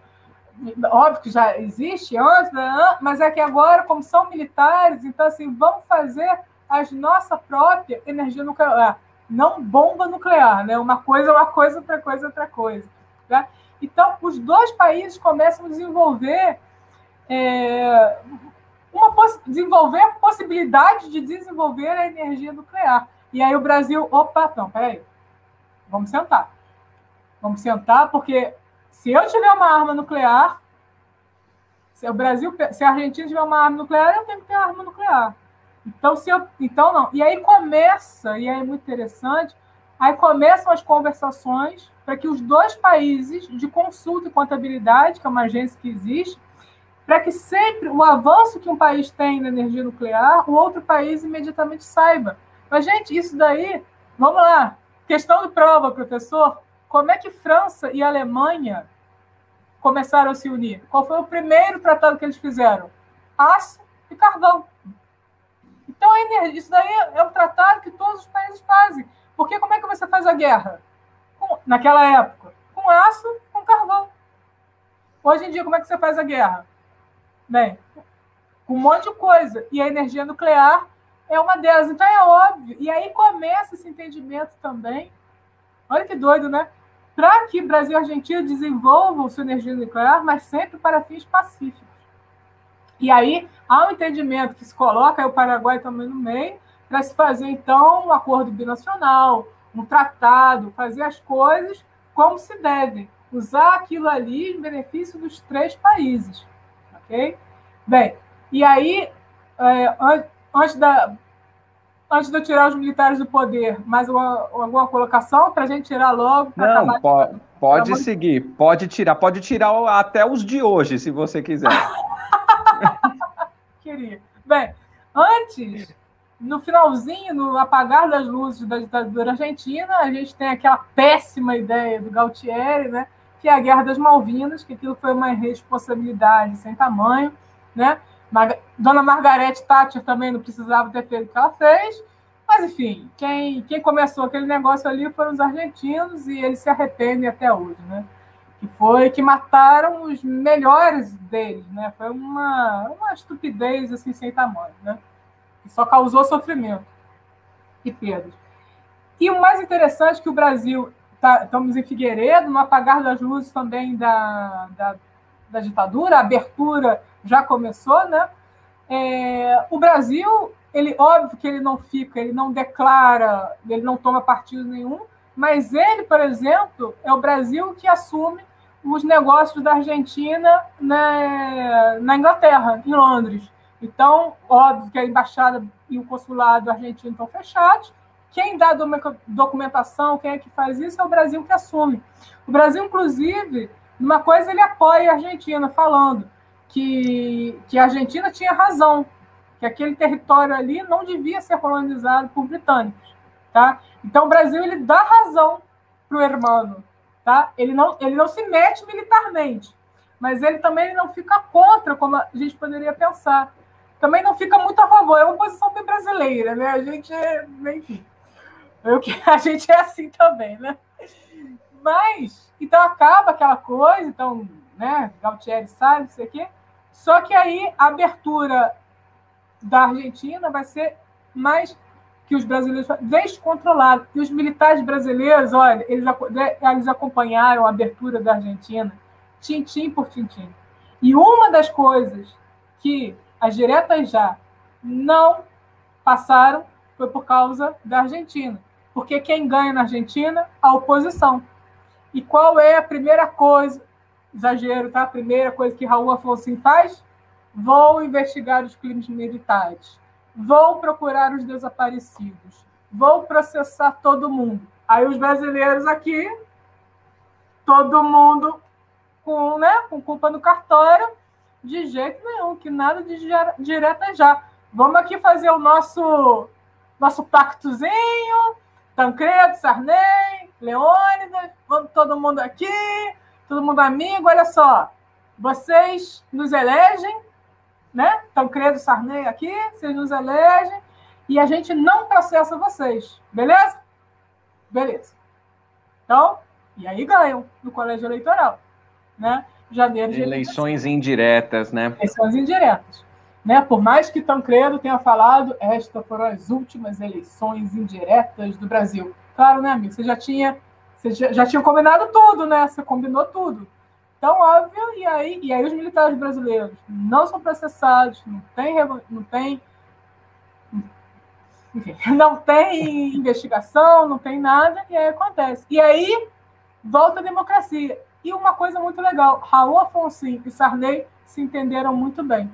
óbvio 0.86 1.22
que 1.22 1.30
já 1.30 1.58
existe 1.58 2.18
antes, 2.18 2.52
né? 2.52 2.98
mas 3.02 3.20
é 3.20 3.30
que 3.30 3.40
agora, 3.40 3.84
como 3.84 4.02
são 4.02 4.30
militares, 4.30 5.04
então 5.04 5.28
assim, 5.28 5.54
vamos 5.54 5.84
fazer 5.86 6.40
a 6.70 6.84
nossa 6.92 7.38
própria 7.38 8.02
energia 8.06 8.44
nuclear, 8.44 9.00
não 9.30 9.62
bomba 9.62 10.08
nuclear, 10.08 10.66
né? 10.66 10.78
Uma 10.78 10.98
coisa 10.98 11.30
é 11.30 11.34
uma 11.34 11.46
coisa, 11.46 11.80
outra 11.80 12.00
coisa 12.00 12.26
é 12.26 12.28
outra 12.28 12.48
coisa. 12.48 12.88
Né? 13.30 13.46
Então, 13.82 14.16
os 14.22 14.40
dois 14.40 14.72
países 14.72 15.18
começam 15.18 15.66
a 15.66 15.70
desenvolver 15.70 16.58
é, 17.30 18.18
uma 18.94 19.14
desenvolver 19.46 20.02
a 20.02 20.12
possibilidade 20.14 21.10
de 21.10 21.22
desenvolver 21.22 21.90
a 21.90 22.08
energia 22.08 22.54
nuclear. 22.54 23.08
E 23.32 23.42
aí 23.42 23.56
o 23.56 23.62
Brasil, 23.62 24.08
opa, 24.12 24.52
não, 24.56 24.70
peraí, 24.70 25.02
vamos 25.90 26.10
sentar. 26.10 26.52
Vamos 27.42 27.62
sentar, 27.62 28.10
porque 28.10 28.54
se 28.90 29.12
eu 29.12 29.28
tiver 29.28 29.52
uma 29.52 29.68
arma 29.68 29.94
nuclear, 29.94 30.62
se 31.94 32.10
o 32.10 32.14
Brasil, 32.14 32.56
se 32.72 32.84
a 32.84 32.90
Argentina 32.90 33.28
tiver 33.28 33.42
uma 33.42 33.60
arma 33.60 33.78
nuclear, 33.78 34.16
eu 34.16 34.26
tenho 34.26 34.40
que 34.42 34.46
ter 34.46 34.56
arma 34.56 34.84
nuclear. 34.84 35.36
Então, 35.86 36.16
se 36.16 36.30
eu, 36.30 36.48
então 36.60 36.92
não. 36.92 37.10
E 37.14 37.24
aí 37.24 37.40
começa, 37.42 38.38
e 38.38 38.50
aí 38.50 38.60
é 38.60 38.64
muito 38.64 38.82
interessante, 38.82 39.56
aí 40.00 40.14
começam 40.14 40.72
as 40.72 40.82
conversações 40.82 41.90
para 42.06 42.18
que 42.18 42.28
os 42.28 42.42
dois 42.42 42.76
países 42.76 43.48
de 43.48 43.68
consulta 43.68 44.28
e 44.28 44.32
contabilidade, 44.32 45.20
que 45.20 45.28
é 45.28 45.30
uma 45.30 45.44
agência 45.44 45.78
que 45.82 45.90
existe, 45.90 46.40
para 47.08 47.22
que 47.22 47.32
sempre 47.32 47.88
o 47.88 48.04
avanço 48.04 48.60
que 48.60 48.70
um 48.70 48.76
país 48.76 49.10
tem 49.10 49.40
na 49.40 49.48
energia 49.48 49.82
nuclear, 49.82 50.48
o 50.48 50.54
outro 50.54 50.82
país 50.82 51.24
imediatamente 51.24 51.86
saiba. 51.86 52.38
Mas, 52.70 52.84
gente, 52.84 53.18
isso 53.18 53.38
daí, 53.38 53.82
vamos 54.20 54.36
lá. 54.36 54.78
Questão 55.08 55.48
de 55.48 55.54
prova, 55.54 55.90
professor. 55.92 56.62
Como 56.90 57.10
é 57.10 57.18
que 57.18 57.32
França 57.32 57.90
e 57.94 58.04
Alemanha 58.04 58.90
começaram 59.80 60.32
a 60.32 60.36
se 60.36 60.50
unir? 60.50 60.84
Qual 60.90 61.08
foi 61.08 61.18
o 61.18 61.24
primeiro 61.24 61.80
tratado 61.80 62.18
que 62.18 62.26
eles 62.26 62.36
fizeram? 62.36 62.92
Aço 63.38 63.80
e 64.12 64.16
carvão. 64.16 64.66
Então, 65.88 66.12
isso 66.54 66.70
daí 66.70 66.94
é 67.14 67.24
um 67.24 67.30
tratado 67.30 67.80
que 67.80 67.92
todos 67.92 68.22
os 68.22 68.28
países 68.28 68.60
fazem. 68.68 69.08
Porque 69.38 69.58
como 69.60 69.74
é 69.74 69.80
que 69.80 69.88
você 69.88 70.06
faz 70.08 70.28
a 70.28 70.34
guerra? 70.34 70.82
Com, 71.40 71.58
naquela 71.66 72.04
época, 72.20 72.54
com 72.76 72.90
aço, 72.90 73.28
com 73.54 73.64
carvão. 73.64 74.10
Hoje 75.24 75.46
em 75.46 75.52
dia, 75.52 75.64
como 75.64 75.78
é 75.78 75.80
que 75.80 75.88
você 75.88 75.98
faz 75.98 76.18
a 76.20 76.24
guerra? 76.24 76.66
Bem, 77.48 77.78
com 78.66 78.74
um 78.74 78.80
monte 78.80 79.04
de 79.04 79.14
coisa. 79.16 79.66
E 79.72 79.82
a 79.82 79.88
energia 79.88 80.26
nuclear 80.26 80.88
é 81.30 81.40
uma 81.40 81.56
delas. 81.56 81.90
Então 81.90 82.06
é 82.06 82.24
óbvio. 82.24 82.78
E 82.80 82.90
aí 82.90 83.10
começa 83.10 83.76
esse 83.76 83.88
entendimento 83.88 84.52
também. 84.62 85.12
Olha 85.90 86.06
que 86.06 86.16
doido, 86.16 86.50
né? 86.50 86.68
Para 87.16 87.48
que 87.48 87.62
Brasil 87.62 87.94
e 87.94 87.96
Argentina 87.96 88.44
desenvolvam 88.44 89.30
sua 89.30 89.44
energia 89.44 89.74
nuclear, 89.74 90.24
mas 90.24 90.44
sempre 90.44 90.78
para 90.78 91.02
fins 91.02 91.24
pacíficos. 91.26 91.88
E 93.00 93.10
aí 93.10 93.48
há 93.68 93.88
um 93.88 93.92
entendimento 93.92 94.56
que 94.56 94.66
se 94.66 94.76
coloca, 94.76 95.26
o 95.26 95.32
Paraguai 95.32 95.80
também 95.80 96.08
no 96.08 96.16
meio, 96.16 96.60
para 96.90 97.04
se 97.04 97.14
fazer, 97.16 97.48
então, 97.48 98.08
um 98.08 98.14
acordo 98.14 98.52
binacional, 98.52 99.48
um 99.76 99.86
tratado, 99.86 100.72
fazer 100.76 101.04
as 101.04 101.20
coisas 101.20 101.84
como 102.14 102.38
se 102.38 102.58
devem. 102.60 103.10
Usar 103.32 103.76
aquilo 103.76 104.08
ali 104.08 104.52
em 104.52 104.62
benefício 104.62 105.20
dos 105.20 105.42
três 105.42 105.76
países. 105.76 106.46
Ok? 107.10 107.38
Bem, 107.86 108.16
e 108.52 108.64
aí, 108.64 109.10
é, 109.58 109.96
antes, 110.54 110.76
da, 110.76 111.14
antes 112.12 112.30
de 112.30 112.38
eu 112.38 112.44
tirar 112.44 112.70
os 112.70 112.76
militares 112.76 113.18
do 113.18 113.26
poder, 113.26 113.80
mais 113.86 114.10
uma, 114.10 114.50
alguma 114.52 114.88
colocação 114.88 115.52
para 115.52 115.64
a 115.64 115.68
gente 115.68 115.88
tirar 115.88 116.12
logo? 116.12 116.52
Não, 116.56 117.00
pode, 117.00 117.42
pode 117.60 117.96
seguir, 117.98 118.42
pode 118.42 118.88
tirar, 118.88 119.16
pode 119.16 119.40
tirar 119.40 119.72
até 120.00 120.26
os 120.26 120.44
de 120.44 120.62
hoje, 120.62 121.00
se 121.00 121.10
você 121.10 121.42
quiser. 121.42 121.70
Queria. 123.82 124.22
Bem, 124.46 124.74
antes, 125.16 125.96
no 126.40 126.60
finalzinho, 126.60 127.34
no 127.34 127.58
apagar 127.58 128.10
das 128.10 128.26
luzes 128.26 128.68
da 128.68 128.80
ditadura 128.80 129.32
argentina, 129.32 129.98
a 129.98 130.12
gente 130.12 130.36
tem 130.36 130.50
aquela 130.50 130.78
péssima 130.94 131.56
ideia 131.56 132.02
do 132.02 132.12
Galtieri, 132.12 132.90
né? 132.90 133.08
Que 133.42 133.48
é 133.48 133.54
a 133.54 133.60
Guerra 133.60 133.84
das 133.84 133.98
Malvinas, 133.98 134.64
que 134.64 134.74
aquilo 134.74 134.96
foi 134.96 135.14
uma 135.14 135.28
responsabilidade 135.28 136.58
sem 136.58 136.76
tamanho, 136.76 137.32
né? 137.76 138.00
Dona 138.78 139.02
Margarete 139.02 139.64
Thatcher 139.64 140.04
também 140.04 140.32
não 140.32 140.42
precisava 140.42 140.90
ter 140.90 141.08
feito 141.08 141.30
o 141.30 141.32
que 141.32 141.38
ela 141.38 141.52
fez, 141.52 142.04
mas 142.48 142.66
enfim, 142.66 143.10
quem, 143.18 143.62
quem 143.64 143.82
começou 143.82 144.26
aquele 144.26 144.46
negócio 144.46 144.90
ali 144.90 145.10
foram 145.12 145.34
os 145.34 145.40
argentinos 145.40 146.28
e 146.28 146.40
eles 146.40 146.60
se 146.60 146.70
arrependem 146.70 147.30
até 147.30 147.52
hoje, 147.52 147.78
né? 147.88 148.06
Que 148.60 148.68
foi 148.68 149.10
que 149.10 149.22
mataram 149.22 150.04
os 150.04 150.24
melhores 150.24 151.14
deles, 151.14 151.66
né? 151.72 151.94
Foi 151.98 152.10
uma, 152.10 152.90
uma 152.90 153.14
estupidez 153.14 153.92
assim 153.92 154.14
sem 154.14 154.32
tamanho, 154.32 154.74
né? 154.82 154.98
Que 155.62 155.70
só 155.70 155.86
causou 155.86 156.24
sofrimento 156.24 156.86
e 157.84 157.92
perdas. 157.92 158.34
E 159.20 159.30
o 159.30 159.42
mais 159.42 159.60
interessante 159.62 160.20
é 160.20 160.24
que 160.24 160.30
o 160.30 160.34
Brasil 160.34 160.94
tá, 161.20 161.44
estamos 161.44 161.76
em 161.76 161.84
Figueiredo, 161.84 162.50
no 162.50 162.60
apagar 162.60 163.04
das 163.04 163.22
luzes 163.22 163.52
também 163.52 163.96
da, 163.96 164.68
da, 164.78 164.96
da 165.50 165.60
ditadura, 165.60 166.18
a 166.18 166.22
abertura 166.22 167.02
já 167.24 167.44
começou, 167.44 168.08
né? 168.08 168.30
É, 168.90 169.66
o 169.70 169.80
Brasil, 169.80 170.54
ele 170.74 170.96
óbvio 170.98 171.38
que 171.38 171.48
ele 171.48 171.60
não 171.60 171.78
fica, 171.78 172.20
ele 172.20 172.32
não 172.32 172.52
declara, 172.52 173.56
ele 173.70 173.82
não 173.82 173.98
toma 173.98 174.22
partido 174.22 174.64
nenhum, 174.64 175.02
mas 175.36 175.74
ele, 175.74 176.04
por 176.04 176.20
exemplo, 176.22 176.96
é 177.04 177.12
o 177.14 177.22
Brasil 177.22 177.76
que 177.76 177.88
assume 177.88 178.42
os 178.84 179.04
negócios 179.04 179.64
da 179.64 179.74
Argentina 179.74 180.62
na, 180.80 182.00
na 182.00 182.16
Inglaterra, 182.16 182.82
em 182.86 182.94
Londres. 182.94 183.44
Então, 183.82 184.34
óbvio 184.50 184.90
que 184.90 184.98
a 184.98 185.06
embaixada 185.06 185.64
e 185.90 186.00
o 186.00 186.06
consulado 186.06 186.72
argentino 186.72 187.12
estão 187.12 187.28
fechados, 187.28 187.94
quem 188.38 188.56
dá 188.56 188.78
documentação, 189.26 190.20
quem 190.20 190.30
é 190.30 190.38
que 190.38 190.48
faz 190.52 190.80
isso, 190.80 191.02
é 191.02 191.04
o 191.04 191.10
Brasil 191.10 191.44
que 191.44 191.52
assume. 191.52 192.04
O 192.48 192.52
Brasil, 192.52 192.86
inclusive, 192.86 193.68
uma 194.00 194.20
coisa 194.20 194.52
ele 194.52 194.62
apoia 194.62 195.10
a 195.10 195.14
Argentina, 195.16 195.68
falando 195.70 196.30
que, 196.68 197.60
que 197.68 197.80
a 197.80 197.86
Argentina 197.86 198.30
tinha 198.30 198.54
razão, 198.54 199.08
que 199.60 199.66
aquele 199.66 199.96
território 199.96 200.54
ali 200.54 200.84
não 200.84 201.04
devia 201.04 201.42
ser 201.42 201.58
colonizado 201.58 202.30
por 202.30 202.46
britânicos. 202.46 203.16
Tá? 203.52 203.80
Então, 204.06 204.26
o 204.26 204.30
Brasil 204.30 204.64
ele 204.64 204.82
dá 204.82 205.02
razão 205.02 205.60
para 206.08 206.20
o 206.20 206.22
hermano. 206.22 206.84
Tá? 207.26 207.52
Ele, 207.58 207.74
não, 207.74 207.98
ele 208.00 208.16
não 208.16 208.28
se 208.28 208.46
mete 208.46 208.86
militarmente, 208.86 209.76
mas 210.20 210.44
ele 210.44 210.60
também 210.60 210.86
ele 210.86 210.94
não 210.94 211.12
fica 211.12 211.40
contra, 211.40 211.96
como 211.96 212.18
a 212.18 212.28
gente 212.36 212.56
poderia 212.56 212.94
pensar. 212.94 213.52
Também 214.00 214.22
não 214.22 214.38
fica 214.38 214.60
muito 214.60 214.80
a 214.80 214.88
favor. 214.88 215.18
É 215.18 215.26
uma 215.26 215.38
posição 215.38 215.74
bem 215.74 215.84
brasileira, 215.84 216.56
né? 216.56 216.68
A 216.68 216.84
gente, 216.84 217.12
enfim. 217.76 218.06
Eu, 218.84 219.00
a 219.26 219.38
gente 219.38 219.72
é 219.72 219.80
assim 219.80 220.10
também, 220.10 220.58
né? 220.58 220.78
Mas, 221.82 222.52
então 222.60 222.82
acaba 222.82 223.32
aquela 223.32 223.58
coisa, 223.58 224.08
então, 224.08 224.48
né, 224.78 225.12
Galtieri 225.22 225.68
sabe, 225.68 226.02
não 226.02 226.10
sei 226.10 226.26
o 226.26 226.30
quê. 226.30 226.48
Só 226.92 227.22
que 227.22 227.34
aí 227.34 227.72
a 227.78 227.88
abertura 227.88 228.76
da 229.62 229.84
Argentina 229.84 230.50
vai 230.50 230.64
ser 230.64 230.98
mais 231.34 231.78
que 232.28 232.36
os 232.36 232.44
brasileiros 232.44 232.88
descontrolado. 233.00 234.08
E 234.14 234.20
os 234.20 234.30
militares 234.30 234.84
brasileiros, 234.84 235.54
olha, 235.54 235.86
eles, 235.88 236.06
eles 236.62 236.88
acompanharam 236.88 237.66
a 237.66 237.70
abertura 237.70 238.22
da 238.22 238.34
Argentina, 238.34 238.92
tintim 239.40 239.90
por 239.90 240.10
tintim. 240.10 240.50
E 241.02 241.16
uma 241.16 241.50
das 241.52 241.70
coisas 241.70 242.36
que 242.80 243.16
as 243.40 243.56
diretas 243.56 244.10
já 244.10 244.38
não 244.84 245.44
passaram 246.04 246.66
foi 246.98 247.08
por 247.08 247.24
causa 247.24 247.76
da 247.86 248.00
Argentina. 248.00 248.60
Porque 248.98 249.20
quem 249.20 249.48
ganha 249.48 249.72
na 249.72 249.82
Argentina? 249.82 250.50
A 250.60 250.74
oposição. 250.74 251.44
E 252.12 252.20
qual 252.20 252.60
é 252.60 252.78
a 252.78 252.82
primeira 252.82 253.28
coisa? 253.28 253.80
Exagero, 254.34 254.90
tá? 254.90 255.04
A 255.04 255.06
primeira 255.06 255.52
coisa 255.52 255.78
que 255.78 255.86
Raul 255.86 256.10
Afonso 256.10 256.58
faz? 256.58 257.04
Vou 257.54 258.02
investigar 258.02 258.64
os 258.64 258.76
crimes 258.76 259.08
militares. 259.08 260.00
Vou 260.36 260.78
procurar 260.78 261.32
os 261.32 261.44
desaparecidos. 261.44 262.66
Vou 262.92 263.22
processar 263.22 263.92
todo 264.02 264.32
mundo. 264.32 264.68
Aí 264.88 265.06
os 265.06 265.16
brasileiros 265.16 265.86
aqui, 265.86 266.28
todo 267.68 268.04
mundo 268.04 268.60
com, 269.24 269.60
né, 269.60 269.84
com 269.92 270.02
culpa 270.02 270.32
no 270.32 270.40
cartório, 270.40 271.08
de 271.64 271.86
jeito 271.86 272.20
nenhum, 272.26 272.56
que 272.56 272.72
nada 272.72 273.04
de 273.04 273.16
direta 273.60 274.16
já. 274.16 274.44
Vamos 274.74 274.96
aqui 274.96 275.20
fazer 275.20 275.52
o 275.52 275.60
nosso 275.60 276.50
nosso 277.00 277.24
pactozinho, 277.24 278.56
Tancredo, 278.98 279.56
Sarney, 279.58 280.50
Leônidas, 280.60 281.52
vamos 281.70 281.92
todo 281.92 282.20
mundo 282.20 282.40
aqui, 282.40 282.66
todo 283.48 283.62
mundo 283.62 283.80
amigo, 283.80 284.28
olha 284.28 284.44
só, 284.44 284.92
vocês 285.38 286.26
nos 286.34 286.52
elegem, 286.52 287.22
né? 287.94 288.24
Tancredo, 288.34 288.80
Sarney 288.80 289.28
aqui, 289.28 289.54
vocês 289.72 289.96
nos 289.96 290.10
elegem, 290.10 290.82
e 291.30 291.38
a 291.38 291.46
gente 291.46 291.76
não 291.76 292.08
processa 292.08 292.58
vocês, 292.58 293.22
beleza? 293.32 293.80
Beleza. 294.68 295.14
Então, 296.04 296.40
e 296.76 296.88
aí 296.88 297.06
ganham 297.06 297.46
no 297.62 297.70
colégio 297.70 298.08
eleitoral, 298.08 298.60
né? 299.16 299.46
janeiro 299.70 300.12
de 300.12 300.22
Eleições 300.24 300.86
indiretas, 300.86 301.72
né? 301.72 301.94
Eleições 302.00 302.34
indiretas. 302.34 303.06
Né? 303.48 303.62
Por 303.62 303.82
mais 303.82 304.10
que 304.10 304.22
Tancredo 304.22 304.78
tenha 304.78 305.00
falado, 305.00 305.56
estas 305.62 306.06
foram 306.06 306.26
as 306.26 306.50
últimas 306.50 307.00
eleições 307.00 307.74
indiretas 307.74 308.58
do 308.58 308.68
Brasil. 308.68 309.16
Claro, 309.38 309.62
né, 309.62 309.72
amigo? 309.72 309.94
Você 309.94 310.04
já 310.04 310.18
tinha, 310.18 310.58
você 310.98 311.12
já, 311.12 311.32
já 311.32 311.46
tinha 311.46 311.62
combinado 311.62 312.12
tudo, 312.12 312.46
né? 312.46 312.68
Você 312.68 312.84
combinou 312.84 313.24
tudo. 313.24 313.66
Então, 314.18 314.38
óbvio, 314.38 314.82
e 314.98 315.06
aí, 315.06 315.40
e 315.42 315.54
aí 315.54 315.64
os 315.64 315.72
militares 315.72 316.18
brasileiros 316.18 316.78
não 316.90 317.26
são 317.26 317.40
processados, 317.40 318.22
não 318.28 318.42
tem, 318.54 318.76
não 319.10 319.24
tem, 319.24 319.62
enfim, 321.74 321.96
não 322.18 322.36
tem 322.36 323.16
investigação, 323.16 324.10
não 324.10 324.18
tem 324.18 324.42
nada, 324.42 324.84
e 324.90 324.98
aí 324.98 325.08
acontece. 325.08 325.66
E 325.70 325.80
aí 325.80 326.28
volta 326.84 327.22
a 327.22 327.24
democracia. 327.24 327.98
E 328.26 328.34
uma 328.34 328.54
coisa 328.56 328.78
muito 328.78 329.02
legal, 329.02 329.40
Raul 329.40 329.80
Afonso 329.80 330.28
e 330.28 330.52
Sarney 330.52 331.08
se 331.26 331.40
entenderam 331.40 331.96
muito 331.96 332.22
bem 332.22 332.52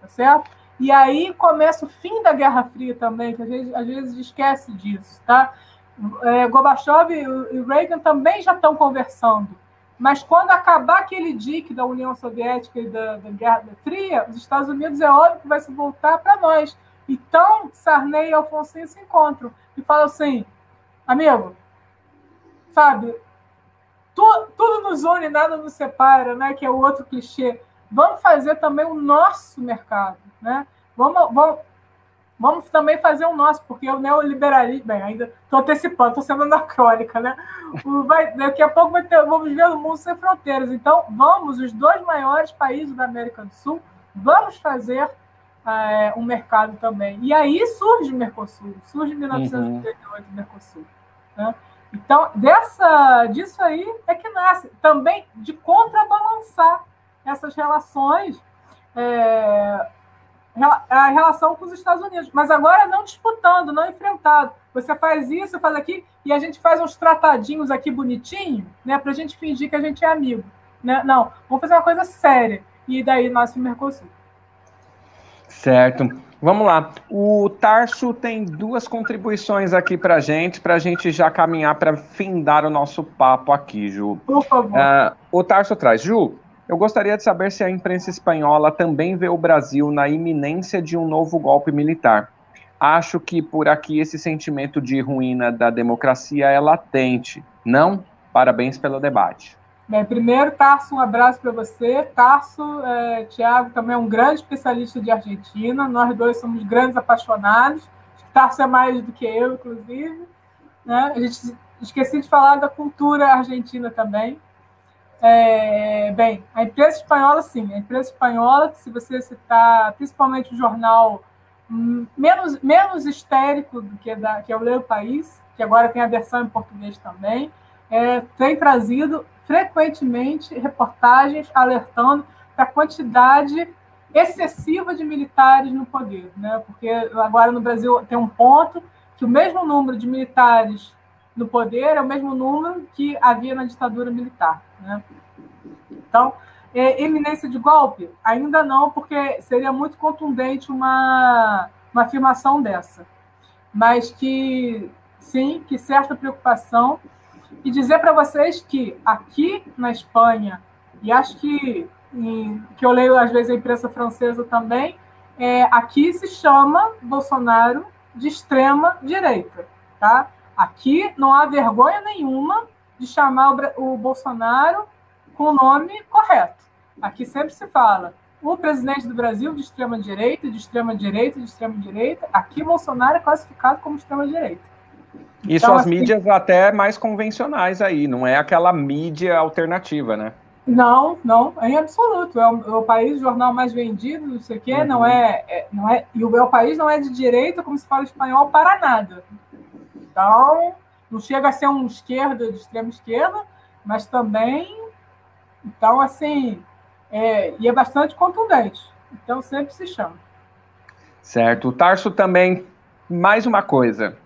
tá 0.00 0.08
certo? 0.08 0.50
E 0.78 0.92
aí 0.92 1.32
começa 1.34 1.86
o 1.86 1.88
fim 1.88 2.22
da 2.22 2.32
Guerra 2.32 2.64
Fria 2.64 2.94
também, 2.94 3.34
que 3.34 3.46
gente 3.46 3.74
às 3.74 3.86
vezes 3.86 4.16
esquece 4.18 4.72
disso, 4.72 5.20
tá? 5.26 5.54
É, 6.22 6.46
Gorbachev 6.46 7.10
e 7.10 7.60
Reagan 7.62 7.98
também 7.98 8.42
já 8.42 8.52
estão 8.52 8.76
conversando. 8.76 9.48
Mas 9.98 10.22
quando 10.22 10.50
acabar 10.50 10.98
aquele 10.98 11.32
dique 11.32 11.72
da 11.72 11.86
União 11.86 12.14
Soviética 12.14 12.78
e 12.78 12.88
da, 12.88 13.16
da 13.16 13.30
Guerra 13.30 13.64
Fria, 13.82 14.26
os 14.28 14.36
Estados 14.36 14.68
Unidos 14.68 15.00
é 15.00 15.10
óbvio 15.10 15.40
que 15.40 15.48
vai 15.48 15.60
se 15.60 15.72
voltar 15.72 16.18
para 16.18 16.36
nós. 16.36 16.76
Então, 17.08 17.70
Sarney 17.72 18.28
e 18.28 18.34
Alfonso 18.34 18.72
se 18.86 19.00
encontram 19.00 19.50
e 19.76 19.82
falam 19.82 20.04
assim: 20.04 20.44
amigo, 21.06 21.56
sabe, 22.72 23.14
tu, 24.14 24.48
tudo 24.54 24.82
nos 24.82 25.04
une, 25.04 25.30
nada 25.30 25.56
nos 25.56 25.72
separa, 25.72 26.34
né? 26.34 26.52
Que 26.52 26.66
é 26.66 26.70
o 26.70 26.78
outro 26.78 27.04
clichê 27.06 27.60
vamos 27.90 28.20
fazer 28.20 28.56
também 28.56 28.84
o 28.84 28.94
nosso 28.94 29.60
mercado, 29.60 30.18
né? 30.40 30.66
Vamos, 30.96 31.34
vamos, 31.34 31.58
vamos 32.38 32.68
também 32.70 32.98
fazer 32.98 33.26
o 33.26 33.36
nosso, 33.36 33.62
porque 33.66 33.88
o 33.88 33.98
neoliberalismo, 33.98 34.86
bem, 34.86 35.02
ainda 35.02 35.32
estou 35.44 35.60
antecipando, 35.60 36.10
estou 36.10 36.22
sendo 36.22 36.42
anacrônica, 36.44 37.20
né? 37.20 37.36
Vai, 38.06 38.32
daqui 38.34 38.62
a 38.62 38.68
pouco 38.68 38.92
vai 38.92 39.02
ter, 39.02 39.22
vamos 39.24 39.54
ver 39.54 39.66
o 39.66 39.78
mundo 39.78 39.96
sem 39.96 40.16
fronteiras. 40.16 40.70
Então, 40.70 41.04
vamos, 41.10 41.58
os 41.58 41.72
dois 41.72 42.00
maiores 42.02 42.52
países 42.52 42.94
da 42.94 43.04
América 43.04 43.44
do 43.44 43.54
Sul, 43.54 43.80
vamos 44.14 44.56
fazer 44.56 45.10
é, 45.66 46.12
um 46.16 46.22
mercado 46.22 46.76
também. 46.78 47.18
E 47.22 47.32
aí 47.34 47.66
surge 47.66 48.12
o 48.12 48.16
Mercosul, 48.16 48.74
surge 48.84 49.12
em 49.12 49.16
1988 49.16 50.24
uhum. 50.24 50.32
o 50.32 50.36
Mercosul. 50.36 50.86
Né? 51.36 51.54
Então, 51.92 52.30
dessa, 52.34 53.26
disso 53.26 53.62
aí 53.62 53.84
é 54.06 54.14
que 54.14 54.28
nasce 54.30 54.68
também 54.80 55.26
de 55.34 55.52
contrabalançar 55.52 56.84
essas 57.26 57.54
relações, 57.54 58.40
é, 58.94 59.86
a 60.88 61.08
relação 61.08 61.54
com 61.56 61.66
os 61.66 61.72
Estados 61.72 62.02
Unidos. 62.02 62.30
Mas 62.32 62.50
agora 62.50 62.86
não 62.86 63.04
disputando, 63.04 63.72
não 63.72 63.88
enfrentado. 63.88 64.52
Você 64.72 64.94
faz 64.94 65.30
isso, 65.30 65.58
faz 65.58 65.74
aqui, 65.74 66.04
e 66.24 66.32
a 66.32 66.38
gente 66.38 66.60
faz 66.60 66.80
uns 66.80 66.96
tratadinhos 66.96 67.70
aqui 67.70 67.90
bonitinho, 67.90 68.66
né, 68.84 68.98
para 68.98 69.10
a 69.10 69.14
gente 69.14 69.36
fingir 69.36 69.68
que 69.68 69.76
a 69.76 69.80
gente 69.80 70.04
é 70.04 70.08
amigo. 70.08 70.44
Né? 70.82 71.02
Não, 71.04 71.32
vamos 71.48 71.60
fazer 71.60 71.74
uma 71.74 71.82
coisa 71.82 72.04
séria. 72.04 72.62
E 72.86 73.02
daí 73.02 73.28
nasce 73.28 73.58
o 73.58 73.62
Mercosul. 73.62 74.06
Certo. 75.48 76.08
Vamos 76.40 76.66
lá. 76.66 76.92
O 77.10 77.48
Tarso 77.48 78.12
tem 78.12 78.44
duas 78.44 78.86
contribuições 78.86 79.72
aqui 79.72 79.96
para 79.96 80.20
gente, 80.20 80.60
para 80.60 80.74
a 80.74 80.78
gente 80.78 81.10
já 81.10 81.30
caminhar 81.30 81.74
para 81.76 81.96
findar 81.96 82.64
o 82.64 82.70
nosso 82.70 83.02
papo 83.02 83.52
aqui, 83.52 83.88
Ju. 83.88 84.20
Por 84.26 84.44
favor. 84.44 84.78
Uh, 84.78 85.16
o 85.32 85.42
Tarso 85.42 85.74
traz. 85.74 86.02
Ju, 86.02 86.38
eu 86.68 86.76
gostaria 86.76 87.16
de 87.16 87.22
saber 87.22 87.52
se 87.52 87.62
a 87.62 87.70
imprensa 87.70 88.10
espanhola 88.10 88.72
também 88.72 89.16
vê 89.16 89.28
o 89.28 89.38
Brasil 89.38 89.90
na 89.92 90.08
iminência 90.08 90.82
de 90.82 90.96
um 90.96 91.06
novo 91.06 91.38
golpe 91.38 91.70
militar. 91.70 92.32
Acho 92.78 93.20
que 93.20 93.40
por 93.40 93.68
aqui 93.68 94.00
esse 94.00 94.18
sentimento 94.18 94.80
de 94.80 95.00
ruína 95.00 95.50
da 95.52 95.70
democracia 95.70 96.48
é 96.48 96.58
latente. 96.58 97.42
Não? 97.64 98.04
Parabéns 98.32 98.76
pelo 98.76 99.00
debate. 99.00 99.56
Bem, 99.88 100.04
primeiro, 100.04 100.50
Tarso, 100.50 100.96
um 100.96 101.00
abraço 101.00 101.40
para 101.40 101.52
você. 101.52 102.02
Tarso, 102.02 102.82
é, 102.84 103.24
Tiago 103.24 103.70
também 103.70 103.94
é 103.94 103.98
um 103.98 104.08
grande 104.08 104.40
especialista 104.40 105.00
de 105.00 105.10
Argentina. 105.10 105.88
Nós 105.88 106.14
dois 106.16 106.38
somos 106.38 106.64
grandes 106.64 106.96
apaixonados. 106.96 107.88
Tarso 108.34 108.60
é 108.60 108.66
mais 108.66 109.00
do 109.00 109.12
que 109.12 109.24
eu, 109.24 109.54
inclusive. 109.54 110.26
Né? 110.84 111.12
A 111.14 111.20
gente 111.20 111.56
esqueci 111.80 112.20
de 112.20 112.28
falar 112.28 112.56
da 112.56 112.68
cultura 112.68 113.28
argentina 113.28 113.88
também. 113.88 114.38
É, 115.20 116.12
bem, 116.12 116.44
a 116.54 116.62
imprensa 116.62 116.98
espanhola, 116.98 117.42
sim. 117.42 117.72
A 117.72 117.78
imprensa 117.78 118.10
espanhola, 118.10 118.72
se 118.74 118.90
você 118.90 119.20
citar 119.20 119.92
principalmente 119.92 120.52
o 120.52 120.56
jornal 120.56 121.22
hum, 121.70 122.06
menos, 122.16 122.60
menos 122.60 123.06
histérico 123.06 123.80
do 123.80 123.96
que, 123.98 124.14
da, 124.14 124.42
que 124.42 124.52
é 124.52 124.56
o 124.56 124.60
Leo 124.60 124.82
País, 124.82 125.42
que 125.56 125.62
agora 125.62 125.88
tem 125.88 126.02
a 126.02 126.06
versão 126.06 126.42
em 126.42 126.48
português 126.48 126.98
também, 126.98 127.50
é, 127.90 128.20
tem 128.36 128.56
trazido 128.56 129.24
frequentemente 129.44 130.58
reportagens 130.58 131.50
alertando 131.54 132.26
para 132.54 132.64
a 132.64 132.68
quantidade 132.68 133.68
excessiva 134.12 134.94
de 134.94 135.04
militares 135.04 135.72
no 135.72 135.86
poder, 135.86 136.32
né? 136.36 136.62
Porque 136.66 136.88
agora 136.88 137.52
no 137.52 137.60
Brasil 137.60 138.04
tem 138.08 138.16
um 138.16 138.28
ponto 138.28 138.82
que 139.16 139.24
o 139.24 139.28
mesmo 139.28 139.64
número 139.64 139.98
de 139.98 140.06
militares 140.06 140.94
no 141.36 141.46
poder 141.46 141.96
é 141.96 142.00
o 142.00 142.06
mesmo 142.06 142.34
número 142.34 142.88
que 142.94 143.16
havia 143.20 143.54
na 143.54 143.64
ditadura 143.64 144.10
militar. 144.10 144.62
Né? 144.80 145.02
Então, 145.90 146.32
é, 146.74 147.02
eminência 147.02 147.48
de 147.48 147.58
golpe? 147.58 148.10
Ainda 148.22 148.62
não, 148.62 148.90
porque 148.90 149.40
seria 149.40 149.72
muito 149.72 149.96
contundente 149.96 150.70
uma, 150.70 151.70
uma 151.92 152.02
afirmação 152.02 152.60
dessa. 152.60 153.06
Mas 153.72 154.10
que, 154.10 154.90
sim, 155.18 155.64
que 155.66 155.78
certa 155.78 156.14
preocupação. 156.14 157.00
E 157.64 157.70
dizer 157.70 157.98
para 157.98 158.12
vocês 158.12 158.60
que 158.60 158.96
aqui 159.04 159.62
na 159.76 159.90
Espanha, 159.90 160.62
e 161.02 161.10
acho 161.10 161.36
que, 161.38 161.88
em, 162.12 162.62
que 162.76 162.84
eu 162.84 162.92
leio 162.92 163.18
às 163.18 163.32
vezes 163.32 163.50
a 163.50 163.54
imprensa 163.54 163.88
francesa 163.88 164.44
também, 164.44 164.98
é, 165.38 165.62
aqui 165.64 166.12
se 166.12 166.28
chama 166.28 166.92
Bolsonaro 167.02 167.86
de 168.14 168.28
extrema 168.28 168.98
direita. 169.02 169.66
Tá? 169.98 170.30
Aqui 170.56 171.12
não 171.16 171.32
há 171.32 171.46
vergonha 171.46 172.00
nenhuma 172.00 172.66
de 172.98 173.06
chamar 173.06 173.72
o, 173.76 173.94
o 173.94 173.96
Bolsonaro 173.96 174.84
com 175.34 175.44
o 175.44 175.52
nome 175.52 176.02
correto. 176.10 176.64
Aqui 177.00 177.26
sempre 177.26 177.50
se 177.50 177.66
fala 177.66 178.14
o 178.42 178.56
presidente 178.56 179.06
do 179.06 179.14
Brasil 179.14 179.54
de 179.54 179.60
extrema 179.60 179.98
direita, 179.98 180.50
de 180.50 180.56
extrema 180.56 180.94
direita, 180.94 181.38
de 181.38 181.46
extrema 181.46 181.74
direita. 181.74 182.28
Aqui 182.32 182.62
Bolsonaro 182.62 183.16
é 183.16 183.20
classificado 183.20 183.80
como 183.80 183.96
extrema 183.96 184.26
direita. 184.26 184.62
Isso 185.48 185.64
então, 185.64 185.74
as 185.74 185.82
assim, 185.82 185.90
mídias 185.90 186.26
até 186.26 186.72
mais 186.72 186.98
convencionais 186.98 187.80
aí, 187.80 188.06
não 188.06 188.26
é 188.26 188.36
aquela 188.36 188.72
mídia 188.72 189.36
alternativa, 189.38 190.16
né? 190.16 190.32
Não, 190.66 191.16
não, 191.24 191.54
em 191.62 191.76
absoluto. 191.76 192.40
É 192.40 192.50
o, 192.50 192.64
é 192.66 192.76
o 192.76 192.82
país, 192.82 193.18
o 193.18 193.20
jornal 193.20 193.54
mais 193.54 193.72
vendido, 193.72 194.26
não 194.26 194.40
sei 194.40 194.58
o 194.58 194.60
quê, 194.60 194.74
uhum. 194.74 194.84
não, 194.84 195.06
é, 195.06 195.44
é, 195.48 195.66
não 195.72 195.88
é. 195.88 196.04
E 196.14 196.24
o 196.24 196.30
meu 196.30 196.48
país 196.48 196.76
não 196.76 196.90
é 196.90 196.98
de 196.98 197.10
direita, 197.10 197.62
como 197.62 197.78
se 197.78 197.86
fala 197.86 198.02
espanhol, 198.02 198.48
para 198.48 198.78
nada. 198.78 199.22
Então, 199.94 200.74
não 201.10 201.20
chega 201.20 201.48
a 201.48 201.52
ser 201.52 201.68
um 201.68 201.86
esquerda 201.86 202.50
de 202.50 202.58
extrema 202.58 202.88
esquerda, 202.88 203.42
mas 203.84 204.06
também. 204.06 204.84
Então, 205.64 206.00
assim, 206.00 206.62
é, 207.10 207.54
e 207.58 207.68
é 207.68 207.72
bastante 207.72 208.14
contundente. 208.14 208.80
Então, 209.12 209.40
sempre 209.40 209.72
se 209.72 209.86
chama. 209.86 210.14
Certo. 211.22 211.68
O 211.68 211.72
Tarso 211.72 212.10
também, 212.10 212.66
mais 213.08 213.46
uma 213.46 213.62
coisa. 213.62 214.16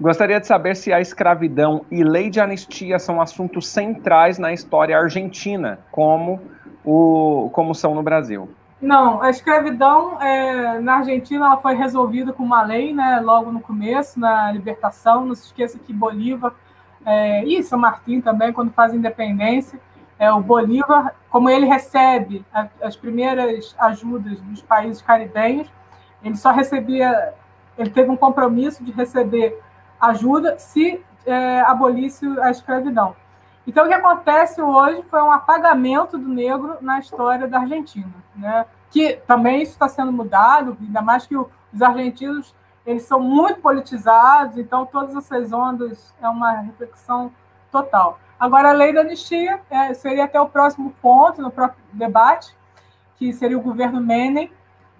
Gostaria 0.00 0.38
de 0.38 0.46
saber 0.46 0.76
se 0.76 0.92
a 0.92 1.00
escravidão 1.00 1.84
e 1.90 2.04
lei 2.04 2.30
de 2.30 2.40
anistia 2.40 3.00
são 3.00 3.20
assuntos 3.20 3.66
centrais 3.66 4.38
na 4.38 4.52
história 4.52 4.96
argentina, 4.96 5.80
como, 5.90 6.40
o, 6.84 7.50
como 7.52 7.74
são 7.74 7.96
no 7.96 8.02
Brasil. 8.02 8.48
Não, 8.80 9.20
a 9.20 9.28
escravidão 9.28 10.20
é, 10.22 10.78
na 10.78 10.98
Argentina 10.98 11.46
ela 11.46 11.56
foi 11.56 11.74
resolvida 11.74 12.32
com 12.32 12.44
uma 12.44 12.62
lei, 12.62 12.94
né, 12.94 13.20
logo 13.20 13.50
no 13.50 13.60
começo, 13.60 14.20
na 14.20 14.52
libertação. 14.52 15.26
Não 15.26 15.34
se 15.34 15.46
esqueça 15.46 15.78
que 15.78 15.92
Bolívar 15.92 16.52
é, 17.04 17.44
e 17.44 17.62
São 17.62 17.78
Martin 17.78 18.20
também, 18.20 18.52
quando 18.52 18.70
faz 18.70 18.94
independência, 18.94 19.80
é, 20.18 20.32
o 20.32 20.40
Bolívar, 20.40 21.14
como 21.28 21.50
ele 21.50 21.66
recebe 21.66 22.44
a, 22.52 22.68
as 22.82 22.96
primeiras 22.96 23.74
ajudas 23.78 24.40
dos 24.40 24.62
países 24.62 25.02
caribenhos, 25.02 25.68
ele 26.22 26.36
só 26.36 26.52
recebia, 26.52 27.34
ele 27.76 27.90
teve 27.90 28.10
um 28.10 28.16
compromisso 28.16 28.84
de 28.84 28.92
receber 28.92 29.60
ajuda 30.00 30.58
se 30.58 31.00
é, 31.26 31.60
abolisse 31.62 32.26
a 32.40 32.50
escravidão. 32.50 33.14
Então, 33.68 33.84
o 33.84 33.88
que 33.88 33.92
acontece 33.92 34.62
hoje 34.62 35.02
foi 35.10 35.20
um 35.20 35.30
apagamento 35.30 36.16
do 36.16 36.26
negro 36.26 36.78
na 36.80 36.98
história 37.00 37.46
da 37.46 37.60
Argentina, 37.60 38.14
né? 38.34 38.64
que 38.90 39.20
também 39.26 39.60
isso 39.60 39.72
está 39.72 39.86
sendo 39.86 40.10
mudado, 40.10 40.74
ainda 40.80 41.02
mais 41.02 41.26
que 41.26 41.36
os 41.36 41.82
argentinos 41.82 42.54
eles 42.86 43.02
são 43.02 43.20
muito 43.20 43.60
politizados, 43.60 44.56
então 44.56 44.86
todas 44.86 45.14
essas 45.14 45.52
ondas 45.52 46.14
é 46.18 46.26
uma 46.26 46.52
reflexão 46.52 47.30
total. 47.70 48.18
Agora, 48.40 48.70
a 48.70 48.72
lei 48.72 48.94
da 48.94 49.02
anistia 49.02 49.60
é, 49.68 49.92
seria 49.92 50.24
até 50.24 50.40
o 50.40 50.48
próximo 50.48 50.94
ponto, 51.02 51.42
no 51.42 51.50
próprio 51.50 51.84
debate, 51.92 52.56
que 53.16 53.34
seria 53.34 53.58
o 53.58 53.62
governo 53.62 54.00
Menem, 54.00 54.50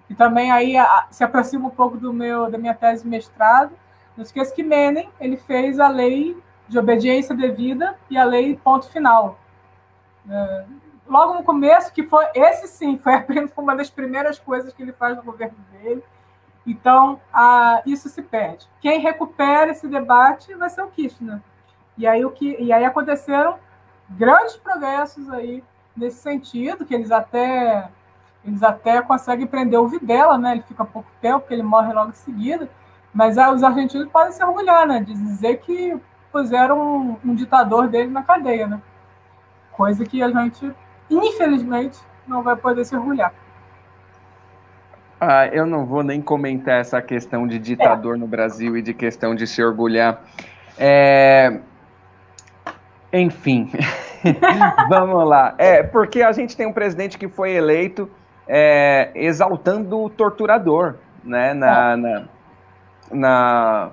e 0.07 0.13
também 0.13 0.51
aí 0.51 0.77
a, 0.77 1.07
se 1.09 1.23
aproxima 1.23 1.69
um 1.69 1.71
pouco 1.71 1.97
do 1.97 2.13
meu, 2.13 2.51
da 2.51 2.59
minha 2.59 2.75
tese 2.75 3.01
de 3.01 3.09
mestrado. 3.09 3.71
Não 4.15 4.23
esqueça 4.23 4.53
que 4.53 4.61
Menem 4.61 5.09
ele 5.19 5.37
fez 5.37 5.79
a 5.79 5.87
lei 5.87 6.37
de 6.69 6.77
obediência 6.77 7.35
devida 7.35 7.97
e 8.09 8.17
a 8.17 8.23
lei 8.23 8.55
ponto 8.55 8.87
final. 8.89 9.37
É, 10.29 10.65
logo 11.07 11.33
no 11.33 11.43
começo, 11.43 11.91
que 11.91 12.03
foi 12.03 12.25
esse 12.35 12.67
sim, 12.67 12.97
foi 12.97 13.13
uma 13.57 13.75
das 13.75 13.89
primeiras 13.89 14.39
coisas 14.39 14.71
que 14.71 14.81
ele 14.81 14.93
faz 14.93 15.17
no 15.17 15.23
governo 15.23 15.57
dele. 15.71 16.03
Então, 16.65 17.19
a, 17.33 17.81
isso 17.85 18.07
se 18.07 18.21
perde. 18.21 18.69
Quem 18.79 18.99
recupera 18.99 19.71
esse 19.71 19.87
debate 19.87 20.53
vai 20.53 20.69
ser 20.69 20.83
o 20.83 20.87
Kirchner. 20.87 21.41
E 21.97 22.05
aí, 22.05 22.23
o 22.23 22.29
que, 22.29 22.55
e 22.59 22.71
aí 22.71 22.85
aconteceram 22.85 23.57
grandes 24.09 24.55
progressos 24.55 25.29
aí 25.31 25.63
nesse 25.97 26.21
sentido, 26.21 26.85
que 26.85 26.93
eles 26.93 27.11
até 27.11 27.89
eles 28.45 28.63
até 28.63 29.01
conseguem 29.01 29.45
prender 29.45 29.79
o 29.79 29.87
Videla, 29.87 30.37
né? 30.37 30.53
Ele 30.53 30.61
fica 30.61 30.85
pouco 30.85 31.09
tempo, 31.21 31.41
porque 31.41 31.53
ele 31.53 31.63
morre 31.63 31.91
logo 31.91 32.11
em 32.11 32.13
seguida. 32.13 32.69
Mas 33.13 33.37
ah, 33.37 33.51
os 33.51 33.63
argentinos 33.63 34.07
podem 34.09 34.31
se 34.31 34.43
orgulhar, 34.43 34.87
né? 34.87 35.01
De 35.01 35.13
dizer 35.13 35.57
que 35.57 35.99
puseram 36.31 36.79
um, 36.79 37.17
um 37.31 37.35
ditador 37.35 37.87
dele 37.87 38.09
na 38.09 38.23
cadeia, 38.23 38.67
né? 38.67 38.81
Coisa 39.71 40.05
que 40.05 40.21
a 40.21 40.29
gente, 40.29 40.71
infelizmente, 41.09 41.99
não 42.27 42.43
vai 42.43 42.55
poder 42.55 42.85
se 42.85 42.95
orgulhar. 42.95 43.33
Ah, 45.21 45.47
eu 45.47 45.65
não 45.65 45.85
vou 45.85 46.01
nem 46.01 46.21
comentar 46.21 46.79
essa 46.79 47.01
questão 47.01 47.45
de 47.45 47.59
ditador 47.59 48.15
é. 48.15 48.19
no 48.19 48.27
Brasil 48.27 48.77
e 48.77 48.81
de 48.81 48.93
questão 48.93 49.35
de 49.35 49.45
se 49.45 49.61
orgulhar. 49.61 50.21
É... 50.77 51.59
Enfim, 53.11 53.69
vamos 54.87 55.27
lá. 55.27 55.55
É, 55.57 55.83
porque 55.83 56.21
a 56.21 56.31
gente 56.31 56.55
tem 56.55 56.67
um 56.67 56.71
presidente 56.71 57.17
que 57.17 57.27
foi 57.27 57.51
eleito 57.51 58.09
é, 58.47 59.11
exaltando 59.13 59.99
o 59.99 60.09
torturador, 60.09 60.95
né? 61.23 61.53
Na, 61.53 61.91
é. 61.91 61.95
na, 61.95 62.23
na, 63.11 63.91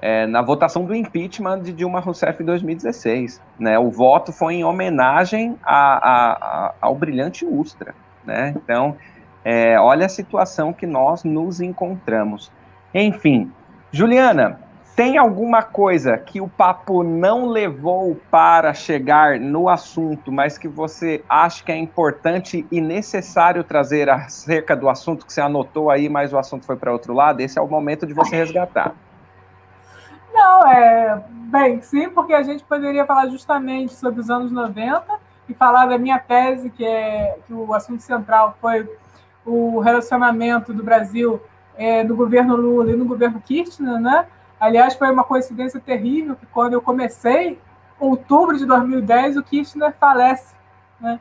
é, 0.00 0.26
na, 0.26 0.42
votação 0.42 0.84
do 0.84 0.94
impeachment 0.94 1.60
de 1.60 1.72
Dilma 1.72 2.00
Rousseff 2.00 2.42
em 2.42 2.46
2016. 2.46 3.40
Né? 3.58 3.78
O 3.78 3.90
voto 3.90 4.32
foi 4.32 4.54
em 4.54 4.64
homenagem 4.64 5.58
a, 5.62 5.94
a, 5.94 6.32
a, 6.32 6.74
ao 6.80 6.94
brilhante 6.94 7.44
Ustra. 7.44 7.94
Né? 8.24 8.54
Então, 8.56 8.96
é, 9.44 9.78
olha 9.78 10.06
a 10.06 10.08
situação 10.08 10.72
que 10.72 10.86
nós 10.86 11.24
nos 11.24 11.60
encontramos. 11.60 12.50
Enfim, 12.94 13.50
Juliana, 13.90 14.60
tem 14.96 15.18
alguma 15.18 15.60
coisa 15.60 16.16
que 16.16 16.40
o 16.40 16.46
papo 16.46 17.02
não 17.02 17.46
levou 17.46 18.16
para 18.30 18.72
chegar 18.72 19.40
no 19.40 19.68
assunto, 19.68 20.30
mas 20.30 20.56
que 20.56 20.68
você 20.68 21.20
acha 21.28 21.64
que 21.64 21.72
é 21.72 21.76
importante 21.76 22.64
e 22.70 22.80
necessário 22.80 23.64
trazer 23.64 24.08
acerca 24.08 24.76
do 24.76 24.88
assunto 24.88 25.26
que 25.26 25.32
você 25.32 25.40
anotou 25.40 25.90
aí, 25.90 26.08
mas 26.08 26.32
o 26.32 26.38
assunto 26.38 26.64
foi 26.64 26.76
para 26.76 26.92
outro 26.92 27.12
lado? 27.12 27.40
Esse 27.40 27.58
é 27.58 27.62
o 27.62 27.66
momento 27.66 28.06
de 28.06 28.14
você 28.14 28.36
resgatar. 28.36 28.94
Não, 30.34 30.66
é. 30.66 31.24
Bem, 31.30 31.80
sim, 31.80 32.10
porque 32.10 32.34
a 32.34 32.42
gente 32.42 32.64
poderia 32.64 33.06
falar 33.06 33.28
justamente 33.28 33.94
sobre 33.94 34.20
os 34.20 34.28
anos 34.28 34.50
90 34.50 35.06
e 35.48 35.54
falar 35.54 35.86
da 35.86 35.96
minha 35.96 36.18
tese, 36.18 36.68
que 36.68 36.84
é 36.84 37.38
que 37.46 37.54
o 37.54 37.72
assunto 37.72 38.02
central 38.02 38.58
foi 38.60 38.90
o 39.46 39.78
relacionamento 39.78 40.74
do 40.74 40.82
Brasil 40.82 41.40
é, 41.76 42.02
do 42.02 42.16
governo 42.16 42.56
Lula 42.56 42.90
e 42.90 42.96
no 42.96 43.04
governo 43.04 43.40
Kirchner, 43.40 44.00
né? 44.00 44.26
Aliás, 44.58 44.94
foi 44.96 45.10
uma 45.10 45.22
coincidência 45.22 45.78
terrível 45.78 46.34
que 46.34 46.46
quando 46.46 46.72
eu 46.72 46.82
comecei, 46.82 47.60
outubro 48.00 48.58
de 48.58 48.66
2010, 48.66 49.36
o 49.36 49.42
Kirchner 49.42 49.92
falece. 49.92 50.54
Né? 51.00 51.20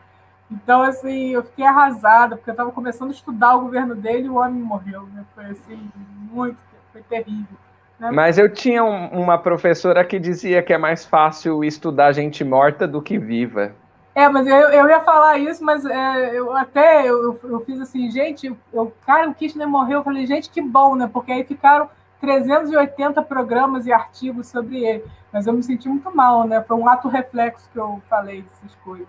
Então, 0.49 0.82
assim, 0.82 1.30
eu 1.30 1.43
fiquei 1.43 1.66
arrasada, 1.66 2.36
porque 2.36 2.49
eu 2.49 2.53
estava 2.53 2.72
começando 2.72 3.09
a 3.09 3.14
estudar 3.14 3.55
o 3.55 3.61
governo 3.61 3.95
dele 3.95 4.26
e 4.26 4.30
o 4.30 4.36
homem 4.36 4.61
morreu. 4.61 5.03
Né? 5.14 5.26
Foi, 5.36 5.45
assim, 5.45 5.91
muito, 6.32 6.57
foi 6.91 7.01
terrível. 7.03 7.57
Né? 7.99 8.11
Mas 8.11 8.37
eu 8.37 8.51
tinha 8.51 8.83
um, 8.83 9.07
uma 9.07 9.37
professora 9.37 10.03
que 10.03 10.19
dizia 10.19 10.61
que 10.61 10.73
é 10.73 10.77
mais 10.77 11.05
fácil 11.05 11.63
estudar 11.63 12.11
gente 12.11 12.43
morta 12.43 12.87
do 12.87 13.01
que 13.01 13.17
viva. 13.17 13.73
É, 14.15 14.29
mas 14.29 14.45
eu, 14.45 14.55
eu 14.55 14.87
ia 14.87 14.99
falar 14.99 15.39
isso, 15.39 15.63
mas 15.63 15.83
é, 15.85 16.37
eu 16.37 16.55
até 16.55 17.09
eu, 17.09 17.39
eu 17.43 17.59
fiz 17.61 17.81
assim, 17.81 18.11
gente, 18.11 18.55
eu, 18.71 18.93
cara, 19.05 19.29
o 19.29 19.33
Kirchner 19.33 19.67
morreu. 19.67 19.99
Eu 19.99 20.03
falei, 20.03 20.25
gente, 20.27 20.49
que 20.49 20.61
bom, 20.61 20.95
né? 20.95 21.09
Porque 21.11 21.31
aí 21.31 21.43
ficaram 21.43 21.89
380 22.19 23.21
programas 23.23 23.87
e 23.87 23.91
artigos 23.91 24.47
sobre 24.47 24.85
ele. 24.85 25.03
Mas 25.31 25.47
eu 25.47 25.53
me 25.53 25.63
senti 25.63 25.89
muito 25.89 26.15
mal, 26.15 26.47
né? 26.47 26.61
Foi 26.61 26.77
um 26.77 26.87
ato 26.87 27.07
reflexo 27.07 27.67
que 27.71 27.79
eu 27.79 28.01
falei 28.07 28.43
dessas 28.43 28.75
coisas. 28.83 29.07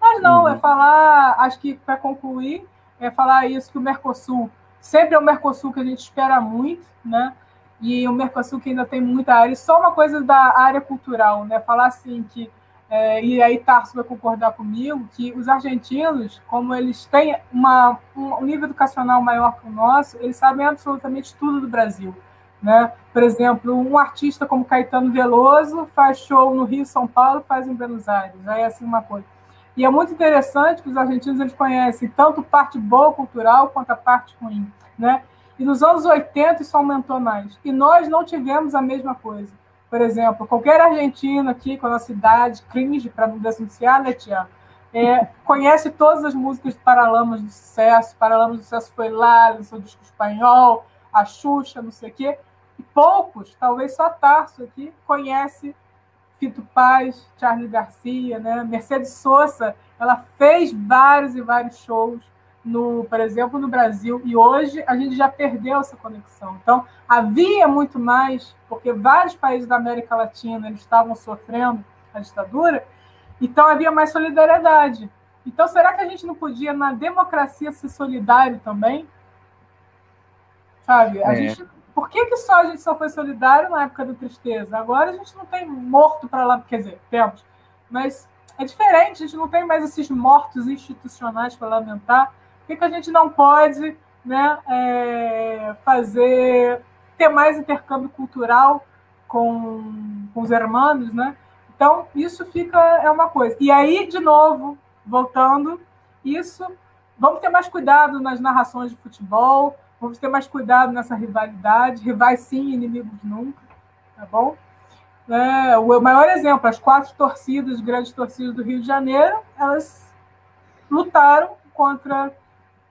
Mas 0.00 0.22
não, 0.22 0.42
uhum. 0.42 0.48
é 0.48 0.56
falar, 0.56 1.36
acho 1.40 1.60
que 1.60 1.74
para 1.74 1.96
concluir, 1.96 2.66
é 2.98 3.10
falar 3.10 3.46
isso 3.46 3.70
que 3.70 3.78
o 3.78 3.80
Mercosul, 3.80 4.50
sempre 4.80 5.14
é 5.14 5.18
o 5.18 5.22
Mercosul 5.22 5.72
que 5.72 5.80
a 5.80 5.84
gente 5.84 5.98
espera 5.98 6.40
muito, 6.40 6.86
né? 7.04 7.34
E 7.80 8.06
o 8.08 8.12
Mercosul 8.12 8.60
que 8.60 8.70
ainda 8.70 8.86
tem 8.86 9.00
muita 9.00 9.34
área, 9.34 9.52
e 9.52 9.56
só 9.56 9.78
uma 9.78 9.92
coisa 9.92 10.22
da 10.22 10.58
área 10.58 10.80
cultural, 10.80 11.44
né? 11.44 11.60
Falar 11.60 11.86
assim 11.86 12.22
que 12.22 12.50
é, 12.88 13.22
e 13.24 13.42
aí 13.42 13.58
Tarso 13.58 13.94
vai 13.94 14.04
concordar 14.04 14.52
comigo 14.52 15.08
que 15.12 15.32
os 15.32 15.48
argentinos, 15.48 16.40
como 16.46 16.72
eles 16.72 17.04
têm 17.06 17.36
uma, 17.52 17.98
um 18.14 18.44
nível 18.44 18.66
educacional 18.66 19.20
maior 19.20 19.56
que 19.56 19.66
o 19.66 19.70
nosso, 19.70 20.16
eles 20.18 20.36
sabem 20.36 20.64
absolutamente 20.64 21.34
tudo 21.34 21.60
do 21.60 21.68
Brasil. 21.68 22.14
Né? 22.62 22.92
Por 23.12 23.22
exemplo, 23.22 23.76
um 23.76 23.98
artista 23.98 24.46
como 24.46 24.64
Caetano 24.64 25.12
Veloso 25.12 25.86
faz 25.94 26.18
show 26.18 26.54
no 26.54 26.64
Rio, 26.64 26.86
São 26.86 27.06
Paulo, 27.06 27.44
faz 27.46 27.66
em 27.66 27.74
Buenos 27.74 28.08
Aires. 28.08 28.46
Aí 28.46 28.62
é 28.62 28.66
assim 28.66 28.84
uma 28.84 29.02
coisa. 29.02 29.26
E 29.76 29.84
é 29.84 29.90
muito 29.90 30.12
interessante 30.12 30.80
que 30.80 30.88
os 30.88 30.96
argentinos 30.96 31.40
eles 31.40 31.52
conhecem 31.52 32.08
tanto 32.08 32.42
parte 32.42 32.78
boa 32.78 33.12
cultural 33.12 33.68
quanto 33.68 33.90
a 33.90 33.96
parte 33.96 34.34
ruim, 34.40 34.72
né? 34.98 35.22
E 35.58 35.64
nos 35.64 35.82
anos 35.82 36.04
80 36.04 36.62
isso 36.62 36.76
aumentou 36.76 37.18
mais. 37.18 37.58
E 37.64 37.72
nós 37.72 38.08
não 38.08 38.24
tivemos 38.24 38.74
a 38.74 38.82
mesma 38.82 39.14
coisa. 39.14 39.52
Por 39.88 40.00
exemplo, 40.00 40.46
qualquer 40.46 40.80
argentino 40.80 41.48
aqui 41.50 41.76
com 41.76 41.86
a 41.86 41.90
nossa 41.90 42.12
idade, 42.12 42.62
cringe, 42.62 43.08
para 43.08 43.26
não 43.26 43.38
denunciar, 43.38 44.02
né, 44.02 44.12
Tiago? 44.12 44.50
É, 44.92 45.26
conhece 45.44 45.90
todas 45.90 46.24
as 46.24 46.34
músicas 46.34 46.74
de 46.74 46.80
Paralamas 46.80 47.42
do 47.42 47.50
Sucesso. 47.50 48.16
Paralamas 48.16 48.58
do 48.58 48.62
Sucesso 48.62 48.92
foi 48.94 49.10
lá, 49.10 49.56
seu 49.62 49.80
disco 49.80 50.02
espanhol, 50.02 50.86
a 51.12 51.24
Xuxa, 51.24 51.80
não 51.80 51.90
sei 51.90 52.10
o 52.10 52.12
quê. 52.12 52.38
E 52.78 52.82
poucos, 52.82 53.54
talvez 53.58 53.94
só 53.94 54.08
Tarso 54.10 54.64
aqui, 54.64 54.92
conhece 55.06 55.74
Fito 56.38 56.62
Paz, 56.74 57.26
Charlie 57.38 57.68
Garcia, 57.68 58.38
né? 58.38 58.64
Mercedes 58.64 59.12
Sosa, 59.12 59.74
ela 59.98 60.24
fez 60.36 60.72
vários 60.72 61.34
e 61.34 61.40
vários 61.40 61.78
shows, 61.78 62.22
no, 62.66 63.04
por 63.04 63.20
exemplo, 63.20 63.58
no 63.58 63.68
Brasil, 63.68 64.20
e 64.24 64.36
hoje 64.36 64.82
a 64.86 64.96
gente 64.96 65.16
já 65.16 65.28
perdeu 65.28 65.78
essa 65.78 65.96
conexão. 65.96 66.58
Então, 66.60 66.84
havia 67.08 67.68
muito 67.68 67.98
mais, 67.98 68.56
porque 68.68 68.92
vários 68.92 69.36
países 69.36 69.68
da 69.68 69.76
América 69.76 70.16
Latina 70.16 70.66
eles 70.66 70.80
estavam 70.80 71.14
sofrendo 71.14 71.84
a 72.12 72.18
ditadura, 72.18 72.84
então 73.40 73.66
havia 73.68 73.92
mais 73.92 74.10
solidariedade. 74.10 75.08
Então, 75.46 75.68
será 75.68 75.94
que 75.94 76.00
a 76.00 76.08
gente 76.08 76.26
não 76.26 76.34
podia, 76.34 76.72
na 76.72 76.92
democracia, 76.92 77.70
ser 77.70 77.88
solidário 77.88 78.60
também? 78.64 79.08
Sabe? 80.84 81.22
A 81.22 81.32
é. 81.32 81.36
gente 81.36 81.64
por 81.94 82.10
que, 82.10 82.26
que 82.26 82.36
só 82.36 82.60
a 82.60 82.64
gente 82.66 82.82
só 82.82 82.94
foi 82.94 83.08
solidário 83.08 83.70
na 83.70 83.84
época 83.84 84.04
da 84.04 84.12
tristeza? 84.12 84.76
Agora 84.76 85.12
a 85.12 85.12
gente 85.14 85.34
não 85.34 85.46
tem 85.46 85.66
morto 85.66 86.28
para 86.28 86.44
lá, 86.44 86.60
quer 86.60 86.76
dizer, 86.76 87.00
temos, 87.08 87.42
mas 87.90 88.28
é 88.58 88.66
diferente, 88.66 89.22
a 89.22 89.26
gente 89.26 89.34
não 89.34 89.48
tem 89.48 89.64
mais 89.66 89.82
esses 89.82 90.10
mortos 90.10 90.68
institucionais 90.68 91.56
para 91.56 91.68
lamentar. 91.68 92.34
Por 92.66 92.68
que, 92.68 92.76
que 92.76 92.84
a 92.84 92.90
gente 92.90 93.10
não 93.10 93.28
pode 93.28 93.96
né, 94.24 94.58
é, 94.68 95.76
fazer, 95.84 96.82
ter 97.16 97.28
mais 97.28 97.56
intercâmbio 97.56 98.08
cultural 98.08 98.84
com, 99.28 100.28
com 100.34 100.40
os 100.40 100.50
hermanos, 100.50 101.12
né? 101.14 101.36
Então, 101.74 102.08
isso 102.14 102.44
fica, 102.46 102.78
é 102.78 103.10
uma 103.10 103.28
coisa. 103.28 103.56
E 103.60 103.70
aí, 103.70 104.06
de 104.06 104.18
novo, 104.18 104.76
voltando, 105.04 105.80
isso, 106.24 106.66
vamos 107.18 107.40
ter 107.40 107.48
mais 107.48 107.68
cuidado 107.68 108.18
nas 108.18 108.40
narrações 108.40 108.90
de 108.90 108.96
futebol, 108.96 109.76
Vamos 110.00 110.18
ter 110.18 110.28
mais 110.28 110.46
cuidado 110.46 110.92
nessa 110.92 111.14
rivalidade. 111.14 112.02
Rivais 112.02 112.40
sim, 112.40 112.72
inimigos 112.72 113.18
nunca. 113.22 113.60
Tá 114.14 114.26
bom? 114.26 114.56
É, 115.28 115.76
o 115.78 116.00
maior 116.00 116.28
exemplo, 116.28 116.68
as 116.68 116.78
quatro 116.78 117.12
torcidas, 117.16 117.80
grandes 117.80 118.12
torcidas 118.12 118.54
do 118.54 118.62
Rio 118.62 118.80
de 118.80 118.86
Janeiro, 118.86 119.38
elas 119.58 120.14
lutaram 120.90 121.52
contra. 121.74 122.32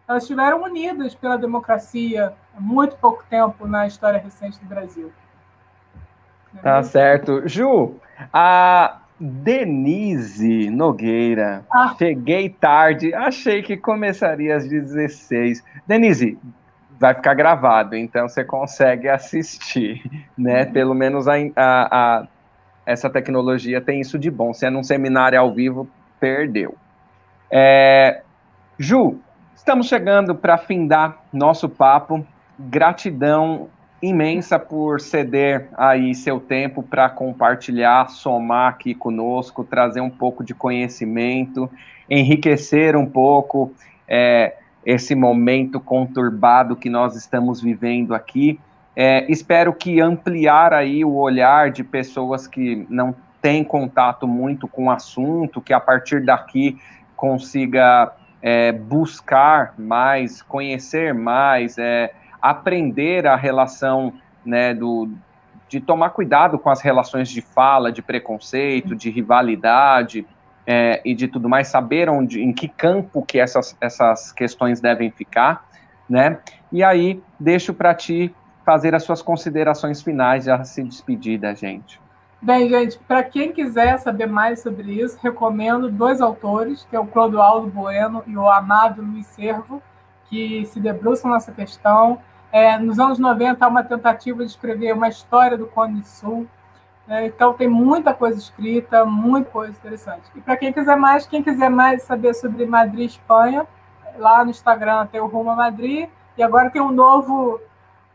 Elas 0.07 0.23
estiveram 0.23 0.63
unidas 0.63 1.15
pela 1.15 1.37
democracia 1.37 2.33
há 2.55 2.61
muito 2.61 2.95
pouco 2.97 3.23
tempo 3.29 3.67
na 3.67 3.87
história 3.87 4.19
recente 4.19 4.59
do 4.59 4.65
Brasil. 4.65 5.11
Tá 6.61 6.83
certo. 6.83 7.47
Ju, 7.47 7.95
a 8.31 8.99
Denise 9.19 10.69
Nogueira. 10.69 11.65
Ah. 11.73 11.95
Cheguei 11.97 12.49
tarde, 12.49 13.13
achei 13.13 13.63
que 13.63 13.75
começaria 13.77 14.55
às 14.55 14.67
16. 14.67 15.63
Denise, 15.87 16.37
vai 16.99 17.13
ficar 17.13 17.33
gravado, 17.33 17.95
então 17.95 18.27
você 18.27 18.43
consegue 18.43 19.09
assistir, 19.09 20.03
né? 20.37 20.65
Pelo 20.65 20.93
menos 20.93 21.27
a, 21.27 21.33
a, 21.33 21.39
a, 21.55 22.27
essa 22.85 23.09
tecnologia 23.09 23.81
tem 23.81 23.99
isso 23.99 24.19
de 24.19 24.29
bom. 24.29 24.53
Se 24.53 24.65
é 24.65 24.69
num 24.69 24.83
seminário 24.83 25.39
ao 25.39 25.53
vivo, 25.53 25.89
perdeu. 26.19 26.75
É, 27.49 28.21
Ju, 28.77 29.19
estamos 29.55 29.87
chegando 29.87 30.35
para 30.35 30.57
findar 30.57 31.17
nosso 31.31 31.67
papo. 31.69 32.25
Gratidão 32.59 33.69
imensa 34.01 34.59
por 34.59 35.01
ceder 35.01 35.69
aí 35.75 36.13
seu 36.13 36.39
tempo 36.39 36.83
para 36.83 37.09
compartilhar, 37.09 38.09
somar 38.09 38.69
aqui 38.69 38.93
conosco, 38.93 39.63
trazer 39.63 40.01
um 40.01 40.09
pouco 40.09 40.43
de 40.43 40.53
conhecimento, 40.53 41.69
enriquecer 42.09 42.95
um 42.95 43.05
pouco 43.05 43.73
é, 44.07 44.55
esse 44.85 45.15
momento 45.15 45.79
conturbado 45.79 46.75
que 46.75 46.89
nós 46.89 47.15
estamos 47.15 47.61
vivendo 47.61 48.13
aqui. 48.13 48.59
É, 48.95 49.29
espero 49.31 49.73
que 49.73 49.99
ampliar 49.99 50.73
aí 50.73 51.03
o 51.03 51.15
olhar 51.15 51.71
de 51.71 51.83
pessoas 51.83 52.47
que 52.47 52.85
não 52.89 53.15
têm 53.41 53.63
contato 53.63 54.27
muito 54.27 54.67
com 54.67 54.85
o 54.85 54.91
assunto, 54.91 55.61
que 55.61 55.73
a 55.73 55.79
partir 55.79 56.23
daqui 56.23 56.77
consiga 57.15 58.11
é, 58.47 58.71
buscar 58.71 59.73
mais, 59.75 60.43
conhecer 60.43 61.15
mais, 61.15 61.79
é, 61.79 62.13
aprender 62.39 63.25
a 63.25 63.35
relação 63.35 64.13
né, 64.45 64.71
do, 64.71 65.09
de 65.67 65.79
tomar 65.79 66.11
cuidado 66.11 66.59
com 66.59 66.69
as 66.69 66.79
relações 66.79 67.27
de 67.27 67.41
fala, 67.41 67.91
de 67.91 68.03
preconceito, 68.03 68.95
de 68.95 69.09
rivalidade 69.09 70.27
é, 70.67 71.01
e 71.03 71.15
de 71.15 71.27
tudo 71.27 71.49
mais, 71.49 71.69
saber 71.69 72.07
onde, 72.07 72.39
em 72.39 72.53
que 72.53 72.67
campo 72.67 73.25
que 73.25 73.39
essas, 73.39 73.75
essas 73.81 74.31
questões 74.31 74.79
devem 74.79 75.09
ficar, 75.09 75.67
né? 76.07 76.37
E 76.71 76.83
aí 76.83 77.23
deixo 77.39 77.73
para 77.73 77.95
ti 77.95 78.31
fazer 78.63 78.93
as 78.93 79.01
suas 79.01 79.23
considerações 79.23 80.03
finais, 80.03 80.45
já 80.45 80.63
se 80.63 80.83
despedir 80.83 81.39
da 81.39 81.55
gente. 81.55 81.99
Bem, 82.45 82.69
gente, 82.69 82.99
para 82.99 83.23
quem 83.23 83.51
quiser 83.51 83.97
saber 83.97 84.27
mais 84.27 84.61
sobre 84.61 85.01
isso, 85.01 85.17
recomendo 85.19 85.89
dois 85.89 86.21
autores, 86.21 86.85
que 86.87 86.95
é 86.95 86.99
o 86.99 87.07
Clodoaldo 87.07 87.71
Bueno 87.71 88.23
e 88.27 88.37
o 88.37 88.47
Amado 88.47 89.01
Luiz 89.01 89.25
Servo, 89.25 89.81
que 90.29 90.63
se 90.67 90.79
debruçam 90.79 91.31
nessa 91.31 91.51
questão. 91.51 92.19
É, 92.51 92.77
nos 92.77 92.99
anos 92.99 93.17
90, 93.17 93.65
há 93.65 93.67
uma 93.67 93.83
tentativa 93.83 94.45
de 94.45 94.51
escrever 94.51 94.93
uma 94.93 95.09
história 95.09 95.57
do 95.57 95.65
Cone 95.65 96.03
Sul. 96.03 96.45
É, 97.07 97.25
então, 97.25 97.51
tem 97.55 97.67
muita 97.67 98.13
coisa 98.13 98.37
escrita, 98.37 99.03
muita 99.03 99.49
coisa 99.49 99.71
interessante. 99.71 100.29
E 100.35 100.39
para 100.39 100.55
quem 100.55 100.71
quiser 100.71 100.95
mais, 100.95 101.25
quem 101.25 101.41
quiser 101.41 101.71
mais 101.71 102.03
saber 102.03 102.35
sobre 102.35 102.63
Madrid, 102.67 103.09
Espanha, 103.09 103.65
lá 104.19 104.43
no 104.43 104.51
Instagram 104.51 105.07
tem 105.07 105.19
o 105.19 105.25
Rumo 105.25 105.49
a 105.49 105.55
Madrid. 105.55 106.07
E 106.37 106.43
agora 106.43 106.69
tem 106.69 106.79
um 106.79 106.91
novo, 106.91 107.59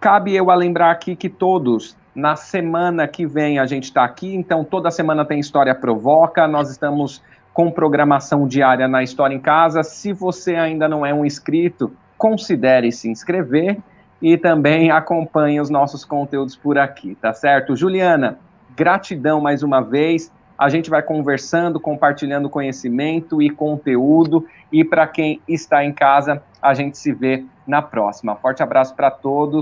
Cabe 0.00 0.34
eu 0.34 0.50
a 0.50 0.54
lembrar 0.54 0.90
aqui 0.90 1.16
que 1.16 1.28
todos, 1.28 1.96
na 2.14 2.36
semana 2.36 3.08
que 3.08 3.26
vem 3.26 3.58
a 3.58 3.66
gente 3.66 3.84
está 3.84 4.04
aqui, 4.04 4.34
então 4.34 4.64
toda 4.64 4.90
semana 4.90 5.24
tem 5.24 5.40
História 5.40 5.74
Provoca, 5.74 6.46
nós 6.46 6.70
estamos 6.70 7.22
com 7.52 7.70
programação 7.70 8.46
diária 8.46 8.86
na 8.86 9.02
História 9.02 9.34
em 9.34 9.40
Casa. 9.40 9.82
Se 9.82 10.12
você 10.12 10.56
ainda 10.56 10.86
não 10.86 11.06
é 11.06 11.14
um 11.14 11.24
inscrito, 11.24 11.90
considere 12.18 12.92
se 12.92 13.08
inscrever 13.08 13.78
e 14.20 14.36
também 14.36 14.90
acompanhe 14.90 15.60
os 15.60 15.70
nossos 15.70 16.04
conteúdos 16.04 16.54
por 16.54 16.78
aqui, 16.78 17.14
tá 17.14 17.32
certo? 17.32 17.74
Juliana, 17.74 18.38
gratidão 18.76 19.40
mais 19.40 19.62
uma 19.62 19.80
vez. 19.80 20.30
A 20.58 20.68
gente 20.68 20.88
vai 20.88 21.02
conversando, 21.02 21.78
compartilhando 21.78 22.48
conhecimento 22.48 23.42
e 23.42 23.50
conteúdo. 23.50 24.46
E 24.72 24.82
para 24.84 25.06
quem 25.06 25.40
está 25.46 25.84
em 25.84 25.92
casa, 25.92 26.42
a 26.62 26.72
gente 26.72 26.96
se 26.96 27.12
vê 27.12 27.44
na 27.66 27.82
próxima. 27.82 28.36
Forte 28.36 28.62
abraço 28.62 28.94
para 28.94 29.10
todos. 29.10 29.54